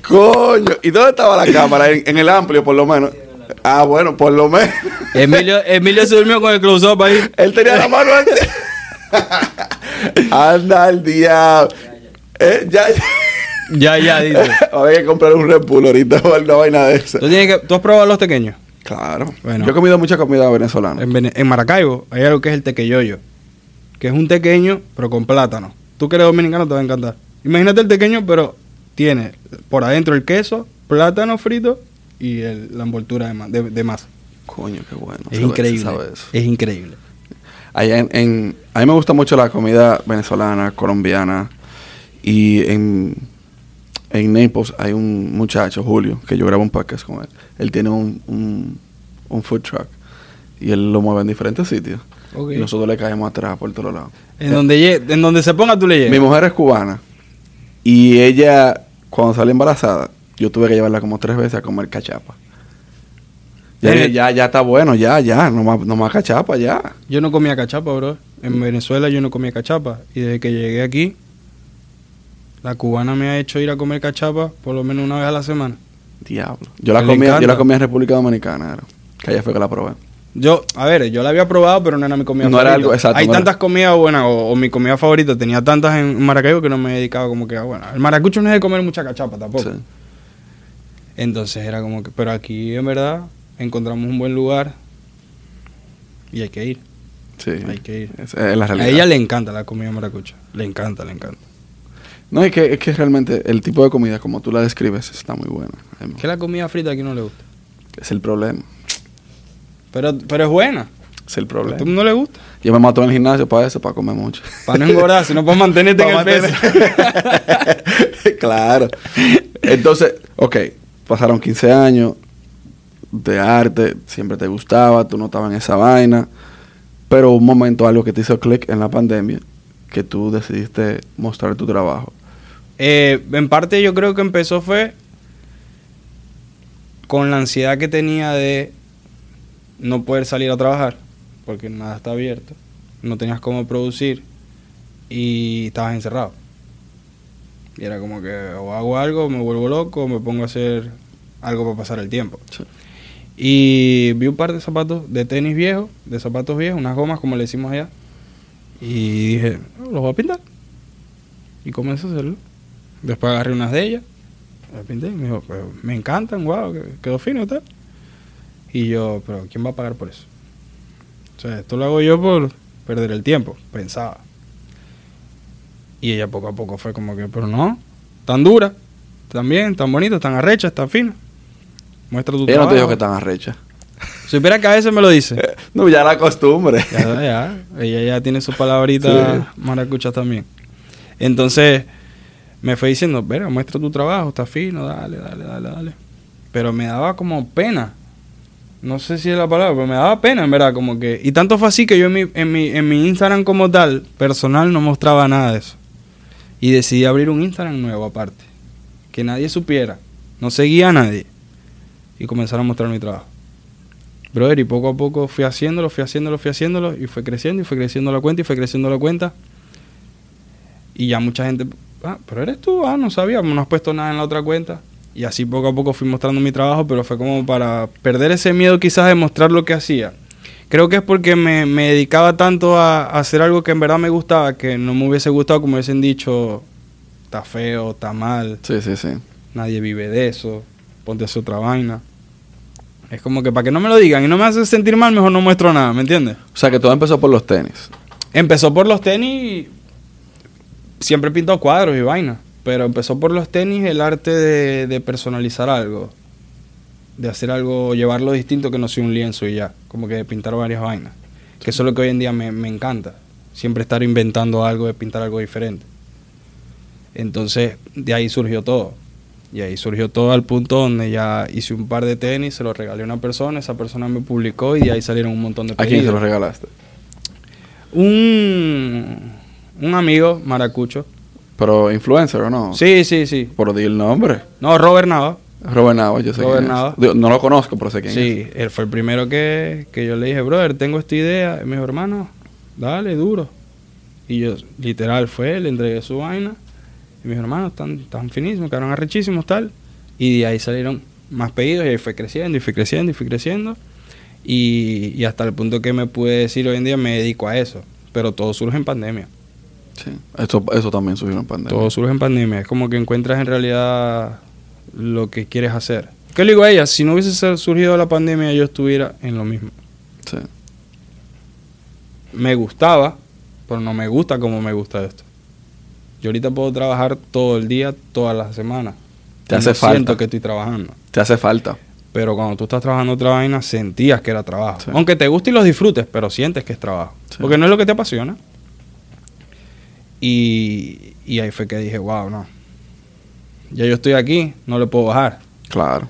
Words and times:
Coño. 0.02 0.76
¿Y 0.82 0.90
dónde 0.90 1.10
estaba 1.10 1.44
la 1.44 1.52
cámara? 1.52 1.90
En, 1.90 2.02
en 2.06 2.18
el 2.18 2.28
amplio, 2.28 2.64
por 2.64 2.74
lo 2.74 2.86
menos. 2.86 3.10
Ah, 3.62 3.82
bueno, 3.84 4.16
por 4.16 4.32
lo 4.32 4.48
menos. 4.48 4.74
Emilio, 5.14 5.62
Emilio 5.64 6.06
se 6.06 6.16
durmió 6.16 6.40
con 6.40 6.52
el 6.54 6.60
close-up 6.60 7.02
ahí. 7.02 7.20
Él 7.36 7.52
tenía 7.52 7.76
la 7.76 7.88
mano 7.88 8.10
así. 8.14 8.30
Anda 10.30 10.84
al 10.84 11.02
diablo. 11.02 11.68
Eh, 12.38 12.66
ya, 12.70 12.88
ya. 12.88 13.02
Ya, 13.72 13.98
ya, 13.98 14.20
dice. 14.20 14.50
Ahora 14.72 14.90
hay 14.92 14.98
que 14.98 15.04
comprar 15.04 15.34
un 15.34 15.48
Red 15.48 15.62
Bull 15.66 15.86
ahorita 15.86 16.18
o 16.24 16.38
una 16.42 16.54
vaina 16.54 16.84
de 16.86 16.96
esa. 16.96 17.18
¿Tú, 17.18 17.28
tienes 17.28 17.46
que, 17.60 17.66
¿Tú 17.66 17.74
has 17.74 17.80
probado 17.80 18.06
los 18.06 18.18
pequeños? 18.18 18.54
Claro. 18.84 19.32
Bueno. 19.42 19.64
Yo 19.64 19.72
he 19.72 19.74
comido 19.74 19.98
mucha 19.98 20.16
comida 20.16 20.48
venezolana. 20.50 21.02
En, 21.02 21.12
Vene- 21.12 21.32
en 21.34 21.46
Maracaibo 21.48 22.06
hay 22.10 22.22
algo 22.22 22.40
que 22.40 22.50
es 22.50 22.54
el 22.54 22.62
tequeyoyo. 22.62 23.18
Que 23.98 24.08
es 24.08 24.12
un 24.12 24.28
tequeño, 24.28 24.80
pero 24.94 25.10
con 25.10 25.26
plátano. 25.26 25.74
Tú 25.98 26.08
que 26.08 26.16
eres 26.16 26.26
dominicano 26.26 26.66
te 26.68 26.74
va 26.74 26.80
a 26.80 26.82
encantar. 26.82 27.16
Imagínate 27.44 27.80
el 27.80 27.88
tequeño, 27.88 28.24
pero 28.26 28.54
tiene 28.94 29.32
por 29.68 29.82
adentro 29.84 30.14
el 30.14 30.24
queso, 30.24 30.68
plátano 30.86 31.36
frito 31.38 31.80
y 32.20 32.40
el- 32.42 32.76
la 32.78 32.84
envoltura 32.84 33.26
de, 33.28 33.34
ma- 33.34 33.48
de- 33.48 33.70
de 33.70 33.84
masa. 33.84 34.06
Coño, 34.46 34.82
qué 34.88 34.94
bueno. 34.94 35.24
es 35.32 35.40
increíble. 35.40 35.78
se 35.80 35.84
sabe 35.84 36.04
eso. 36.12 36.26
Es 36.32 36.44
increíble. 36.44 36.94
Allá 37.74 37.98
en, 37.98 38.08
en- 38.12 38.56
a 38.74 38.80
mí 38.80 38.86
me 38.86 38.92
gusta 38.92 39.12
mucho 39.12 39.36
la 39.36 39.48
comida 39.50 40.00
venezolana, 40.06 40.70
colombiana. 40.70 41.50
Y 42.22 42.62
en, 42.70 43.16
en 44.10 44.32
Naples 44.32 44.72
hay 44.78 44.92
un 44.92 45.36
muchacho, 45.36 45.82
Julio, 45.82 46.20
que 46.26 46.36
yo 46.38 46.46
grabo 46.46 46.62
un 46.62 46.70
podcast 46.70 47.04
con 47.04 47.22
él. 47.22 47.28
Él 47.58 47.70
tiene 47.70 47.90
un, 47.90 48.22
un, 48.26 48.78
un 49.28 49.42
food 49.42 49.62
truck. 49.62 49.86
Y 50.60 50.70
él 50.70 50.92
lo 50.92 51.02
mueve 51.02 51.20
en 51.22 51.26
diferentes 51.26 51.68
sitios. 51.68 52.00
Y 52.34 52.56
nosotros 52.58 52.86
le 52.88 52.96
caemos 52.96 53.28
atrás 53.28 53.56
por 53.58 53.72
todos 53.72 53.92
lados. 53.92 54.10
En, 54.38 54.52
donde 54.52 54.76
lle- 54.78 55.12
en 55.12 55.22
donde 55.22 55.42
se 55.42 55.54
ponga 55.54 55.78
tú 55.78 55.86
le 55.86 55.96
Mi 55.96 56.02
llegas. 56.04 56.20
mujer 56.20 56.44
es 56.44 56.52
cubana. 56.52 57.00
Y 57.84 58.18
ella, 58.20 58.82
cuando 59.10 59.34
sale 59.34 59.50
embarazada, 59.52 60.10
yo 60.36 60.50
tuve 60.50 60.68
que 60.68 60.74
llevarla 60.74 61.00
como 61.00 61.18
tres 61.18 61.36
veces 61.36 61.54
a 61.54 61.62
comer 61.62 61.88
cachapa. 61.88 62.34
Ya, 63.82 63.94
Eh. 63.94 64.10
ya, 64.10 64.30
ya 64.30 64.46
está 64.46 64.62
bueno, 64.62 64.94
ya, 64.94 65.20
ya, 65.20 65.50
no 65.50 65.62
más, 65.62 65.80
no 65.80 65.96
más 65.96 66.10
cachapa, 66.12 66.56
ya. 66.56 66.94
Yo 67.08 67.20
no 67.20 67.30
comía 67.30 67.54
cachapa, 67.56 67.92
bro. 67.92 68.16
En 68.42 68.58
Venezuela 68.60 69.08
yo 69.08 69.20
no 69.20 69.30
comía 69.30 69.52
cachapa. 69.52 70.00
Y 70.14 70.20
desde 70.20 70.40
que 70.40 70.52
llegué 70.52 70.82
aquí, 70.82 71.16
la 72.66 72.74
cubana 72.74 73.14
me 73.14 73.28
ha 73.28 73.38
hecho 73.38 73.60
ir 73.60 73.70
a 73.70 73.76
comer 73.76 74.00
cachapa 74.00 74.50
por 74.64 74.74
lo 74.74 74.82
menos 74.82 75.04
una 75.04 75.16
vez 75.16 75.24
a 75.26 75.30
la 75.30 75.42
semana. 75.44 75.76
Diablo. 76.20 76.66
Yo 76.80 76.92
la 76.92 77.04
comía, 77.04 77.40
yo 77.40 77.46
la 77.46 77.56
comía 77.56 77.76
en 77.76 77.80
República 77.80 78.14
Dominicana, 78.14 78.72
era. 78.74 78.82
que 79.22 79.30
allá 79.30 79.42
fue 79.44 79.52
que 79.52 79.58
la 79.60 79.68
probé. 79.70 79.92
Yo, 80.34 80.64
a 80.74 80.84
ver, 80.84 81.08
yo 81.12 81.22
la 81.22 81.28
había 81.28 81.46
probado, 81.46 81.82
pero 81.84 81.96
no 81.96 82.04
era 82.04 82.16
mi 82.16 82.24
comida 82.24 82.48
No 82.48 82.60
era 82.60 82.70
favorita. 82.70 82.74
algo- 82.88 82.94
exacto, 82.94 83.18
Hay 83.18 83.26
no 83.26 83.32
era- 83.34 83.38
tantas 83.38 83.56
comidas 83.58 83.96
buenas, 83.96 84.22
o, 84.24 84.48
o 84.50 84.56
mi 84.56 84.68
comida 84.68 84.96
favorita, 84.98 85.38
tenía 85.38 85.62
tantas 85.62 85.96
en 85.96 86.20
Maracaibo 86.22 86.60
que 86.60 86.68
no 86.68 86.76
me 86.76 86.92
dedicaba 86.94 87.28
como 87.28 87.46
que 87.46 87.56
a, 87.56 87.62
bueno, 87.62 87.84
el 87.94 88.00
maracucho 88.00 88.42
no 88.42 88.48
es 88.48 88.54
de 88.54 88.60
comer 88.60 88.82
mucha 88.82 89.04
cachapa 89.04 89.38
tampoco. 89.38 89.62
Sí. 89.70 89.78
Entonces 91.16 91.64
era 91.64 91.80
como 91.80 92.02
que, 92.02 92.10
pero 92.10 92.32
aquí 92.32 92.74
en 92.74 92.84
verdad 92.84 93.20
encontramos 93.58 94.04
un 94.10 94.18
buen 94.18 94.34
lugar 94.34 94.74
y 96.32 96.42
hay 96.42 96.48
que 96.48 96.64
ir. 96.64 96.80
Sí, 97.38 97.50
Hay 97.68 97.78
que 97.78 98.00
ir. 98.00 98.10
Es, 98.18 98.34
es 98.34 98.56
la 98.56 98.64
A 98.66 98.88
ella 98.88 99.06
le 99.06 99.14
encanta 99.14 99.52
la 99.52 99.64
comida 99.64 99.90
maracucha. 99.92 100.34
Le 100.54 100.64
encanta, 100.64 101.04
le 101.04 101.12
encanta. 101.12 101.38
No, 102.30 102.42
es 102.42 102.52
que, 102.52 102.72
es 102.72 102.78
que 102.78 102.92
realmente 102.92 103.42
el 103.50 103.60
tipo 103.60 103.84
de 103.84 103.90
comida, 103.90 104.18
como 104.18 104.40
tú 104.40 104.50
la 104.50 104.60
describes, 104.60 105.10
está 105.10 105.34
muy 105.34 105.48
buena. 105.48 105.74
Que 106.20 106.26
la 106.26 106.36
comida 106.36 106.68
frita 106.68 106.90
aquí 106.90 107.02
no 107.02 107.14
le 107.14 107.22
gusta. 107.22 107.44
Es 108.00 108.10
el 108.10 108.20
problema. 108.20 108.60
Pero, 109.92 110.18
pero 110.26 110.44
es 110.44 110.50
buena. 110.50 110.88
Es 111.26 111.36
el 111.38 111.44
A 111.44 111.48
problema. 111.48 111.76
todo 111.76 111.84
el 111.84 111.90
mundo 111.90 112.04
le 112.04 112.12
gusta. 112.12 112.40
Yo 112.62 112.72
me 112.72 112.78
mato 112.78 113.02
en 113.02 113.08
el 113.08 113.12
gimnasio 113.14 113.48
para 113.48 113.66
eso, 113.66 113.80
para 113.80 113.94
comer 113.94 114.14
mucho. 114.14 114.42
Para 114.64 114.78
no 114.78 114.86
engordar, 114.86 115.24
sino 115.24 115.44
para 115.44 115.56
mantenerte 115.56 116.02
en 116.02 116.18
el 116.18 116.24
peso. 116.24 116.48
claro. 118.40 118.88
Entonces, 119.62 120.14
ok, 120.36 120.56
pasaron 121.06 121.40
15 121.40 121.72
años 121.72 122.14
de 123.10 123.38
arte, 123.38 123.96
siempre 124.06 124.36
te 124.36 124.46
gustaba, 124.46 125.06
tú 125.06 125.16
no 125.16 125.26
estabas 125.26 125.50
en 125.50 125.58
esa 125.58 125.76
vaina, 125.76 126.28
pero 127.08 127.32
un 127.32 127.44
momento, 127.44 127.86
algo 127.86 128.04
que 128.04 128.12
te 128.12 128.20
hizo 128.20 128.38
click 128.38 128.68
en 128.68 128.80
la 128.80 128.88
pandemia, 128.88 129.38
que 129.90 130.02
tú 130.02 130.30
decidiste 130.30 131.00
mostrar 131.16 131.54
tu 131.54 131.66
trabajo. 131.66 132.12
Eh, 132.78 133.24
en 133.32 133.48
parte 133.48 133.82
yo 133.82 133.94
creo 133.94 134.14
que 134.14 134.20
empezó 134.20 134.60
fue 134.60 134.92
con 137.06 137.30
la 137.30 137.38
ansiedad 137.38 137.78
que 137.78 137.88
tenía 137.88 138.32
de 138.32 138.72
no 139.78 140.02
poder 140.02 140.26
salir 140.26 140.50
a 140.50 140.56
trabajar, 140.56 140.96
porque 141.44 141.70
nada 141.70 141.96
está 141.96 142.10
abierto, 142.10 142.54
no 143.02 143.16
tenías 143.16 143.40
cómo 143.40 143.66
producir 143.66 144.22
y 145.08 145.66
estabas 145.68 145.94
encerrado. 145.94 146.32
Y 147.78 147.84
era 147.84 147.98
como 148.00 148.22
que 148.22 148.34
o 148.58 148.72
hago 148.72 148.98
algo, 148.98 149.28
me 149.28 149.38
vuelvo 149.38 149.68
loco, 149.68 150.04
o 150.04 150.08
me 150.08 150.18
pongo 150.18 150.42
a 150.42 150.46
hacer 150.46 150.90
algo 151.42 151.64
para 151.64 151.76
pasar 151.76 151.98
el 151.98 152.08
tiempo. 152.08 152.40
Sí. 152.50 152.64
Y 153.36 154.12
vi 154.14 154.28
un 154.28 154.36
par 154.36 154.52
de 154.52 154.60
zapatos 154.60 155.12
de 155.12 155.24
tenis 155.26 155.54
viejos, 155.54 155.90
de 156.06 156.18
zapatos 156.18 156.56
viejos, 156.56 156.80
unas 156.80 156.96
gomas 156.96 157.20
como 157.20 157.36
le 157.36 157.44
decimos 157.44 157.70
allá. 157.70 157.90
Y 158.80 159.34
dije, 159.36 159.58
"Oh, 159.80 159.90
los 159.90 160.00
voy 160.02 160.10
a 160.10 160.14
pintar. 160.16 160.40
Y 161.64 161.70
comencé 161.70 162.06
a 162.06 162.10
hacerlo. 162.10 162.36
Después 163.02 163.32
agarré 163.32 163.52
unas 163.52 163.72
de 163.72 163.82
ellas, 163.82 164.02
las 164.74 164.84
pinté 164.86 165.08
y 165.08 165.12
me 165.12 165.24
dijo, 165.24 165.42
"Pero 165.46 165.70
me 165.82 165.94
encantan, 165.94 166.44
wow, 166.44 166.74
quedó 167.02 167.18
fino 167.18 167.42
y 167.42 167.46
tal. 167.46 167.62
Y 168.72 168.88
yo, 168.88 169.22
pero 169.26 169.46
¿quién 169.50 169.64
va 169.64 169.70
a 169.70 169.74
pagar 169.74 169.94
por 169.94 170.08
eso? 170.08 170.24
O 171.36 171.40
sea, 171.40 171.60
esto 171.60 171.76
lo 171.76 171.84
hago 171.84 172.00
yo 172.00 172.20
por 172.20 172.50
perder 172.86 173.10
el 173.12 173.22
tiempo, 173.22 173.56
pensaba. 173.72 174.18
Y 176.00 176.12
ella 176.12 176.28
poco 176.28 176.48
a 176.48 176.52
poco 176.54 176.76
fue 176.78 176.92
como 176.92 177.16
que, 177.16 177.26
pero 177.28 177.46
no, 177.46 177.78
tan 178.24 178.44
dura, 178.44 178.74
tan 179.28 179.48
bien, 179.48 179.74
tan 179.76 179.90
bonita, 179.90 180.20
tan 180.20 180.34
arrecha, 180.34 180.70
tan 180.70 180.88
fina. 180.90 181.14
Muestra 182.10 182.36
tu 182.36 182.44
Ella 182.44 182.58
no 182.58 182.68
te 182.68 182.74
dijo 182.74 182.86
trabajo. 182.86 182.88
que 182.90 182.96
tan 182.96 183.12
arrecha. 183.14 183.56
Supiera 184.26 184.58
que 184.58 184.66
a 184.66 184.72
veces 184.74 184.92
me 184.92 185.00
lo 185.00 185.08
dice. 185.08 185.36
No, 185.74 185.88
ya 185.88 186.02
la 186.04 186.16
costumbre. 186.18 186.84
Ya, 186.90 187.22
ya. 187.22 187.58
Ella 187.78 188.02
ya 188.02 188.20
tiene 188.20 188.40
sus 188.40 188.54
palabritas 188.56 189.12
Sí. 189.12 189.44
maracuchas 189.56 190.12
también. 190.14 190.44
Entonces, 191.18 191.84
me 192.62 192.76
fue 192.76 192.88
diciendo, 192.90 193.22
verá, 193.22 193.48
muestra 193.48 193.78
tu 193.80 193.90
trabajo, 193.90 194.30
está 194.30 194.46
fino, 194.46 194.86
dale, 194.86 195.18
dale, 195.18 195.44
dale, 195.44 195.68
dale. 195.70 195.92
Pero 196.52 196.72
me 196.72 196.86
daba 196.86 197.14
como 197.14 197.46
pena. 197.48 197.92
No 198.82 198.98
sé 198.98 199.18
si 199.18 199.30
es 199.30 199.36
la 199.36 199.48
palabra, 199.48 199.74
pero 199.74 199.86
me 199.86 199.94
daba 199.94 200.20
pena, 200.20 200.44
en 200.44 200.50
verdad, 200.50 200.72
como 200.72 200.98
que... 200.98 201.20
Y 201.22 201.32
tanto 201.32 201.58
fue 201.58 201.68
así 201.68 201.86
que 201.86 201.98
yo 201.98 202.06
en 202.06 202.12
mi, 202.12 202.24
en 202.34 202.52
mi, 202.52 202.68
en 202.68 202.88
mi 202.88 203.06
Instagram 203.08 203.44
como 203.44 203.70
tal, 203.70 204.02
personal, 204.18 204.72
no 204.72 204.80
mostraba 204.80 205.26
nada 205.28 205.52
de 205.52 205.58
eso. 205.58 205.74
Y 206.60 206.70
decidí 206.70 207.04
abrir 207.04 207.28
un 207.30 207.42
Instagram 207.42 207.80
nuevo 207.80 208.04
aparte. 208.04 208.44
Que 209.12 209.24
nadie 209.24 209.48
supiera. 209.48 209.98
No 210.40 210.50
seguía 210.50 210.90
a 210.90 210.92
nadie. 210.92 211.26
Y 212.18 212.26
comenzar 212.26 212.60
a 212.60 212.62
mostrar 212.62 212.88
mi 212.88 212.98
trabajo. 212.98 213.26
Brother, 214.36 214.58
y 214.58 214.64
poco 214.64 214.90
a 214.90 214.94
poco 214.94 215.28
fui 215.28 215.44
haciéndolo, 215.44 215.88
fui 215.88 216.04
haciéndolo, 216.04 216.36
fui 216.36 216.50
haciéndolo, 216.50 216.94
y 216.94 217.06
fue 217.06 217.24
creciendo, 217.24 217.62
y 217.62 217.64
fue 217.64 217.78
creciendo 217.78 218.12
la 218.12 218.20
cuenta, 218.20 218.42
y 218.42 218.44
fue 218.44 218.54
creciendo 218.54 218.90
la 218.90 218.98
cuenta. 218.98 219.32
Y 220.94 221.08
ya 221.08 221.20
mucha 221.20 221.46
gente, 221.46 221.66
ah, 222.04 222.18
pero 222.26 222.42
eres 222.42 222.60
tú, 222.60 222.86
ah, 222.86 222.96
no 222.96 223.10
sabía, 223.10 223.40
no 223.42 223.60
has 223.60 223.66
puesto 223.66 223.92
nada 223.94 224.10
en 224.10 224.18
la 224.18 224.22
otra 224.24 224.42
cuenta. 224.42 224.80
Y 225.14 225.24
así 225.24 225.46
poco 225.46 225.68
a 225.68 225.74
poco 225.74 225.94
fui 225.94 226.06
mostrando 226.06 226.38
mi 226.40 226.52
trabajo, 226.52 226.86
pero 226.86 227.02
fue 227.02 227.16
como 227.16 227.44
para 227.46 227.88
perder 228.02 228.30
ese 228.32 228.52
miedo 228.52 228.78
quizás 228.78 229.06
de 229.08 229.14
mostrar 229.14 229.50
lo 229.50 229.64
que 229.64 229.72
hacía. 229.72 230.12
Creo 230.68 230.88
que 230.90 230.96
es 230.96 231.02
porque 231.02 231.34
me, 231.36 231.64
me 231.64 231.92
dedicaba 231.92 232.36
tanto 232.36 232.76
a, 232.76 233.04
a 233.04 233.20
hacer 233.20 233.40
algo 233.40 233.62
que 233.62 233.70
en 233.70 233.80
verdad 233.80 233.98
me 233.98 234.10
gustaba, 234.10 234.58
que 234.58 234.76
no 234.76 234.94
me 234.94 235.08
hubiese 235.08 235.30
gustado, 235.30 235.62
como 235.62 235.74
hubiesen 235.74 236.00
dicho, 236.02 236.62
está 237.24 237.42
feo, 237.42 237.92
está 237.92 238.12
mal, 238.12 238.58
Sí, 238.62 238.82
sí, 238.82 238.96
sí. 238.96 239.08
nadie 239.54 239.80
vive 239.80 240.08
de 240.08 240.28
eso, 240.28 240.62
ponte 241.04 241.24
a 241.24 241.26
hacer 241.26 241.40
otra 241.42 241.56
vaina. 241.58 242.02
Es 243.10 243.22
como 243.22 243.42
que 243.42 243.52
para 243.52 243.64
que 243.64 243.70
no 243.70 243.80
me 243.80 243.88
lo 243.88 243.96
digan 243.96 244.24
y 244.24 244.28
no 244.28 244.36
me 244.36 244.44
hace 244.44 244.66
sentir 244.66 244.96
mal, 244.96 245.14
mejor 245.14 245.30
no 245.30 245.40
muestro 245.40 245.72
nada, 245.72 245.92
¿me 245.92 246.00
entiendes? 246.00 246.36
O 246.52 246.56
sea, 246.56 246.70
que 246.70 246.80
todo 246.80 246.92
empezó 246.92 247.20
por 247.20 247.30
los 247.30 247.46
tenis. 247.46 247.90
Empezó 248.32 248.74
por 248.74 248.86
los 248.86 249.00
tenis, 249.00 249.68
siempre 250.98 251.30
he 251.30 251.32
pintado 251.32 251.60
cuadros 251.60 251.96
y 251.96 252.00
vainas, 252.00 252.38
pero 252.64 252.84
empezó 252.84 253.18
por 253.20 253.30
los 253.30 253.48
tenis 253.48 253.84
el 253.84 254.00
arte 254.00 254.32
de, 254.32 254.86
de 254.88 255.00
personalizar 255.00 255.70
algo, 255.70 256.12
de 257.16 257.28
hacer 257.28 257.50
algo, 257.50 257.94
llevarlo 257.94 258.32
distinto 258.32 258.70
que 258.70 258.78
no 258.78 258.88
sea 258.88 259.04
un 259.04 259.14
lienzo 259.14 259.46
y 259.46 259.54
ya, 259.54 259.72
como 259.88 260.08
que 260.08 260.14
de 260.14 260.24
pintar 260.24 260.54
varias 260.54 260.82
vainas. 260.82 261.12
Que 261.60 261.70
eso 261.70 261.82
es 261.82 261.86
lo 261.86 261.94
que 261.94 262.02
hoy 262.02 262.08
en 262.08 262.18
día 262.18 262.32
me, 262.32 262.50
me 262.52 262.68
encanta, 262.68 263.14
siempre 263.54 263.82
estar 263.82 264.02
inventando 264.02 264.64
algo, 264.64 264.86
de 264.86 264.94
pintar 264.94 265.22
algo 265.22 265.38
diferente. 265.38 265.86
Entonces, 267.14 267.76
de 267.94 268.12
ahí 268.12 268.28
surgió 268.28 268.62
todo. 268.62 268.94
Y 269.56 269.62
ahí 269.62 269.78
surgió 269.78 270.10
todo 270.10 270.32
al 270.32 270.42
punto 270.42 270.76
donde 270.80 271.10
ya 271.10 271.46
hice 271.50 271.72
un 271.72 271.88
par 271.88 272.04
de 272.04 272.14
tenis, 272.14 272.56
se 272.56 272.62
los 272.62 272.76
regalé 272.76 273.00
a 273.00 273.04
una 273.06 273.16
persona, 273.16 273.58
esa 273.58 273.74
persona 273.74 274.06
me 274.06 274.20
publicó 274.20 274.76
y 274.76 274.80
de 274.82 274.90
ahí 274.92 275.00
salieron 275.00 275.32
un 275.32 275.40
montón 275.40 275.66
de 275.66 275.72
¿A 275.72 275.76
quién 275.76 275.88
se 275.88 275.96
pedidos. 275.96 276.12
los 276.12 276.22
regalaste? 276.22 276.66
Un, 277.90 279.32
un 279.80 279.94
amigo 279.94 280.42
maracucho. 280.44 281.06
¿Pero 281.56 281.90
influencer 281.90 282.42
o 282.42 282.50
no? 282.50 282.74
Sí, 282.74 283.02
sí, 283.04 283.26
sí. 283.26 283.48
Di 283.74 283.82
el 283.84 283.96
nombre. 283.96 284.42
No, 284.60 284.76
Robert 284.76 285.08
Nava. 285.08 285.38
Robert 285.62 285.96
Nava, 285.96 286.20
yo 286.20 286.34
sé 286.34 286.42
Robert 286.42 286.58
quién 286.58 286.70
es. 286.70 286.76
Nava. 286.76 286.94
Digo, 286.98 287.14
No 287.14 287.30
lo 287.30 287.38
conozco, 287.40 287.78
pero 287.78 287.90
sé 287.90 288.02
quién 288.02 288.10
es. 288.10 288.14
Sí, 288.14 288.46
él 288.54 288.68
fue 288.68 288.84
el 288.84 288.90
primero 288.90 289.26
que, 289.26 289.86
que 289.90 290.04
yo 290.06 290.16
le 290.16 290.26
dije, 290.26 290.42
brother, 290.42 290.74
tengo 290.74 290.98
esta 290.98 291.14
idea. 291.14 291.60
Y 291.62 291.64
me 291.64 291.76
dijo, 291.76 291.84
hermano, 291.84 292.28
dale, 292.76 293.14
duro. 293.14 293.48
Y 294.28 294.40
yo, 294.40 294.56
literal, 294.78 295.28
fue, 295.28 295.58
le 295.60 295.70
entregué 295.70 296.02
su 296.02 296.18
vaina. 296.18 296.56
Y 297.26 297.28
me 297.28 297.34
dijo, 297.34 297.42
hermano, 297.42 297.66
están, 297.66 297.98
están 297.98 298.30
finísimos, 298.30 298.70
quedaron 298.70 298.92
arrechísimos, 298.92 299.44
tal. 299.46 299.72
Y 300.16 300.38
de 300.38 300.46
ahí 300.46 300.60
salieron 300.60 301.02
más 301.28 301.50
pedidos 301.50 301.84
y 301.84 301.88
ahí 301.88 301.98
fue 301.98 302.14
creciendo 302.14 302.56
y 302.56 302.60
fue 302.60 302.72
creciendo 302.72 303.10
y 303.10 303.14
fue 303.14 303.26
creciendo. 303.26 303.76
Y, 304.44 305.12
y 305.16 305.24
hasta 305.24 305.42
el 305.42 305.52
punto 305.52 305.82
que 305.82 305.92
me 305.92 306.06
pude 306.06 306.36
decir 306.36 306.68
hoy 306.68 306.76
en 306.76 306.84
día 306.84 306.96
me 306.96 307.18
dedico 307.18 307.48
a 307.48 307.58
eso. 307.58 307.82
Pero 308.12 308.30
todo 308.30 308.54
surge 308.54 308.76
en 308.76 308.84
pandemia. 308.84 309.26
Sí. 309.94 310.12
Eso, 310.38 310.64
eso 310.72 310.90
también 310.92 311.16
surgió 311.16 311.36
en 311.36 311.46
pandemia. 311.46 311.76
Todo 311.76 311.90
surge 311.90 312.12
en 312.12 312.20
pandemia. 312.20 312.60
Es 312.60 312.68
como 312.68 312.88
que 312.88 312.96
encuentras 312.96 313.40
en 313.40 313.46
realidad 313.46 314.38
lo 314.96 315.28
que 315.28 315.46
quieres 315.46 315.72
hacer. 315.72 316.10
¿Qué 316.32 316.44
le 316.44 316.52
digo 316.52 316.62
a 316.62 316.70
ella? 316.70 316.86
Si 316.86 317.02
no 317.02 317.14
hubiese 317.14 317.56
surgido 317.56 317.96
la 317.96 318.08
pandemia, 318.08 318.52
yo 318.52 318.62
estuviera 318.62 319.16
en 319.20 319.36
lo 319.36 319.44
mismo. 319.44 319.70
Sí. 320.30 320.36
Me 322.32 322.54
gustaba, 322.54 323.16
pero 323.66 323.80
no 323.80 323.94
me 323.94 324.06
gusta 324.06 324.38
como 324.38 324.62
me 324.62 324.72
gusta 324.72 325.04
esto. 325.04 325.25
Yo 326.26 326.30
ahorita 326.30 326.50
puedo 326.50 326.72
trabajar 326.72 327.14
todo 327.30 327.56
el 327.56 327.68
día, 327.68 327.94
toda 328.10 328.34
la 328.34 328.52
semana. 328.52 328.94
Te 329.46 329.54
hace 329.54 329.68
no 329.68 329.74
falta. 329.76 329.94
Siento 329.94 330.16
que 330.16 330.24
estoy 330.24 330.40
trabajando. 330.40 330.92
Te 331.12 331.20
hace 331.20 331.36
falta. 331.36 331.76
Pero 332.12 332.34
cuando 332.34 332.56
tú 332.56 332.64
estás 332.64 332.82
trabajando 332.82 333.12
otra 333.12 333.30
vaina, 333.30 333.62
sentías 333.62 334.20
que 334.22 334.32
era 334.32 334.42
trabajo. 334.42 334.80
Sí. 334.80 334.90
Aunque 334.92 335.14
te 335.14 335.28
guste 335.28 335.50
y 335.50 335.52
los 335.52 335.62
disfrutes, 335.62 336.04
pero 336.10 336.28
sientes 336.28 336.64
que 336.64 336.72
es 336.72 336.80
trabajo. 336.80 337.14
Sí. 337.30 337.36
Porque 337.40 337.56
no 337.56 337.66
es 337.66 337.70
lo 337.70 337.76
que 337.76 337.86
te 337.86 337.92
apasiona. 337.92 338.36
Y, 340.20 341.14
y 341.24 341.38
ahí 341.38 341.52
fue 341.52 341.68
que 341.68 341.76
dije, 341.78 341.98
wow, 341.98 342.28
no. 342.28 342.44
Ya 343.70 343.84
yo 343.86 343.94
estoy 343.94 344.14
aquí, 344.14 344.52
no 344.66 344.80
le 344.80 344.88
puedo 344.88 345.04
bajar. 345.04 345.38
Claro. 345.68 346.06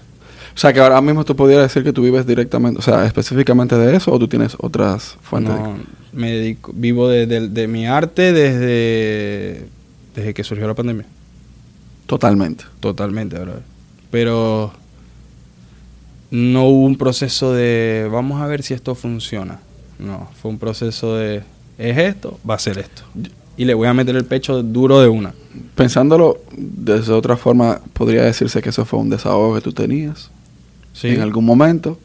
O 0.55 0.59
sea, 0.59 0.73
que 0.73 0.81
ahora 0.81 0.99
mismo 1.03 1.27
tú 1.27 1.37
podrías 1.37 1.61
decir 1.61 1.85
que 1.85 1.93
tú 1.93 2.01
vives 2.03 2.27
directamente, 2.27 2.79
o 2.79 2.83
sea, 2.83 3.05
específicamente 3.05 3.77
de 3.77 3.97
eso, 3.97 4.13
o 4.13 4.19
tú 4.19 4.29
tienes 4.29 4.57
otras 4.59 5.19
fuentes. 5.21 5.53
de- 5.55 5.61
No, 5.61 5.79
me 6.15 6.31
dedico, 6.31 6.73
vivo 6.75 7.09
de, 7.11 7.27
de- 7.27 7.49
de 7.51 7.69
mi 7.69 7.87
arte 7.87 8.33
desde, 8.33 9.67
desde 10.17 10.35
que 10.35 10.43
surgió 10.43 10.67
la 10.67 10.75
pandemia. 10.75 11.07
Totalmente. 12.07 12.65
Totalmente, 12.81 13.39
brother. 13.39 13.63
pero 14.11 14.73
no 16.31 16.65
hubo 16.67 16.85
un 16.85 16.97
proceso 16.97 17.53
de 17.53 18.09
vamos 18.11 18.41
a 18.41 18.47
ver 18.47 18.63
si 18.63 18.75
esto 18.75 18.95
funciona. 18.95 19.61
No, 19.99 20.29
fue 20.41 20.51
un 20.51 20.59
proceso 20.59 21.15
de 21.17 21.43
es 21.79 21.99
esto, 21.99 22.39
va 22.49 22.55
a 22.55 22.59
ser 22.59 22.79
esto. 22.79 23.03
Y 23.57 23.65
le 23.65 23.75
voy 23.75 23.87
a 23.89 23.95
meter 23.95 24.17
el 24.17 24.25
pecho 24.25 24.63
duro 24.63 25.01
de 25.01 25.09
una. 25.09 25.33
Pensándolo 25.75 26.39
desde 26.57 27.13
otra 27.13 27.37
forma, 27.37 27.81
podría 27.93 28.23
decirse 28.23 28.61
que 28.61 28.69
eso 28.71 28.85
fue 28.85 28.99
un 28.99 29.09
desahogo 29.09 29.55
que 29.55 29.61
tú 29.63 29.73
tenías. 29.73 30.31
Sí. 30.93 31.09
En 31.09 31.21
algún 31.21 31.45
momento, 31.45 31.99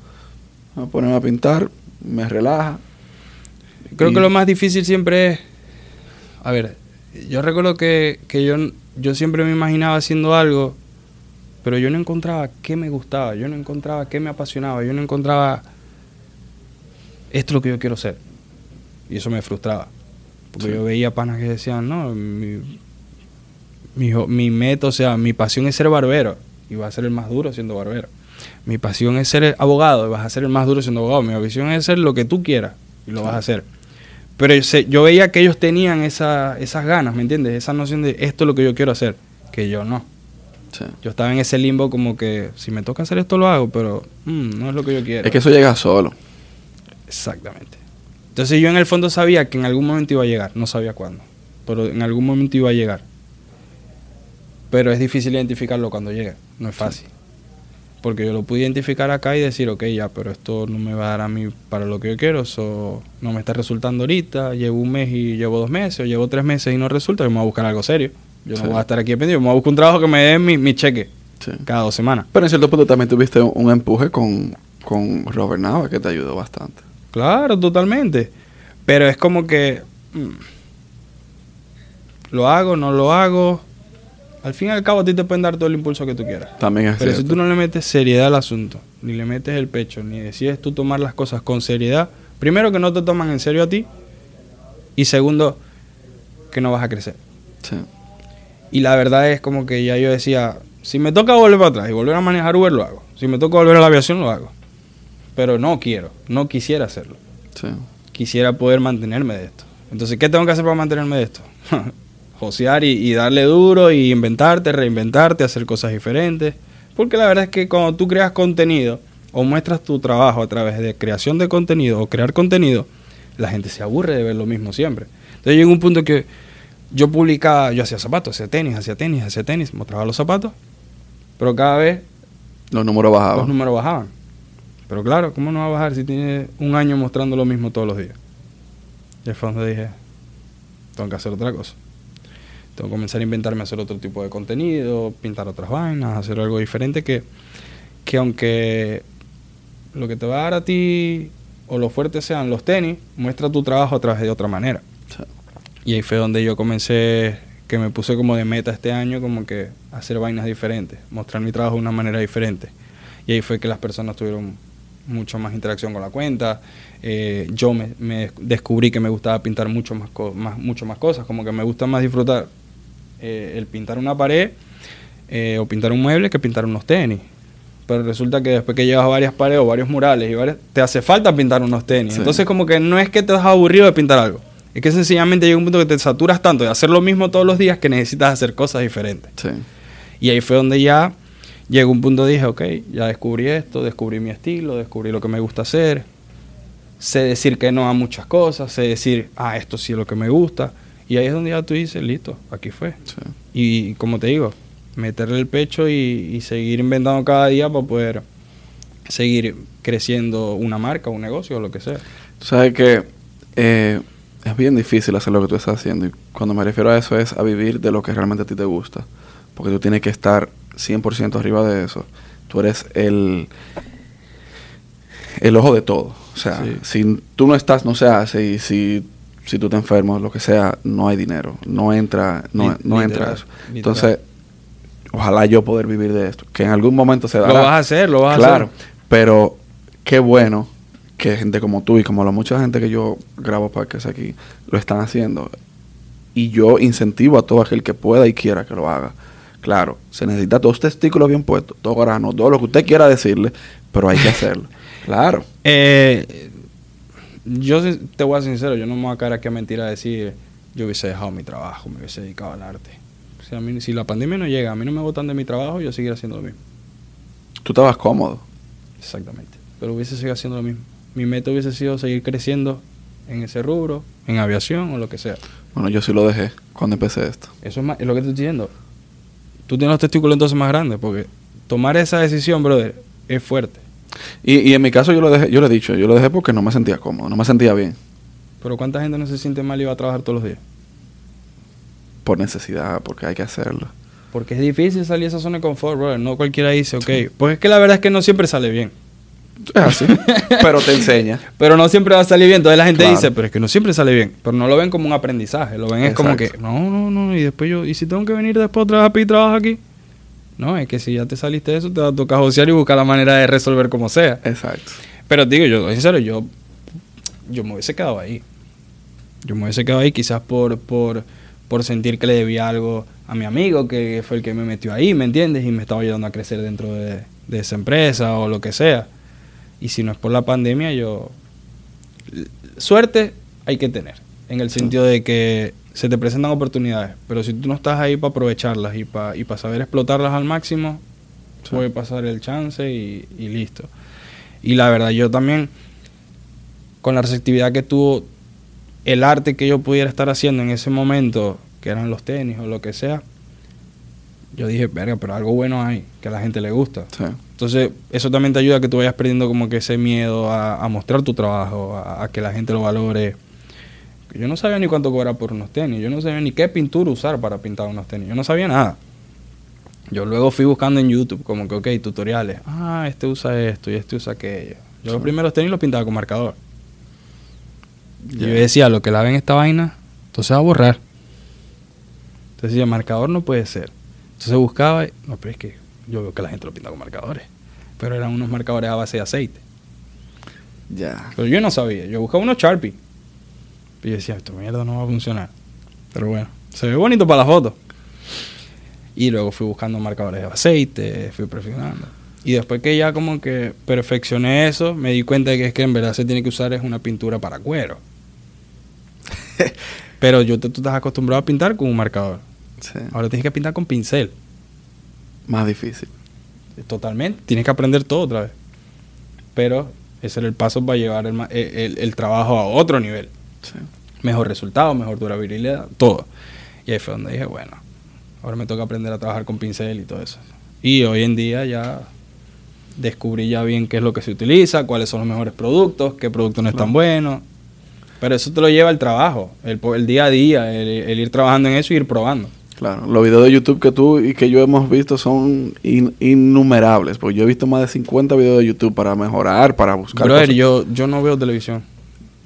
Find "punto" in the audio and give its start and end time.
72.70-72.86, 125.80-126.04, 185.66-185.80, 192.02-192.26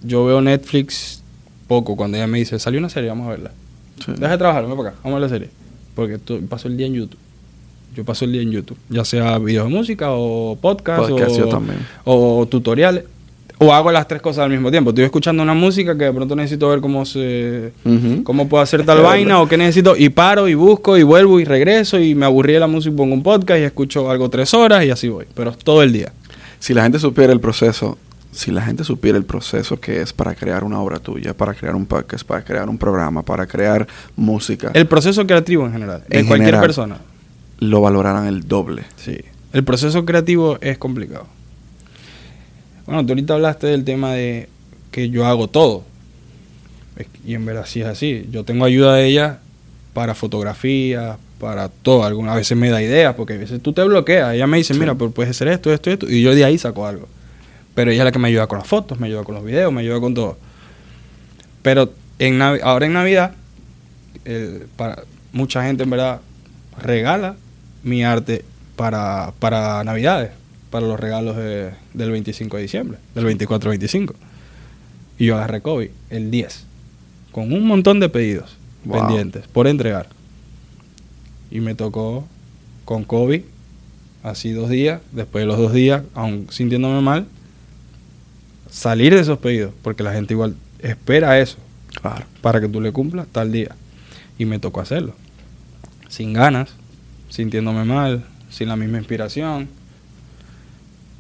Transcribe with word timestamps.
Yo 0.06 0.26
veo 0.26 0.42
Netflix 0.42 1.24
poco. 1.68 1.96
Cuando 1.96 2.18
ella 2.18 2.28
me 2.28 2.40
dice, 2.40 2.60
salió 2.60 2.80
una 2.80 2.90
serie, 2.90 3.10
vamos 3.10 3.28
a 3.28 3.32
verla. 3.32 3.52
Sí. 4.04 4.12
Deja 4.18 4.32
de 4.32 4.38
trabajar, 4.38 4.66
ven 4.68 4.78
para 4.78 4.90
acá, 4.90 5.00
vamos 5.04 5.18
a 5.18 5.20
ver 5.20 5.30
la 5.30 5.36
serie. 5.36 5.50
Porque 5.96 6.18
tú, 6.18 6.46
paso 6.48 6.68
el 6.68 6.78
día 6.78 6.88
en 6.88 6.94
YouTube. 6.94 7.20
Yo 7.96 8.04
paso 8.04 8.26
el 8.26 8.34
día 8.34 8.42
en 8.42 8.52
YouTube. 8.52 8.78
Ya 8.90 9.06
sea 9.06 9.38
videos 9.40 9.70
de 9.70 9.74
música 9.74 10.08
o 10.12 10.58
podcast, 10.62 11.10
Podcast, 11.10 11.32
o, 11.32 11.38
yo 11.38 11.48
también. 11.48 11.80
o 12.04 12.46
tutoriales. 12.46 13.06
O 13.58 13.74
hago 13.74 13.90
las 13.90 14.06
tres 14.06 14.22
cosas 14.22 14.44
al 14.44 14.50
mismo 14.50 14.70
tiempo. 14.70 14.90
Estoy 14.90 15.06
escuchando 15.06 15.42
una 15.42 15.54
música 15.54 15.98
que 15.98 16.04
de 16.04 16.12
pronto 16.12 16.36
necesito 16.36 16.68
ver 16.68 16.82
cómo 16.82 17.06
se... 17.06 17.72
¿Cómo 18.24 18.50
puedo 18.50 18.62
hacer 18.62 18.86
tal 18.86 18.98
Es 18.98 19.04
vaina 19.04 19.42
o 19.42 19.48
qué 19.48 19.58
necesito? 19.58 19.96
Y 19.96 20.10
paro 20.10 20.50
y 20.50 20.56
busco 20.56 20.98
y 20.98 21.04
vuelvo 21.04 21.40
y 21.40 21.46
regreso 21.46 21.98
y 21.98 22.16
me 22.16 22.26
aburrí 22.26 22.52
de 22.52 22.60
la 22.60 22.68
música 22.68 22.94
y 22.94 22.98
pongo 22.98 23.14
un 23.14 23.24
podcast 23.24 23.62
y 23.62 23.64
escucho 23.64 24.12
algo 24.12 24.30
tres 24.30 24.54
horas 24.54 24.84
y 24.84 24.92
así 24.92 25.08
voy. 25.08 25.26
Pero 25.34 25.54
todo 25.54 25.84
el 25.84 25.94
día. 25.94 26.12
Si 26.60 26.74
la 26.74 26.84
gente 26.84 27.00
supiera 27.00 27.32
el 27.32 27.40
proceso, 27.40 27.98
si 28.36 28.52
la 28.52 28.62
gente 28.62 28.84
supiera 28.84 29.18
el 29.18 29.24
proceso 29.26 29.80
que 29.80 30.02
es 30.02 30.12
para 30.14 30.36
crear 30.36 30.64
una 30.64 30.80
obra 30.80 31.00
tuya, 31.00 31.34
para 31.36 31.54
crear 31.54 31.76
un 31.76 31.86
podcast, 31.86 32.26
para 32.26 32.44
crear 32.44 32.68
un 32.70 32.78
programa, 32.78 33.24
para 33.24 33.48
crear 33.48 33.88
música, 34.16 34.72
El 34.74 34.88
proceso 34.88 35.26
creativo 35.26 35.66
en 35.66 35.72
general, 35.74 36.04
de 36.08 36.20
En 36.20 36.26
cualquier 36.28 36.48
general. 36.48 36.62
persona. 36.62 36.98
lo 37.60 37.82
valoraran 37.82 38.28
el 38.28 38.48
doble. 38.48 38.84
Sí. 38.98 39.18
El 39.54 39.64
proceso 39.64 40.04
creativo 40.06 40.58
es 40.62 40.78
complicado. 40.78 41.28
Bueno, 42.86 43.06
tú 43.06 43.14
ahorita 43.14 43.34
hablaste 43.36 43.68
del 43.68 43.84
tema 43.86 44.12
de 44.14 44.50
que 44.92 45.10
yo 45.10 45.26
hago 45.26 45.48
todo. 45.48 45.84
Y 47.26 47.34
en 47.34 47.46
verdad 47.46 47.66
sí 47.66 47.82
es 47.82 47.88
así. 47.88 48.28
Yo 48.32 48.44
tengo 48.44 48.66
ayuda 48.66 48.96
de 48.96 49.06
ella 49.08 49.40
para 49.94 50.14
fotografía, 50.16 51.18
para 51.40 51.70
todo. 51.70 52.04
Algunas 52.04 52.36
veces 52.36 52.58
me 52.58 52.70
da 52.70 52.82
ideas, 52.82 53.16
porque 53.16 53.34
a 53.34 53.38
veces 53.38 53.62
tú 53.62 53.74
te 53.74 53.84
bloqueas. 53.84 54.34
Ella 54.36 54.48
me 54.48 54.58
dice, 54.58 54.74
Sí. 54.74 54.80
mira, 54.80 54.94
pero 54.96 55.12
puedes 55.12 55.32
hacer 55.32 55.48
esto, 55.48 55.74
esto, 55.74 55.90
esto. 55.90 56.10
Y 56.10 56.22
yo 56.22 56.36
de 56.36 56.46
ahí 56.46 56.58
saco 56.58 56.86
algo. 56.86 57.08
Pero 57.76 57.92
ella 57.92 58.02
es 58.02 58.06
la 58.06 58.12
que 58.12 58.20
me 58.20 58.30
ayuda 58.30 58.48
con 58.48 58.58
las 58.58 58.68
fotos, 58.68 59.00
me 59.00 59.08
ayuda 59.08 59.24
con 59.24 59.36
los 59.36 59.44
videos, 59.46 59.72
me 59.72 59.82
ayuda 59.82 60.00
con 60.00 60.14
todo. 60.14 60.38
Pero 61.62 61.92
en 62.20 62.42
ahora 62.42 62.86
en 62.86 62.94
Navidad, 62.94 63.34
eh, 64.24 64.66
para 64.78 65.04
mucha 65.34 65.64
gente 65.64 65.84
en 65.84 65.90
verdad 65.90 66.22
regala 66.82 67.36
mi 67.84 68.04
arte 68.04 68.44
para, 68.76 69.34
para 69.40 69.84
Navidades, 69.84 70.32
para 70.70 70.88
los 70.88 71.00
regalos 71.00 71.36
de- 71.38 71.72
del 71.94 72.12
25 72.12 72.58
de 72.58 72.64
diciembre, 72.64 72.98
del 73.14 73.26
24-25. 73.26 74.14
Y 75.18 75.26
yo 75.28 75.36
agarré 75.36 75.62
COVID 75.62 75.90
el 76.10 76.32
10, 76.32 76.66
con 77.32 77.52
un 77.54 77.66
montón 77.68 78.00
de 78.00 78.10
pedidos 78.10 78.58
Wow. 78.86 79.00
pendientes 79.00 79.48
por 79.48 79.68
entregar. 79.68 80.08
Y 81.52 81.60
me 81.60 81.74
tocó 81.76 82.28
con 82.86 83.04
COVID, 83.04 83.42
así 84.24 84.52
dos 84.52 84.70
días, 84.70 85.02
después 85.12 85.42
de 85.44 85.48
los 85.48 85.58
dos 85.58 85.74
días, 85.74 86.04
aún 86.14 86.48
sintiéndome 86.52 87.02
mal, 87.02 87.26
salir 88.76 89.14
de 89.16 89.22
esos 89.22 89.38
pedidos, 89.40 89.74
porque 89.82 90.04
la 90.04 90.12
gente 90.14 90.34
igual 90.34 90.56
espera 90.80 91.40
eso 91.40 91.58
Claro. 92.02 92.26
para 92.42 92.60
que 92.60 92.68
tú 92.68 92.82
le 92.82 92.92
cumplas 92.92 93.26
tal 93.32 93.52
día. 93.52 93.70
Y 94.38 94.44
me 94.46 94.60
tocó 94.60 94.82
hacerlo. 94.82 95.16
Sin 96.10 96.34
ganas, 96.34 96.70
sintiéndome 97.30 97.86
mal, 97.86 98.26
sin 98.50 98.68
la 98.68 98.76
misma 98.76 98.98
inspiración. 98.98 99.70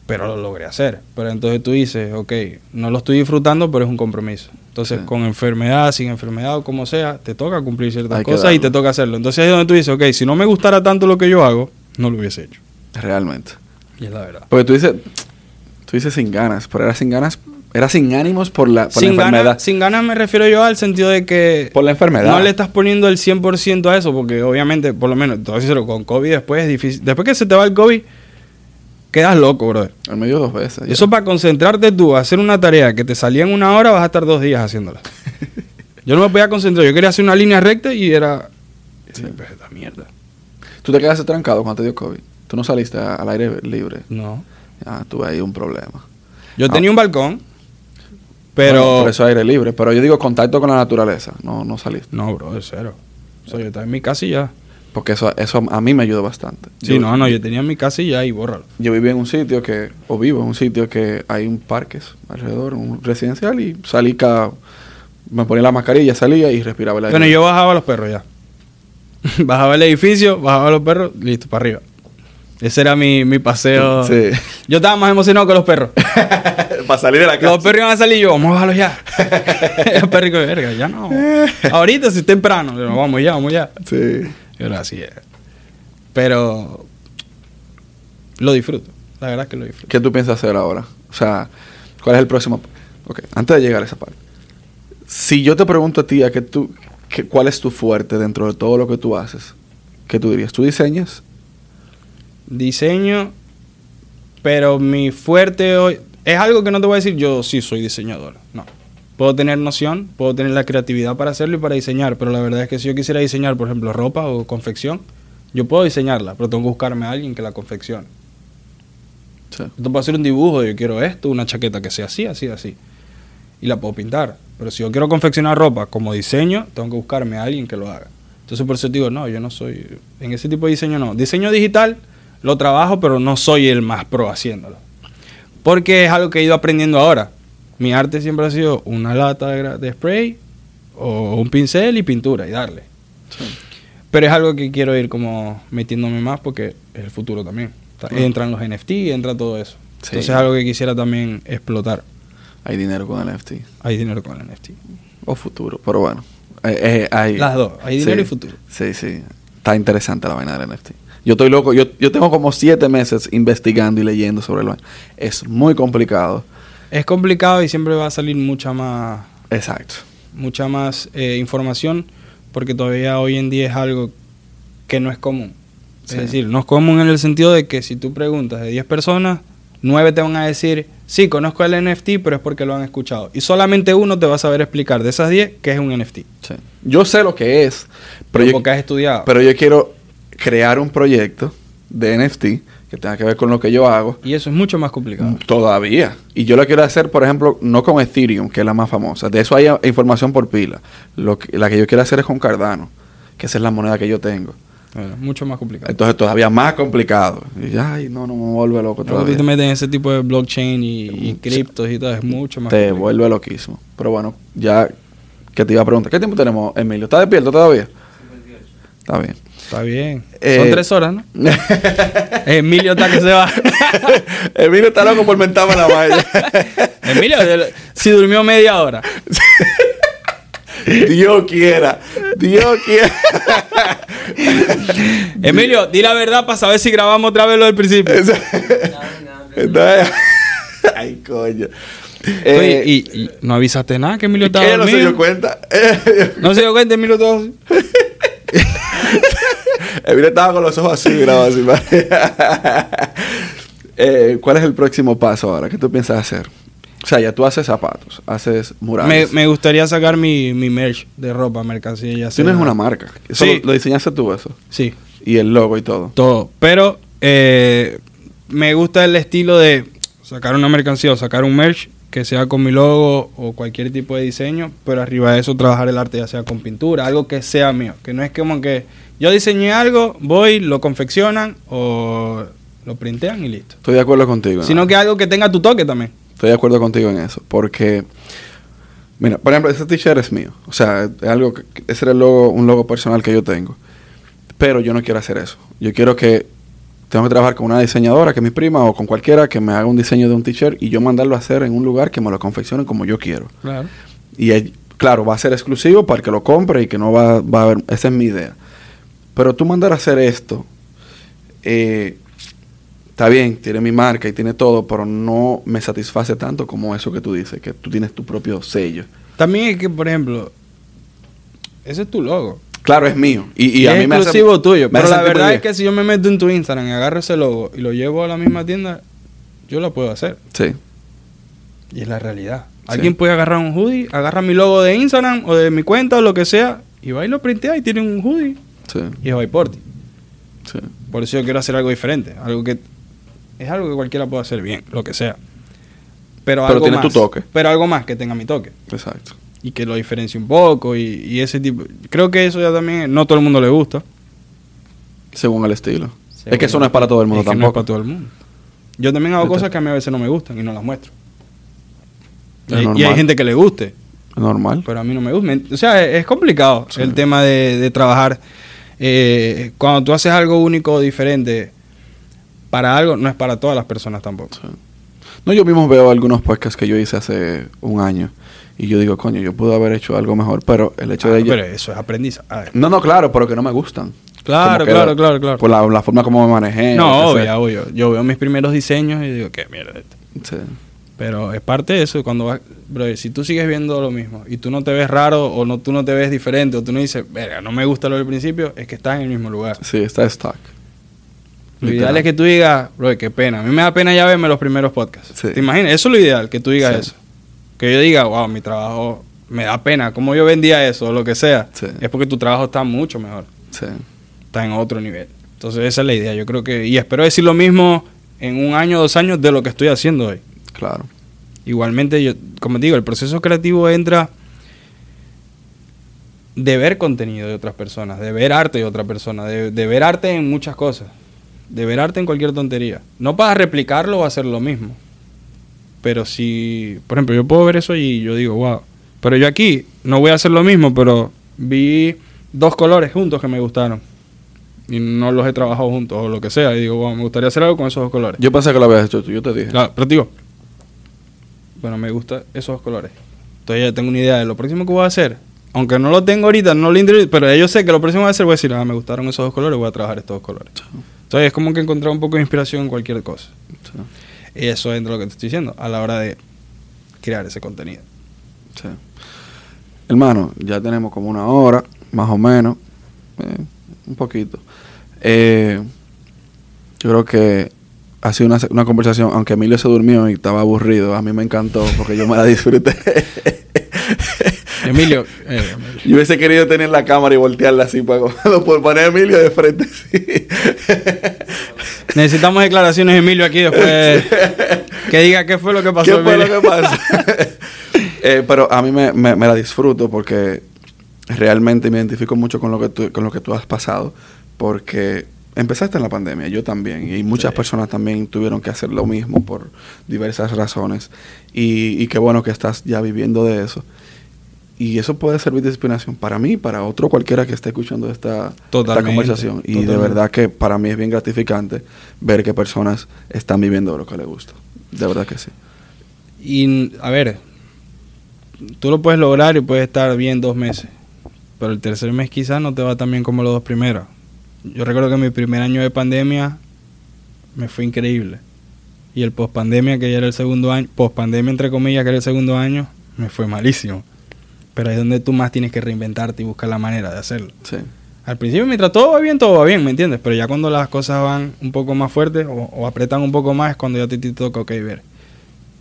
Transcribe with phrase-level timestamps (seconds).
[0.06, 0.99] Pero lo logré hacer.
[1.16, 2.32] Pero entonces tú dices, ok,
[2.74, 4.51] no lo estoy disfrutando, pero es un compromiso.
[4.68, 5.06] Entonces, Sí.
[5.06, 8.70] con enfermedad, sin enfermedad o como sea, te toca cumplir ciertas Hay cosas y te
[8.70, 9.16] toca hacerlo.
[9.18, 11.43] Entonces ahí es donde tú dices, ok, si no me gustara tanto lo que yo
[11.45, 12.60] hago, no lo hubiese hecho.
[12.93, 13.53] Realmente.
[13.99, 14.45] Y es la verdad.
[14.49, 14.93] Porque tú dices,
[15.86, 17.39] tú dices sin ganas, pero era sin ganas
[17.73, 19.43] Era sin ánimos por la, por la sin, enfermedad.
[19.43, 22.31] ganas, sin ganas me refiero yo al sentido de que Por la enfermedad.
[22.31, 26.03] no le estás poniendo el 100% a eso, porque obviamente, por lo menos, decir, con
[26.03, 27.03] COVID después es difícil.
[27.03, 28.01] Después que se te va el COVID,
[29.11, 29.93] quedas loco, brother.
[30.09, 30.86] Al medio dos veces.
[30.88, 30.93] ya.
[30.93, 34.05] Eso para concentrarte tú, hacer una tarea que te salía en una hora, vas a
[34.05, 35.01] estar dos días haciéndola.
[36.05, 38.49] yo no me podía concentrar, yo quería hacer una línea recta y era...
[39.13, 39.23] Sí.
[39.23, 40.05] Esta mierda.
[40.81, 42.19] Tú te quedaste trancado cuando te dio COVID.
[42.47, 44.01] Tú no saliste al aire libre.
[44.09, 44.43] No.
[44.86, 46.03] Ah, tuve ahí un problema.
[46.57, 46.69] Yo Ah.
[46.69, 47.41] tenía un balcón,
[48.53, 48.82] pero...
[48.82, 49.73] Bueno, por eso aire libre.
[49.73, 51.34] Pero yo digo contacto con la naturaleza.
[51.43, 52.15] No, no saliste.
[52.15, 52.93] No, bro, es cero.
[53.45, 54.51] O sea, yo estaba en mi casa y ya.
[54.93, 56.69] Porque eso, eso a mí me ayudó bastante.
[56.82, 58.63] Sí, Yo- no, no, yo tenía mi casa y ya y bórralo.
[58.80, 62.15] Yo viví en un sitio que, o vivo en un sitio que hay un parques
[62.30, 64.51] alrededor, un residencial, y salí cada.
[65.30, 67.13] Me ponía la mascarilla, salía y respiraba el aire.
[67.19, 68.23] Bueno, yo bajaba a los perros ya.
[69.43, 71.82] bajaba el edificio, bajaba a los perros, listo, para arriba.
[72.62, 74.06] Ese era mi, mi paseo.
[74.06, 74.32] Sí.
[74.68, 75.89] Yo estaba más emocionado que los perros.
[76.88, 78.99] Para salir de la los perros iban a salir y yo, vamos a bajarlos ya.
[80.01, 81.10] los perros, que verga, ya no.
[81.72, 83.72] Ahorita, si es temprano, yo, vamos ya, vamos ya.
[83.86, 84.22] Sí.
[84.58, 85.12] Y ahora así es.
[86.14, 86.86] Pero
[88.39, 88.89] lo disfruto.
[89.20, 89.88] La verdad es que lo disfruto.
[89.88, 90.86] ¿Qué tú piensas hacer ahora?
[91.10, 91.49] O sea,
[92.03, 92.62] ¿cuál es el próximo?
[93.08, 94.16] Ok, antes de llegar a esa parte.
[95.08, 96.74] Si yo te pregunto a ti, a que tú,
[97.10, 99.53] que, ¿cuál es tu fuerte dentro de todo lo que tú haces?
[100.08, 100.51] ¿Qué tú dirías?
[100.51, 101.22] ¿Tú diseñas?
[102.47, 103.31] Diseño,
[104.41, 107.81] pero mi fuerte hoy es algo que no te voy a decir yo sí soy
[107.81, 108.35] diseñador.
[108.53, 108.65] No.
[109.17, 112.63] Puedo tener noción, puedo tener la creatividad para hacerlo y para diseñar, pero la verdad
[112.63, 115.01] es que si yo quisiera diseñar, por ejemplo, ropa o confección,
[115.53, 118.07] yo puedo diseñarla, pero tengo que buscarme a alguien que la confeccione.
[119.51, 119.63] Sí.
[119.77, 122.75] Yo puedo hacer un dibujo, yo quiero esto, una chaqueta que sea así, así, así.
[123.61, 124.37] Y la puedo pintar.
[124.57, 127.89] Pero si yo quiero confeccionar ropa como diseño, tengo que buscarme a alguien que lo
[127.89, 128.07] haga.
[128.41, 129.97] Entonces por eso digo, no, yo no soy...
[130.19, 131.15] En ese tipo de diseño no.
[131.15, 131.97] Diseño digital
[132.45, 134.77] lo trabajo, pero no soy el más pro haciéndolo.
[135.63, 137.31] Porque es algo que he ido aprendiendo ahora.
[137.79, 140.37] Mi arte siempre ha sido una lata de, spray
[140.95, 142.83] o un pincel y pintura y darle.
[144.11, 147.71] Pero es algo que quiero ir como metiéndome más porque es el futuro también.
[147.99, 148.23] Ta- Claro.
[148.23, 149.73] Entran los NFT, entra todo eso.
[150.01, 150.09] Sí.
[150.11, 152.03] Entonces es algo que quisiera también explotar.
[152.63, 153.53] Hay dinero con NFT.
[153.81, 154.69] Hay dinero con el NFT.
[155.25, 156.23] O futuro, pero bueno.
[156.63, 158.21] Eh, eh, hay, Las dos, hay dinero Sí.
[158.21, 158.53] y futuro.
[158.69, 159.21] Sí, sí.
[159.57, 160.91] Está interesante la vaina del NFT.
[161.26, 161.73] Yo estoy loco.
[161.73, 164.84] Yo, yo tengo como siete meses investigando y leyendo sobre el vaina.
[165.17, 166.43] Es muy complicado.
[166.91, 169.95] Es complicado y siempre va a salir mucha más, Exacto.
[170.34, 172.05] mucha más eh, información
[172.51, 174.11] porque todavía hoy en día es algo
[174.88, 175.53] que no es común.
[176.05, 176.15] Sí.
[176.15, 178.86] Es decir, no es común en el sentido de que si tú preguntas de 10
[178.86, 179.39] personas,
[179.82, 183.32] 9 te van a decir, sí, conozco el NFT, pero es porque lo han escuchado.
[183.34, 186.17] Y solamente uno te va a saber explicar de esas 10 qué es un NFT.
[186.41, 186.53] Sí.
[186.84, 189.23] Yo sé lo que es, pero Pero yo, porque has estudiado.
[189.26, 189.94] pero yo quiero
[190.38, 191.53] crear un proyecto
[191.89, 192.43] de NFT
[192.89, 195.36] que tenga que ver con lo que yo hago y eso es mucho más complicado.
[195.45, 196.15] todavía.
[196.33, 199.29] Y yo lo quiero hacer, por ejemplo, no con Ethereum, que es la más famosa.
[199.29, 200.81] De eso hay información por pila.
[201.15, 202.89] Lo que- la que yo quiero hacer es con Cardano,
[203.38, 204.53] que esa es la moneda que yo tengo.
[204.93, 205.91] Bueno, mucho más complicado.
[205.91, 207.43] Entonces todavía más complicado.
[207.61, 209.36] Y, ay, no, no me vuelve loco tú todavía.
[209.36, 212.69] te metes en ese tipo de blockchain y, y criptos y todo, es mucho más
[212.71, 212.99] Te complicado.
[213.01, 213.79] vuelve loquísimo.
[213.97, 214.88] Pero bueno, ya
[215.53, 217.05] que te iba a preguntar, ¿qué tiempo tenemos, Emilio?
[217.05, 217.89] ¿Estás despierto todavía?
[218.99, 219.36] Está bien.
[219.66, 220.24] Está bien.
[220.41, 221.24] Eh, Son tres horas, ¿no?
[222.45, 223.51] Emilio está que se va.
[224.55, 226.24] Emilio está loco por mentarme la valla.
[227.01, 227.38] Emilio,
[227.93, 229.01] si durmió media hora.
[230.86, 231.99] Dios quiera.
[232.38, 233.11] Dios quiera.
[235.41, 238.13] Emilio, di la verdad para saber si grabamos otra vez lo del principio.
[240.95, 241.70] Ay, coño.
[242.24, 244.78] Eh, Oye, y, y no avisaste nada que Emilio estaba ¿Qué?
[244.78, 245.59] ¿No se dio cuenta?
[246.38, 247.47] No se dio cuenta, Emilio todo
[250.03, 251.65] Emilio estaba con los ojos así, grabado así.
[253.97, 255.69] eh, ¿Cuál es el próximo paso ahora?
[255.69, 256.47] ¿Qué tú piensas hacer?
[257.03, 259.31] O sea, ya tú haces zapatos, haces murales.
[259.31, 262.17] me gustaría sacar mi, mi merch de ropa, mercancía.
[262.17, 263.07] Ya sea- Tienes una marca.
[263.29, 263.59] Eso Sí.
[263.59, 264.49] lo, lo diseñaste tú, eso.
[264.69, 264.93] Sí,
[265.23, 266.11] Y el logo y todo.
[266.15, 266.49] todo.
[266.59, 267.99] Pero eh,
[268.49, 269.85] me gusta el estilo de
[270.23, 274.15] sacar una mercancía o sacar un merch que sea con mi logo o cualquier tipo
[274.15, 277.41] de diseño, pero arriba de eso trabajar el arte ya sea con pintura, algo que
[277.43, 278.85] sea mío, que no es como que
[279.20, 282.43] yo diseñé algo, voy, lo confeccionan o
[282.86, 283.76] lo printean y listo.
[283.76, 284.61] Estoy de acuerdo contigo.
[284.61, 284.68] ¿no?
[284.68, 286.11] Sino que algo que tenga tu toque también.
[286.34, 287.41] Estoy de acuerdo contigo en eso.
[287.47, 288.03] Porque,
[289.20, 290.51] mira, por ejemplo, ese t-shirt es mío.
[290.68, 293.76] O sea, es algo que, ese era el logo, un logo personal que yo tengo.
[294.57, 295.57] Pero yo no quiero hacer eso.
[295.80, 296.45] Yo quiero que
[297.09, 299.72] tengo que trabajar con una diseñadora, que es mi prima, o con cualquiera que me
[299.72, 302.20] haga un diseño de un t-shirt y yo mandarlo a hacer en un lugar que
[302.20, 303.47] me lo confeccione como yo quiero.
[303.61, 303.88] Claro.
[304.38, 307.61] Y claro, va a ser exclusivo para que lo compre y que no va, va
[307.61, 307.78] a haber.
[307.88, 308.55] Esa es mi idea.
[309.36, 310.65] Pero tú mandar a hacer esto,
[311.61, 312.17] eh,
[313.09, 317.11] está bien, tiene mi marca y tiene todo, pero no me satisface tanto como eso
[317.11, 319.03] que tú dices, que tú tienes tu propio sello.
[319.36, 320.51] También es que, por ejemplo,
[321.83, 322.61] ese es tu logo.
[322.81, 323.47] Claro, es mío.
[323.55, 324.31] Y, a mí me hace-
[324.61, 324.89] tuyo.
[324.89, 327.19] me Pero la verdad es que si yo me meto en tu Instagram y agarro
[327.19, 329.01] ese logo y lo llevo a la misma tienda,
[329.67, 330.38] yo lo puedo hacer.
[330.53, 330.73] Sí,
[331.93, 332.67] Y es la realidad.
[332.88, 336.21] Alguien puede agarrar un hoodie, agarra mi logo de Instagram o de mi cuenta o
[336.21, 338.57] lo que sea, y va y lo printea y tiene un hoodie
[338.91, 339.79] sí, y es por ti.
[340.71, 340.79] sí.
[341.11, 342.36] Por eso yo quiero hacer algo diferente.
[342.43, 342.77] Algo que
[343.59, 345.36] es algo que cualquiera puede hacer bien, lo que sea.
[346.43, 347.05] Pero, Pero algo tiene más.
[347.07, 347.41] tu toque.
[347.53, 348.71] Pero algo más que tenga mi toque.
[348.91, 349.33] Exacto.
[349.63, 351.83] Y que lo diferencie un poco y, y ese tipo.
[352.09, 354.03] Creo que eso ya también no todo el mundo le gusta.
[355.33, 356.09] Según el estilo.
[356.45, 357.73] es que eso no es para todo el mundo Es que no es tampoco.
[357.73, 358.29] para todo el mundo.
[358.97, 360.71] Yo también hago Yo cosas que a mí a veces no me gustan y no
[360.73, 361.11] las muestro.
[362.67, 363.05] Y hay, y normal.
[363.05, 363.93] hay gente que le guste,
[364.36, 364.83] normal.
[364.86, 365.73] pero a mí no me gusta.
[365.73, 367.01] O sea, es, es complicado Sí.
[367.01, 368.39] el tema de, de trabajar.
[368.99, 371.71] Eh, cuando tú haces algo único o diferente
[372.69, 374.55] para algo, no es para todas las personas tampoco.
[374.55, 374.67] Sí.
[375.45, 378.31] No, yo mismo veo algunos podcasts que yo hice hace un año
[378.77, 381.45] y yo digo, coño, yo pude haber hecho algo mejor, pero el hecho Ah, de
[381.45, 382.71] pero eso es aprendizaje.
[382.73, 384.11] No, no, claro, pero que no me gustan.
[384.43, 385.57] Claro, claro, la- claro, claro.
[385.57, 386.95] Por la, la forma como me manejé.
[386.95, 387.89] No, obvio, obvio.
[387.93, 390.15] Yo veo mis primeros diseños y digo, qué mierda esto.
[390.43, 390.57] Sí.
[391.18, 392.59] Pero es parte de eso, cuando vas,
[392.89, 395.78] bro, si tú sigues viendo lo mismo y tú no te ves raro o no,
[395.80, 398.26] tú no te ves diferente o tú no dices, verga, no me gusta lo del
[398.26, 399.78] principio, es que estás en el mismo lugar.
[399.82, 400.55] Sí, está stock.
[401.80, 401.95] Lo Literal.
[402.11, 403.61] ideal es que tú digas, bro, qué pena.
[403.61, 405.39] A mí me da pena ya verme los primeros podcasts.
[405.39, 405.49] Sí.
[405.53, 405.93] ¿Te imaginas?
[405.93, 406.99] Eso es lo ideal, que tú digas Sí.
[407.01, 407.13] eso.
[407.78, 410.13] Que yo diga, wow, mi trabajo me da pena.
[410.13, 411.70] Como yo vendía eso o lo que sea.
[411.74, 411.88] Sí.
[412.01, 413.45] Es porque tu trabajo está mucho mejor.
[413.72, 413.86] Sí.
[414.45, 415.28] Está en otro nivel.
[415.53, 416.34] Entonces esa es la idea.
[416.34, 416.88] Yo creo que...
[416.88, 418.05] Y espero decir lo mismo
[418.39, 420.39] en un año, dos años de lo que estoy haciendo hoy.
[420.78, 421.05] Claro.
[421.65, 424.30] Igualmente, yo, como te digo, el proceso creativo entra
[426.55, 430.03] de ver contenido de otras personas, de ver arte de otra persona, de, de ver
[430.03, 431.07] arte en muchas cosas,
[431.69, 433.01] de ver arte en cualquier tontería.
[433.19, 434.95] No para replicarlo o hacer lo mismo.
[436.01, 438.82] Pero si, por ejemplo, yo puedo ver eso y yo digo, wow.
[439.21, 442.15] Pero yo aquí no voy a hacer lo mismo, pero vi
[442.53, 443.99] dos colores juntos que me gustaron.
[444.88, 446.76] Y no los he trabajado juntos o lo que sea.
[446.76, 448.39] Y digo, wow, me gustaría hacer algo con esos dos colores.
[448.39, 449.71] Yo pensé que lo habías hecho tú, yo te dije.
[449.71, 450.30] Claro, pero digo,
[451.86, 453.11] bueno, me gustan esos colores.
[453.59, 455.38] Entonces ya tengo una idea de lo próximo que voy a hacer.
[455.73, 458.23] Aunque no lo tengo ahorita, no lo interior, pero yo sé que lo próximo que
[458.23, 460.17] voy a hacer voy a decir, ah, me gustaron esos dos colores, voy a trabajar
[460.17, 460.71] estos dos colores.
[461.23, 463.49] Entonces es como que encontrar un poco de inspiración en cualquier cosa.
[464.55, 466.38] Y eso es de lo que te estoy diciendo, a la hora de
[467.21, 468.01] crear ese contenido.
[468.81, 468.88] Sí.
[470.07, 472.77] Hermano, ya tenemos como una hora, más o menos.
[473.39, 473.65] eh,
[474.07, 474.59] un poquito.
[475.21, 475.81] Eh,
[476.99, 477.71] yo creo que
[478.28, 481.43] ha sido una, una conversación, aunque Emilio se durmió y estaba aburrido, a mí me
[481.43, 482.95] encantó porque yo me la disfruté.
[484.86, 486.01] Emilio, eh, Emilio.
[486.05, 488.21] Yo hubiese querido tener la cámara y voltearla así para
[488.65, 489.86] por poner a Emilio de frente.
[489.86, 490.47] sí.
[492.15, 494.23] necesitamos declaraciones, Emilio, aquí después.
[495.09, 496.95] que diga qué fue lo que pasó, ¿Qué fue lo que pasó?
[498.28, 500.63] Eh, pero a mí me, me- me la disfruto porque
[501.28, 504.15] realmente me identifico mucho con lo que tú, con lo que tú has pasado.
[504.57, 505.26] Porque
[505.56, 507.16] empezaste en la pandemia, yo también.
[507.16, 507.56] Y muchas Sí.
[507.56, 509.70] personas también tuvieron que hacer lo mismo por
[510.08, 511.10] diversas razones.
[511.53, 513.84] Y, y qué bueno que estás ya viviendo de eso.
[514.78, 518.51] Y eso puede servir de inspiración para mí, para otro cualquiera que esté escuchando esta,
[518.74, 519.62] esta conversación.
[519.64, 521.82] Y de verdad que para mí es bien gratificante
[522.20, 524.51] ver que personas están viviendo lo que les gusta.
[524.91, 525.49] De verdad que sí.
[526.41, 527.38] Y, a ver,
[528.80, 530.88] tú lo puedes lograr y puedes estar bien dos meses.
[531.58, 534.03] Pero el tercer mes quizás no te va tan bien como los dos primeros.
[534.74, 536.57] Yo recuerdo que mi primer año de pandemia
[537.55, 538.39] me fue increíble.
[539.13, 542.24] Y el post-pandemia, que ya era el segundo año, post-pandemia entre comillas, que era el
[542.24, 542.88] segundo año,
[543.18, 544.03] me fue malísimo.
[544.74, 547.51] Pero ahí es donde tú más tienes que reinventarte y buscar la manera de hacerlo.
[547.63, 547.78] Sí.
[548.26, 550.20] Al principio, mientras todo va bien, todo va bien, ¿me entiendes?
[550.22, 553.53] Pero ya cuando las cosas van un poco más fuertes o, o apretan un poco
[553.53, 555.01] más, es cuando ya te, te toca, ok, ver.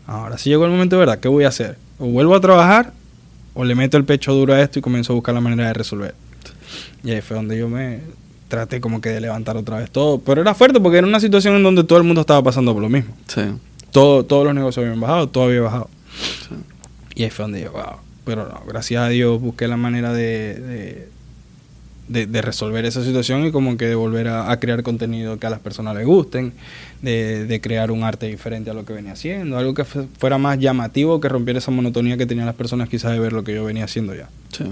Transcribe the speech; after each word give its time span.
Ahora 0.06 0.36
sí 0.36 0.50
llegó 0.50 0.66
el 0.66 0.70
momento, 0.70 0.98
¿verdad? 0.98 1.18
¿Qué 1.18 1.28
voy 1.28 1.44
a 1.44 1.48
hacer? 1.48 1.76
O 1.98 2.06
vuelvo 2.06 2.34
a 2.34 2.40
trabajar 2.40 2.92
o 3.54 3.64
le 3.64 3.74
meto 3.74 3.96
el 3.96 4.04
pecho 4.04 4.34
duro 4.34 4.52
a 4.52 4.60
esto 4.60 4.78
y 4.78 4.82
comienzo 4.82 5.12
a 5.12 5.16
buscar 5.16 5.34
la 5.34 5.40
manera 5.40 5.68
de 5.68 5.74
resolver. 5.74 6.14
Y 7.02 7.10
ahí 7.12 7.20
fue 7.20 7.36
donde 7.36 7.56
yo 7.58 7.68
me 7.68 8.00
traté 8.48 8.80
como 8.80 9.00
que 9.00 9.08
de 9.10 9.20
levantar 9.20 9.56
otra 9.56 9.78
vez 9.78 9.90
todo. 9.90 10.18
Pero 10.20 10.40
era 10.42 10.54
fuerte 10.54 10.80
porque 10.80 10.98
era 10.98 11.06
una 11.06 11.20
situación 11.20 11.56
en 11.56 11.62
donde 11.62 11.84
todo 11.84 11.98
el 11.98 12.04
mundo 12.04 12.20
estaba 12.20 12.42
pasando 12.42 12.72
por 12.72 12.82
lo 12.82 12.88
mismo. 12.88 13.14
Sí. 13.26 13.42
Todo, 13.92 14.24
todos 14.24 14.44
los 14.44 14.54
negocios 14.54 14.84
habían 14.84 15.00
bajado, 15.00 15.28
todo 15.28 15.44
había 15.44 15.60
bajado. 15.62 15.88
sí. 16.48 16.54
Y 17.16 17.22
ahí 17.24 17.30
fue 17.30 17.44
donde 17.44 17.62
yo, 17.62 17.72
wow. 17.72 17.96
Pero 18.24 18.48
no, 18.48 18.62
gracias 18.66 19.02
a 19.02 19.08
Dios 19.08 19.40
busqué 19.40 19.68
la 19.68 19.76
manera 19.76 20.12
de, 20.12 20.54
de, 20.58 21.08
de- 22.08 22.26
de 22.26 22.42
resolver 22.42 22.84
esa 22.84 23.02
situación 23.04 23.46
y 23.46 23.52
como 23.52 23.76
que 23.76 23.86
de 23.86 23.94
volver 23.94 24.28
a, 24.28 24.50
a 24.50 24.58
crear 24.60 24.82
contenido 24.82 25.38
que 25.38 25.46
a 25.46 25.50
las 25.50 25.60
personas 25.60 25.94
les 25.96 26.04
gusten, 26.06 26.52
de, 27.02 27.44
de 27.46 27.60
crear 27.60 27.90
un 27.90 28.02
arte 28.02 28.26
diferente 28.26 28.70
a 28.70 28.74
lo 28.74 28.84
que 28.84 28.92
venía 28.94 29.12
haciendo, 29.12 29.58
algo 29.58 29.74
que 29.74 29.84
fu- 29.84 30.06
fuera 30.18 30.38
más 30.38 30.58
llamativo, 30.58 31.20
que 31.20 31.28
rompiera 31.28 31.58
esa 31.58 31.70
monotonía 31.70 32.16
que 32.16 32.26
tenían 32.26 32.46
las 32.46 32.54
personas 32.56 32.88
quizás 32.88 33.12
de 33.12 33.18
ver 33.20 33.32
lo 33.32 33.44
que 33.44 33.54
yo 33.54 33.64
venía 33.64 33.84
haciendo 33.84 34.14
ya. 34.14 34.28
Sí. 34.52 34.64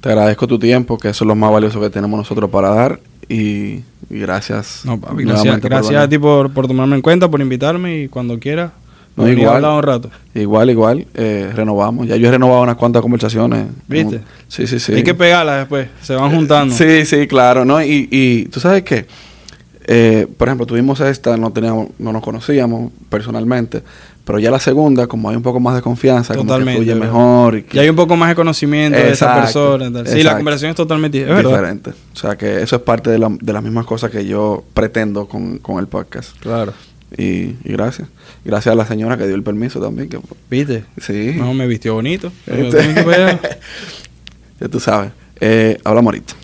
Te 0.00 0.08
agradezco 0.10 0.46
tu 0.46 0.58
tiempo, 0.58 0.96
que 0.98 1.08
eso 1.08 1.24
es 1.24 1.28
lo 1.28 1.34
más 1.34 1.50
valioso 1.50 1.80
que 1.80 1.90
tenemos 1.90 2.18
nosotros 2.18 2.48
para 2.50 2.70
dar. 2.70 3.00
Y, 3.28 3.82
y 4.08 4.18
gracias. 4.20 4.82
No, 4.84 4.98
papi, 4.98 5.24
gracias, 5.24 5.60
gracias 5.60 6.02
a 6.02 6.08
ti 6.08 6.18
por, 6.18 6.50
por 6.52 6.66
tomarme 6.66 6.96
en 6.96 7.02
cuenta, 7.02 7.28
por 7.28 7.40
invitarme 7.40 8.02
y 8.02 8.08
cuando 8.08 8.38
quiera. 8.38 8.72
No, 9.16 9.24
venir 9.24 9.40
igual. 9.40 9.64
un 9.64 9.82
rato. 9.82 10.10
Igual, 10.34 10.70
igual. 10.70 11.06
eh, 11.14 11.50
renovamos. 11.52 12.06
Ya 12.06 12.14
yo 12.16 12.28
he 12.28 12.30
renovado 12.30 12.62
unas 12.62 12.76
cuantas 12.76 13.02
conversaciones. 13.02 13.66
¿Viste? 13.88 14.20
Sí, 14.46 14.68
sí, 14.68 14.78
sí. 14.78 14.94
Hay 14.94 15.02
que 15.02 15.14
pegarlas 15.14 15.58
después, 15.58 15.88
se 16.00 16.14
van 16.14 16.30
juntando. 16.30 16.72
Sí, 16.74 17.04
sí, 17.04 17.26
claro, 17.26 17.64
¿no? 17.64 17.82
Y, 17.82 18.08
y 18.12 18.44
tú 18.44 18.60
sabes 18.60 18.84
qué, 18.84 19.06
eh, 19.88 20.26
por 20.36 20.48
ejemplo, 20.48 20.66
tuvimos 20.66 21.00
esta, 21.00 21.36
no 21.36 21.50
teníamos, 21.50 21.88
no 21.98 22.12
nos 22.12 22.22
conocíamos 22.22 22.92
personalmente, 23.08 23.82
pero 24.28 24.38
ya 24.38 24.50
la 24.50 24.60
segunda, 24.60 25.06
como 25.06 25.30
hay 25.30 25.36
un 25.36 25.42
poco 25.42 25.58
más 25.58 25.74
de 25.74 25.80
confianza, 25.80 26.34
como 26.34 26.54
que 26.58 26.62
fluye 26.74 26.94
mejor. 26.94 27.56
Y 27.56 27.62
que 27.62 27.76
Ya 27.76 27.82
hay 27.82 27.88
un 27.88 27.96
poco 27.96 28.14
más 28.14 28.28
de 28.28 28.34
conocimiento 28.34 28.98
de 28.98 29.10
esa 29.12 29.24
Exacto, 29.40 29.40
persona. 29.78 29.90
tal. 29.90 30.06
Sí, 30.06 30.12
la 30.12 30.18
exacto. 30.18 30.36
conversación 30.40 30.70
es 30.70 30.76
totalmente 30.76 31.22
es 31.22 31.36
diferente. 31.44 31.90
O 32.12 32.16
sea, 32.16 32.36
que 32.36 32.60
eso 32.62 32.76
es 32.76 32.82
parte 32.82 33.08
de, 33.08 33.18
la- 33.18 33.34
de 33.40 33.52
las 33.54 33.62
mismas 33.62 33.86
cosas 33.86 34.10
que 34.10 34.26
yo 34.26 34.64
pretendo 34.74 35.26
con, 35.26 35.56
con 35.58 35.78
el 35.78 35.86
podcast. 35.86 36.36
Claro. 36.40 36.74
Y, 37.16 37.22
y 37.24 37.72
gracias. 37.72 38.06
Gracias 38.44 38.70
a 38.70 38.76
la 38.76 38.84
señora 38.84 39.16
que 39.16 39.26
dio 39.26 39.34
el 39.34 39.42
permiso 39.42 39.80
también. 39.80 40.10
Que, 40.10 40.20
¿Viste? 40.50 40.84
sí. 41.00 41.32
No, 41.34 41.54
me 41.54 41.66
vistió 41.66 41.94
bonito. 41.94 42.30
Este. 42.46 43.38
Ya 44.60 44.68
tú 44.68 44.78
sabes. 44.80 45.12
Eh, 45.40 45.78
hablamos 45.84 46.08
ahorita. 46.08 46.34